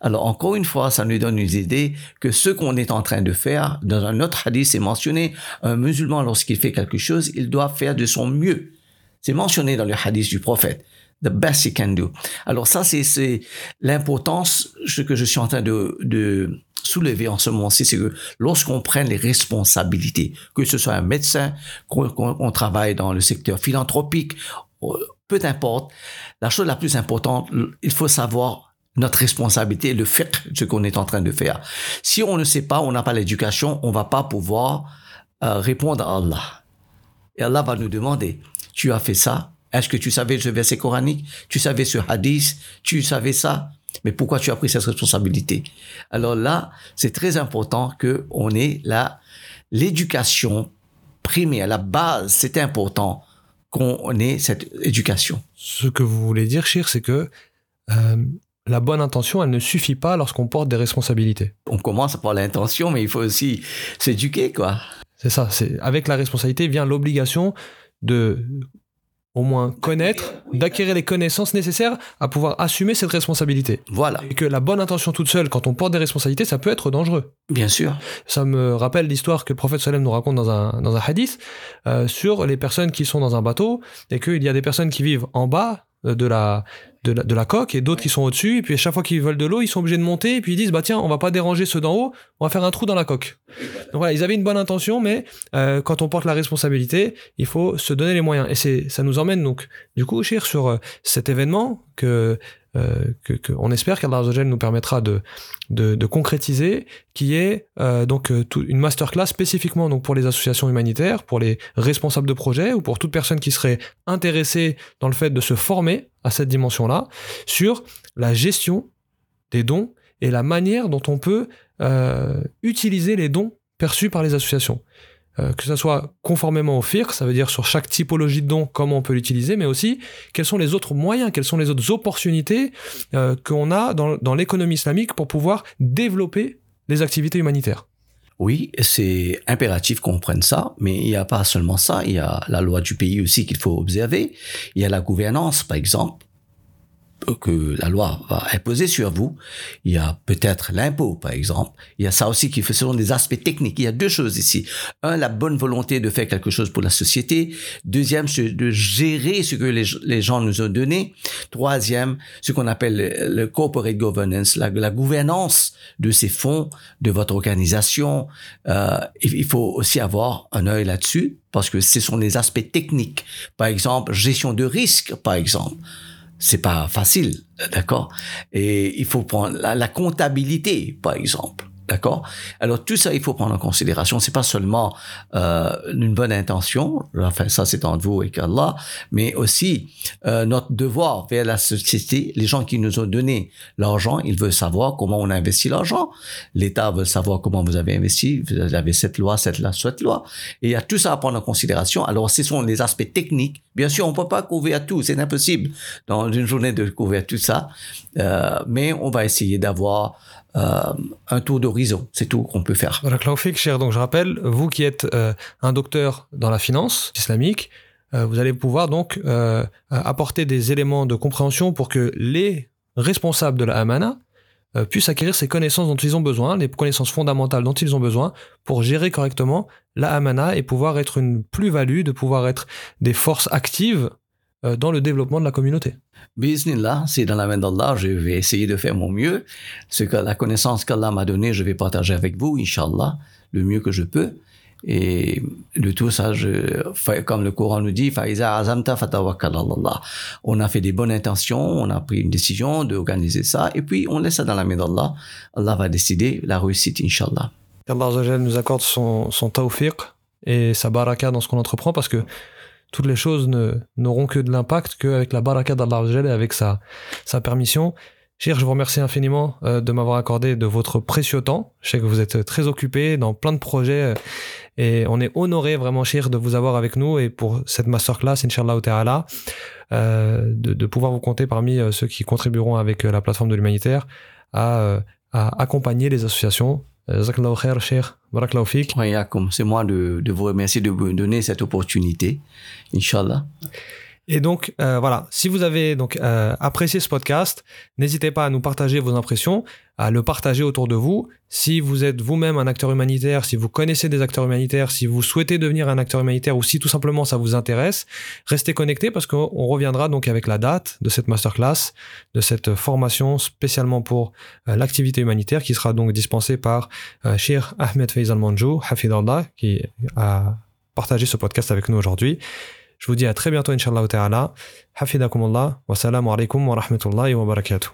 Alors 0.00 0.26
encore 0.26 0.54
une 0.54 0.64
fois, 0.64 0.90
ça 0.90 1.04
nous 1.04 1.18
donne 1.18 1.38
une 1.38 1.50
idée 1.50 1.94
que 2.20 2.30
ce 2.30 2.50
qu'on 2.50 2.76
est 2.76 2.90
en 2.90 3.02
train 3.02 3.22
de 3.22 3.32
faire, 3.32 3.78
dans 3.82 4.04
un 4.04 4.20
autre 4.20 4.46
hadith, 4.46 4.66
c'est 4.66 4.78
mentionné, 4.78 5.34
un 5.62 5.76
musulman, 5.76 6.22
lorsqu'il 6.22 6.56
fait 6.56 6.72
quelque 6.72 6.98
chose, 6.98 7.30
il 7.34 7.50
doit 7.50 7.68
faire 7.68 7.94
de 7.94 8.06
son 8.06 8.26
mieux. 8.26 8.72
C'est 9.22 9.32
mentionné 9.32 9.76
dans 9.76 9.84
le 9.84 9.94
hadith 9.94 10.28
du 10.28 10.40
prophète. 10.40 10.84
The 11.24 11.30
best 11.30 11.64
he 11.64 11.74
can 11.74 11.88
do. 11.88 12.12
Alors 12.46 12.68
ça, 12.68 12.84
c'est 12.84 13.40
l'importance, 13.80 14.74
ce 14.86 15.02
que 15.02 15.16
je 15.16 15.24
suis 15.24 15.40
en 15.40 15.48
train 15.48 15.62
de, 15.62 15.98
de 16.00 16.60
soulever 16.88 17.28
en 17.28 17.38
ce 17.38 17.50
moment-ci, 17.50 17.84
c'est 17.84 17.98
que 17.98 18.14
lorsqu'on 18.38 18.80
prenne 18.80 19.08
les 19.08 19.16
responsabilités, 19.16 20.32
que 20.54 20.64
ce 20.64 20.78
soit 20.78 20.94
un 20.94 21.02
médecin, 21.02 21.54
qu'on 21.88 22.50
travaille 22.52 22.94
dans 22.94 23.12
le 23.12 23.20
secteur 23.20 23.58
philanthropique, 23.58 24.32
euh, 24.82 24.88
peu 25.26 25.38
importe, 25.42 25.92
la 26.40 26.50
chose 26.50 26.66
la 26.66 26.76
plus 26.76 26.96
importante, 26.96 27.50
il 27.82 27.92
faut 27.92 28.08
savoir 28.08 28.74
notre 28.96 29.18
responsabilité, 29.18 29.94
le 29.94 30.04
fait 30.04 30.42
ce 30.54 30.64
qu'on 30.64 30.82
est 30.84 30.96
en 30.96 31.04
train 31.04 31.20
de 31.20 31.30
faire. 31.30 31.60
Si 32.02 32.22
on 32.22 32.36
ne 32.36 32.44
sait 32.44 32.62
pas, 32.62 32.80
on 32.80 32.92
n'a 32.92 33.02
pas 33.02 33.12
l'éducation, 33.12 33.78
on 33.82 33.90
va 33.90 34.04
pas 34.04 34.24
pouvoir 34.24 34.84
euh, 35.44 35.58
répondre 35.58 36.06
à 36.06 36.16
Allah. 36.16 36.64
Et 37.36 37.42
Allah 37.42 37.62
va 37.62 37.76
nous 37.76 37.88
demander, 37.88 38.40
tu 38.78 38.92
as 38.92 39.00
fait 39.00 39.14
ça? 39.14 39.52
Est-ce 39.72 39.88
que 39.88 39.96
tu 39.96 40.10
savais 40.10 40.38
ce 40.38 40.48
verset 40.48 40.78
coranique? 40.78 41.26
Tu 41.48 41.58
savais 41.58 41.84
ce 41.84 41.98
hadith? 42.08 42.56
Tu 42.84 43.02
savais 43.02 43.32
ça? 43.32 43.72
Mais 44.04 44.12
pourquoi 44.12 44.38
tu 44.38 44.52
as 44.52 44.56
pris 44.56 44.68
cette 44.68 44.84
responsabilité? 44.84 45.64
Alors 46.10 46.36
là, 46.36 46.70
c'est 46.94 47.10
très 47.10 47.36
important 47.36 47.92
que 47.98 48.24
on 48.30 48.50
ait 48.50 48.80
la 48.84 49.18
l'éducation 49.72 50.70
primée 51.24 51.60
à 51.60 51.66
la 51.66 51.78
base. 51.78 52.32
C'est 52.32 52.56
important 52.56 53.24
qu'on 53.70 54.16
ait 54.20 54.38
cette 54.38 54.70
éducation. 54.82 55.42
Ce 55.56 55.88
que 55.88 56.04
vous 56.04 56.24
voulez 56.24 56.46
dire, 56.46 56.64
Chir, 56.64 56.88
c'est 56.88 57.02
que 57.02 57.28
euh, 57.90 58.16
la 58.66 58.80
bonne 58.80 59.00
intention, 59.00 59.42
elle 59.42 59.50
ne 59.50 59.58
suffit 59.58 59.96
pas 59.96 60.16
lorsqu'on 60.16 60.46
porte 60.46 60.68
des 60.68 60.76
responsabilités. 60.76 61.54
On 61.66 61.78
commence 61.78 62.16
par 62.16 62.32
l'intention, 62.32 62.92
mais 62.92 63.02
il 63.02 63.08
faut 63.08 63.20
aussi 63.20 63.62
s'éduquer, 63.98 64.52
quoi. 64.52 64.80
C'est 65.16 65.30
ça. 65.30 65.48
C'est 65.50 65.80
avec 65.80 66.06
la 66.06 66.14
responsabilité 66.14 66.68
vient 66.68 66.86
l'obligation 66.86 67.54
de 68.02 68.44
au 69.38 69.42
moins 69.42 69.70
connaître, 69.70 70.42
d'acquérir 70.52 70.96
les 70.96 71.04
connaissances 71.04 71.54
nécessaires 71.54 71.96
à 72.18 72.26
pouvoir 72.26 72.56
assumer 72.58 72.94
cette 72.94 73.12
responsabilité. 73.12 73.80
Voilà. 73.88 74.20
Et 74.28 74.34
que 74.34 74.44
la 74.44 74.58
bonne 74.58 74.80
intention 74.80 75.12
toute 75.12 75.28
seule, 75.28 75.48
quand 75.48 75.68
on 75.68 75.74
porte 75.74 75.92
des 75.92 75.98
responsabilités, 75.98 76.44
ça 76.44 76.58
peut 76.58 76.70
être 76.70 76.90
dangereux. 76.90 77.34
Bien 77.48 77.68
sûr. 77.68 77.96
Ça 78.26 78.44
me 78.44 78.74
rappelle 78.74 79.06
l'histoire 79.06 79.44
que 79.44 79.52
le 79.52 79.56
prophète 79.56 79.80
Salem 79.80 80.02
nous 80.02 80.10
raconte 80.10 80.34
dans 80.34 80.50
un, 80.50 80.82
dans 80.82 80.96
un 80.96 81.00
hadith 81.06 81.38
euh, 81.86 82.08
sur 82.08 82.46
les 82.46 82.56
personnes 82.56 82.90
qui 82.90 83.04
sont 83.04 83.20
dans 83.20 83.36
un 83.36 83.42
bateau 83.42 83.80
et 84.10 84.18
qu'il 84.18 84.42
y 84.42 84.48
a 84.48 84.52
des 84.52 84.62
personnes 84.62 84.90
qui 84.90 85.04
vivent 85.04 85.26
en 85.34 85.46
bas 85.46 85.84
de 86.04 86.26
la, 86.26 86.64
de 87.04 87.34
la, 87.34 87.44
coque 87.44 87.74
et 87.74 87.80
d'autres 87.80 88.02
qui 88.02 88.08
sont 88.08 88.22
au-dessus. 88.22 88.58
Et 88.58 88.62
puis 88.62 88.74
à 88.74 88.76
chaque 88.76 88.94
fois 88.94 89.02
qu'ils 89.02 89.22
veulent 89.22 89.36
de 89.36 89.46
l'eau, 89.46 89.60
ils 89.60 89.68
sont 89.68 89.80
obligés 89.80 89.96
de 89.96 90.02
monter. 90.02 90.36
Et 90.36 90.40
puis 90.40 90.54
ils 90.54 90.56
disent, 90.56 90.72
bah 90.72 90.82
tiens, 90.82 90.98
on 90.98 91.08
va 91.08 91.18
pas 91.18 91.30
déranger 91.30 91.66
ceux 91.66 91.80
d'en 91.80 91.94
haut, 91.94 92.12
on 92.40 92.46
va 92.46 92.50
faire 92.50 92.64
un 92.64 92.70
trou 92.70 92.86
dans 92.86 92.94
la 92.94 93.04
coque. 93.04 93.38
Donc 93.92 94.00
voilà, 94.00 94.12
ils 94.12 94.24
avaient 94.24 94.34
une 94.34 94.44
bonne 94.44 94.56
intention, 94.56 95.00
mais 95.00 95.24
euh, 95.54 95.80
quand 95.80 96.02
on 96.02 96.08
porte 96.08 96.24
la 96.24 96.34
responsabilité, 96.34 97.14
il 97.38 97.46
faut 97.46 97.78
se 97.78 97.94
donner 97.94 98.14
les 98.14 98.20
moyens. 98.20 98.48
Et 98.50 98.54
c'est, 98.54 98.88
ça 98.88 99.02
nous 99.02 99.18
emmène 99.18 99.42
donc, 99.42 99.68
du 99.96 100.04
coup, 100.04 100.22
Chir, 100.22 100.44
sur 100.44 100.68
euh, 100.68 100.76
cet 101.02 101.28
événement 101.28 101.84
que 101.96 102.38
que, 103.24 103.32
que, 103.32 103.52
on 103.58 103.72
espère 103.72 103.98
qu'Allah 103.98 104.22
nous 104.44 104.56
permettra 104.56 105.00
de, 105.00 105.20
de, 105.68 105.96
de, 105.96 106.06
concrétiser, 106.06 106.86
qui 107.12 107.34
est 107.34 107.66
donc 108.06 108.30
une 108.30 108.78
masterclass 108.78 109.26
spécifiquement 109.26 109.88
donc 109.88 110.04
pour 110.04 110.14
les 110.14 110.26
associations 110.26 110.68
humanitaires, 110.68 111.24
pour 111.24 111.40
les 111.40 111.58
responsables 111.74 112.28
de 112.28 112.34
projets 112.34 112.72
ou 112.74 112.80
pour 112.80 113.00
toute 113.00 113.10
personne 113.10 113.40
qui 113.40 113.50
serait 113.50 113.78
intéressée 114.06 114.76
dans 115.00 115.08
le 115.08 115.14
fait 115.14 115.30
de 115.30 115.40
se 115.40 115.54
former 115.54 116.06
à 116.28 116.30
cette 116.30 116.48
dimension-là 116.48 117.08
sur 117.46 117.82
la 118.16 118.34
gestion 118.34 118.90
des 119.50 119.64
dons 119.64 119.94
et 120.20 120.30
la 120.30 120.42
manière 120.42 120.88
dont 120.88 121.02
on 121.08 121.18
peut 121.18 121.48
euh, 121.80 122.42
utiliser 122.62 123.16
les 123.16 123.28
dons 123.28 123.56
perçus 123.78 124.10
par 124.10 124.22
les 124.22 124.34
associations. 124.34 124.82
Euh, 125.38 125.52
que 125.52 125.64
ce 125.64 125.76
soit 125.76 126.14
conformément 126.20 126.78
au 126.78 126.82
FIR, 126.82 127.12
ça 127.12 127.24
veut 127.24 127.32
dire 127.32 127.48
sur 127.48 127.64
chaque 127.64 127.88
typologie 127.88 128.42
de 128.42 128.48
don, 128.48 128.66
comment 128.66 128.98
on 128.98 129.02
peut 129.02 129.14
l'utiliser, 129.14 129.56
mais 129.56 129.64
aussi 129.64 130.00
quels 130.34 130.44
sont 130.44 130.58
les 130.58 130.74
autres 130.74 130.94
moyens, 130.94 131.30
quelles 131.32 131.44
sont 131.44 131.56
les 131.56 131.70
autres 131.70 131.90
opportunités 131.90 132.72
euh, 133.14 133.34
qu'on 133.42 133.70
a 133.70 133.94
dans 133.94 134.34
l'économie 134.34 134.74
islamique 134.74 135.14
pour 135.14 135.28
pouvoir 135.28 135.64
développer 135.80 136.60
les 136.88 137.02
activités 137.02 137.38
humanitaires. 137.38 137.87
Oui, 138.38 138.70
c'est 138.80 139.40
impératif 139.48 139.98
qu'on 139.98 140.20
prenne 140.20 140.42
ça, 140.42 140.74
mais 140.78 140.96
il 140.96 141.06
n'y 141.06 141.16
a 141.16 141.24
pas 141.24 141.42
seulement 141.42 141.76
ça, 141.76 142.02
il 142.04 142.12
y 142.12 142.18
a 142.18 142.40
la 142.46 142.60
loi 142.60 142.80
du 142.80 142.94
pays 142.94 143.20
aussi 143.20 143.46
qu'il 143.46 143.56
faut 143.56 143.76
observer, 143.76 144.32
il 144.76 144.82
y 144.82 144.84
a 144.84 144.88
la 144.88 145.00
gouvernance, 145.00 145.64
par 145.64 145.76
exemple, 145.76 146.24
que 147.34 147.76
la 147.78 147.88
loi 147.88 148.20
va 148.28 148.46
imposer 148.52 148.86
sur 148.86 149.10
vous. 149.10 149.36
Il 149.84 149.92
y 149.92 149.98
a 149.98 150.18
peut-être 150.26 150.72
l'impôt, 150.72 151.14
par 151.14 151.32
exemple. 151.32 151.72
Il 151.98 152.04
y 152.04 152.08
a 152.08 152.10
ça 152.10 152.28
aussi 152.28 152.50
qui 152.50 152.62
fait 152.62 152.72
selon 152.72 152.94
des 152.94 153.12
aspects 153.12 153.42
techniques. 153.42 153.78
Il 153.78 153.84
y 153.84 153.88
a 153.88 153.92
deux 153.92 154.08
choses 154.08 154.38
ici. 154.38 154.66
Un, 155.02 155.16
la 155.16 155.28
bonne 155.28 155.56
volonté 155.56 156.00
de 156.00 156.10
faire 156.10 156.28
quelque 156.28 156.50
chose 156.50 156.70
pour 156.70 156.82
la 156.82 156.90
société. 156.90 157.54
Deuxième, 157.84 158.26
de 158.26 158.70
gérer 158.70 159.42
ce 159.42 159.56
que 159.56 159.64
les, 159.64 160.22
gens 160.22 160.40
nous 160.40 160.60
ont 160.60 160.68
donné. 160.68 161.14
Troisième, 161.50 162.18
ce 162.40 162.52
qu'on 162.52 162.66
appelle 162.66 163.28
le, 163.28 163.46
corporate 163.46 163.96
governance, 163.96 164.56
la, 164.56 164.70
la, 164.70 164.90
gouvernance 164.90 165.74
de 165.98 166.10
ces 166.10 166.28
fonds, 166.28 166.70
de 167.00 167.10
votre 167.10 167.34
organisation. 167.34 168.28
Euh, 168.68 168.98
il 169.22 169.44
faut 169.44 169.74
aussi 169.76 170.00
avoir 170.00 170.48
un 170.52 170.66
œil 170.66 170.84
là-dessus 170.84 171.38
parce 171.52 171.70
que 171.70 171.80
ce 171.80 172.00
sont 172.00 172.18
des 172.18 172.36
aspects 172.36 172.70
techniques. 172.72 173.24
Par 173.56 173.68
exemple, 173.68 174.12
gestion 174.12 174.52
de 174.52 174.64
risque, 174.64 175.14
par 175.14 175.34
exemple 175.34 175.76
c'est 176.38 176.62
pas 176.62 176.88
facile, 176.88 177.34
d'accord? 177.72 178.12
Et 178.52 178.98
il 179.00 179.04
faut 179.04 179.22
prendre 179.22 179.58
la, 179.58 179.88
comptabilité, 179.88 180.98
par 181.02 181.14
exemple. 181.14 181.68
D'accord? 181.88 182.22
Alors 182.60 182.84
tout 182.84 182.96
ça, 182.96 183.14
il 183.14 183.22
faut 183.22 183.32
prendre 183.32 183.54
en 183.54 183.58
considération. 183.58 184.20
C'est 184.20 184.34
pas 184.34 184.42
seulement 184.42 184.94
euh, 185.34 185.74
une 185.92 186.12
bonne 186.12 186.32
intention, 186.32 187.02
enfin 187.18 187.48
ça 187.48 187.64
c'est 187.64 187.84
entre 187.86 188.04
vous 188.04 188.22
et 188.22 188.30
Allah, 188.38 188.76
mais 189.10 189.34
aussi 189.34 189.88
euh, 190.26 190.44
notre 190.44 190.70
devoir 190.72 191.26
vers 191.28 191.46
la 191.46 191.56
société. 191.56 192.32
Les 192.36 192.46
gens 192.46 192.64
qui 192.64 192.78
nous 192.78 192.98
ont 192.98 193.06
donné 193.06 193.50
l'argent, 193.78 194.18
ils 194.18 194.38
veulent 194.38 194.52
savoir 194.52 194.96
comment 194.96 195.18
on 195.18 195.30
a 195.30 195.36
investi 195.36 195.70
l'argent. 195.70 196.10
L'État 196.54 196.90
veut 196.90 197.06
savoir 197.06 197.40
comment 197.40 197.64
vous 197.64 197.76
avez 197.76 197.96
investi. 197.96 198.42
Vous 198.42 198.74
avez 198.74 198.92
cette 198.92 199.16
loi, 199.16 199.38
cette 199.38 199.58
loi, 199.58 199.72
cette 199.72 200.02
loi. 200.02 200.24
Et 200.60 200.68
il 200.68 200.70
y 200.72 200.76
a 200.76 200.82
tout 200.82 200.98
ça 200.98 201.12
à 201.12 201.16
prendre 201.16 201.38
en 201.38 201.42
considération. 201.42 202.04
Alors 202.04 202.30
ce 202.30 202.42
sont 202.42 202.60
les 202.60 202.82
aspects 202.82 203.12
techniques. 203.14 203.62
Bien 203.74 203.88
sûr, 203.88 204.06
on 204.06 204.12
peut 204.12 204.28
pas 204.28 204.42
couvrir 204.42 204.84
tout, 204.84 205.02
c'est 205.02 205.18
impossible 205.18 205.70
dans 206.06 206.30
une 206.30 206.46
journée 206.46 206.72
de 206.72 206.90
couvrir 206.90 207.24
tout 207.26 207.38
ça. 207.38 207.68
Euh, 208.18 208.58
mais 208.66 208.92
on 208.92 209.10
va 209.10 209.24
essayer 209.24 209.58
d'avoir 209.58 210.18
un 211.28 211.40
tour 211.40 211.60
d'horizon. 211.60 212.08
C'est 212.12 212.26
tout 212.26 212.42
qu'on 212.42 212.62
peut 212.62 212.74
faire. 212.74 213.02
Cher. 213.56 213.78
Donc, 213.78 213.92
je 213.92 213.98
rappelle, 213.98 214.38
vous 214.42 214.68
qui 214.68 214.84
êtes 214.84 215.06
euh, 215.14 215.32
un 215.62 215.72
docteur 215.72 216.28
dans 216.32 216.50
la 216.50 216.58
finance 216.58 217.12
islamique, 217.16 217.70
euh, 218.14 218.24
vous 218.24 218.38
allez 218.38 218.52
pouvoir 218.52 218.88
donc 218.88 219.20
apporter 219.90 220.44
des 220.44 220.72
éléments 220.72 221.06
de 221.06 221.14
compréhension 221.14 221.72
pour 221.72 221.88
que 221.88 222.12
les 222.16 222.70
responsables 222.96 223.58
de 223.58 223.64
la 223.64 223.78
Amana 223.78 224.18
puissent 224.90 225.08
acquérir 225.08 225.34
ces 225.34 225.48
connaissances 225.48 225.88
dont 225.88 225.96
ils 225.96 226.14
ont 226.14 226.20
besoin, 226.20 226.56
les 226.56 226.68
connaissances 226.68 227.10
fondamentales 227.10 227.64
dont 227.64 227.72
ils 227.72 227.96
ont 227.96 228.00
besoin 228.00 228.32
pour 228.64 228.82
gérer 228.82 229.10
correctement 229.10 229.66
la 229.96 230.12
Amana 230.12 230.56
et 230.56 230.62
pouvoir 230.62 230.98
être 230.98 231.18
une 231.18 231.42
plus-value, 231.42 232.02
de 232.02 232.12
pouvoir 232.12 232.46
être 232.46 232.66
des 233.00 233.14
forces 233.14 233.48
actives 233.50 234.10
dans 234.62 234.90
le 234.90 235.00
développement 235.00 235.40
de 235.40 235.44
la 235.44 235.52
communauté. 235.52 235.94
Bismillah, 236.36 237.04
c'est 237.06 237.24
dans 237.24 237.36
la 237.36 237.46
main 237.46 237.58
d'Allah, 237.58 237.94
je 237.96 238.08
vais 238.08 238.36
essayer 238.38 238.66
de 238.66 238.76
faire 238.76 238.94
mon 238.94 239.10
mieux. 239.10 239.44
Ce 239.88 240.04
que 240.04 240.16
la 240.16 240.34
connaissance 240.34 240.84
qu'Allah 240.84 241.10
m'a 241.10 241.24
donnée, 241.24 241.52
je 241.52 241.62
vais 241.62 241.74
partager 241.74 242.14
avec 242.14 242.36
vous, 242.36 242.56
Inch'Allah, 242.58 243.18
le 243.52 243.62
mieux 243.62 243.80
que 243.80 243.92
je 243.92 244.02
peux. 244.02 244.32
Et 244.84 245.42
de 245.76 245.90
tout 245.90 246.10
ça, 246.10 246.32
je, 246.32 246.82
comme 247.22 247.42
le 247.42 247.50
Coran 247.50 247.80
nous 247.80 247.90
dit, 247.90 248.12
on 250.44 250.60
a 250.60 250.68
fait 250.68 250.80
des 250.80 250.92
bonnes 250.92 251.10
intentions, 251.10 251.60
on 251.60 251.90
a 251.90 252.00
pris 252.00 252.20
une 252.20 252.30
décision 252.30 252.84
d'organiser 252.84 253.42
ça, 253.42 253.70
et 253.74 253.82
puis 253.82 254.06
on 254.08 254.20
laisse 254.20 254.36
ça 254.36 254.44
dans 254.44 254.54
la 254.54 254.64
main 254.64 254.76
d'Allah. 254.76 255.14
Allah 255.56 255.74
va 255.74 255.88
décider 255.88 256.40
la 256.44 256.60
réussite, 256.60 257.00
Inch'Allah. 257.02 257.50
Qu'Allah 257.86 258.38
nous 258.38 258.56
accorde 258.56 258.82
son, 258.82 259.32
son 259.32 259.50
tawfiq 259.50 259.94
et 260.46 260.74
sa 260.74 260.90
baraka 260.90 261.32
dans 261.32 261.40
ce 261.40 261.48
qu'on 261.48 261.58
entreprend, 261.58 261.92
parce 261.92 262.08
que 262.08 262.24
toutes 262.92 263.06
les 263.06 263.16
choses 263.16 263.48
n'auront 263.96 264.26
que 264.26 264.38
de 264.38 264.50
l'impact 264.50 264.96
qu'avec 264.96 265.32
la 265.32 265.40
baraka 265.40 265.74
d'Allah 265.74 266.02
et 266.06 266.30
avec 266.30 266.52
sa, 266.52 266.80
sa 267.24 267.40
permission. 267.40 267.94
Cher, 268.40 268.56
je 268.56 268.64
vous 268.64 268.70
remercie 268.70 269.00
infiniment 269.00 269.56
euh, 269.64 269.80
de 269.80 269.90
m'avoir 269.90 270.16
accordé 270.16 270.54
de 270.54 270.64
votre 270.64 271.00
précieux 271.00 271.40
temps. 271.40 271.74
Je 271.80 271.90
sais 271.90 271.98
que 271.98 272.04
vous 272.04 272.20
êtes 272.20 272.44
très 272.44 272.68
occupé 272.68 273.16
dans 273.16 273.34
plein 273.34 273.52
de 273.52 273.58
projets 273.58 274.02
euh, 274.02 274.14
et 274.76 275.06
on 275.08 275.20
est 275.20 275.32
honoré 275.34 275.76
vraiment, 275.76 276.04
cher, 276.04 276.30
de 276.30 276.38
vous 276.38 276.54
avoir 276.54 276.76
avec 276.76 276.94
nous 276.94 277.18
et 277.18 277.30
pour 277.30 277.60
cette 277.66 277.88
masterclass, 277.88 278.44
Inch'Allah 278.44 278.80
Ta'ala, 278.80 279.26
euh, 279.90 280.52
de, 280.54 280.72
de 280.72 280.86
pouvoir 280.86 281.10
vous 281.10 281.18
compter 281.18 281.48
parmi 281.48 281.80
ceux 281.90 282.06
qui 282.06 282.22
contribueront 282.22 282.76
avec 282.76 283.02
la 283.02 283.20
plateforme 283.20 283.50
de 283.50 283.56
l'humanitaire 283.56 284.06
à, 284.52 285.00
à 285.32 285.60
accompagner 285.60 286.08
les 286.08 286.24
associations 286.24 286.84
c'est 289.50 289.64
moi 289.64 289.84
de, 289.84 290.20
de 290.22 290.32
vous 290.32 290.44
remercier 290.44 290.80
de 290.80 290.90
vous 290.90 291.12
donner 291.12 291.40
cette 291.42 291.62
opportunité. 291.62 292.40
Inch'Allah. 292.94 293.46
Et 294.30 294.40
donc 294.40 294.74
euh, 294.80 295.00
voilà, 295.00 295.26
si 295.30 295.48
vous 295.48 295.62
avez 295.62 295.96
donc 295.96 296.16
euh, 296.16 296.54
apprécié 296.60 297.00
ce 297.00 297.08
podcast, 297.08 297.64
n'hésitez 297.96 298.30
pas 298.30 298.44
à 298.44 298.50
nous 298.50 298.60
partager 298.60 299.00
vos 299.00 299.14
impressions, 299.14 299.64
à 299.96 300.10
le 300.10 300.22
partager 300.22 300.62
autour 300.62 300.86
de 300.86 300.94
vous. 300.94 301.28
Si 301.48 301.80
vous 301.80 302.04
êtes 302.04 302.20
vous-même 302.20 302.58
un 302.58 302.66
acteur 302.66 302.90
humanitaire, 302.90 303.46
si 303.46 303.56
vous 303.56 303.70
connaissez 303.70 304.10
des 304.10 304.20
acteurs 304.20 304.44
humanitaires, 304.44 304.90
si 304.90 305.06
vous 305.06 305.22
souhaitez 305.22 305.56
devenir 305.56 305.88
un 305.88 305.96
acteur 305.96 306.20
humanitaire 306.20 306.58
ou 306.58 306.62
si 306.62 306.78
tout 306.78 306.88
simplement 306.88 307.24
ça 307.24 307.38
vous 307.38 307.54
intéresse, 307.54 308.04
restez 308.44 308.74
connectés 308.74 309.10
parce 309.10 309.26
qu'on 309.26 309.66
reviendra 309.66 310.10
donc 310.10 310.28
avec 310.28 310.46
la 310.46 310.58
date 310.58 310.98
de 311.00 311.08
cette 311.08 311.26
masterclass, 311.26 311.94
de 312.34 312.42
cette 312.42 312.74
formation 312.74 313.38
spécialement 313.38 314.02
pour 314.02 314.32
euh, 314.68 314.76
l'activité 314.76 315.22
humanitaire 315.22 315.62
qui 315.62 315.72
sera 315.72 315.94
donc 315.94 316.12
dispensée 316.12 316.58
par 316.58 316.90
Shir 317.38 317.74
Ahmed 317.78 318.10
Faisal 318.10 318.36
Manjou, 318.36 318.82
Hafidallah, 318.86 319.46
qui 319.56 319.82
a 320.16 320.58
partagé 320.94 321.24
ce 321.24 321.38
podcast 321.38 321.70
avec 321.70 321.88
nous 321.88 321.96
aujourd'hui. 321.96 322.38
Je 322.98 323.06
vous 323.06 323.14
dis 323.14 323.26
à 323.26 323.34
très 323.34 323.50
bientôt, 323.50 323.72
Inch'Allah 323.72 324.06
ta'ala. 324.08 324.52
Hafidakumullah. 324.94 325.80
Wassalamu 325.88 326.30
alaikum 326.32 326.66
wa 326.68 326.74
rahmatullahi 326.74 327.34
wa 327.34 327.44
barakatuh. 327.44 327.90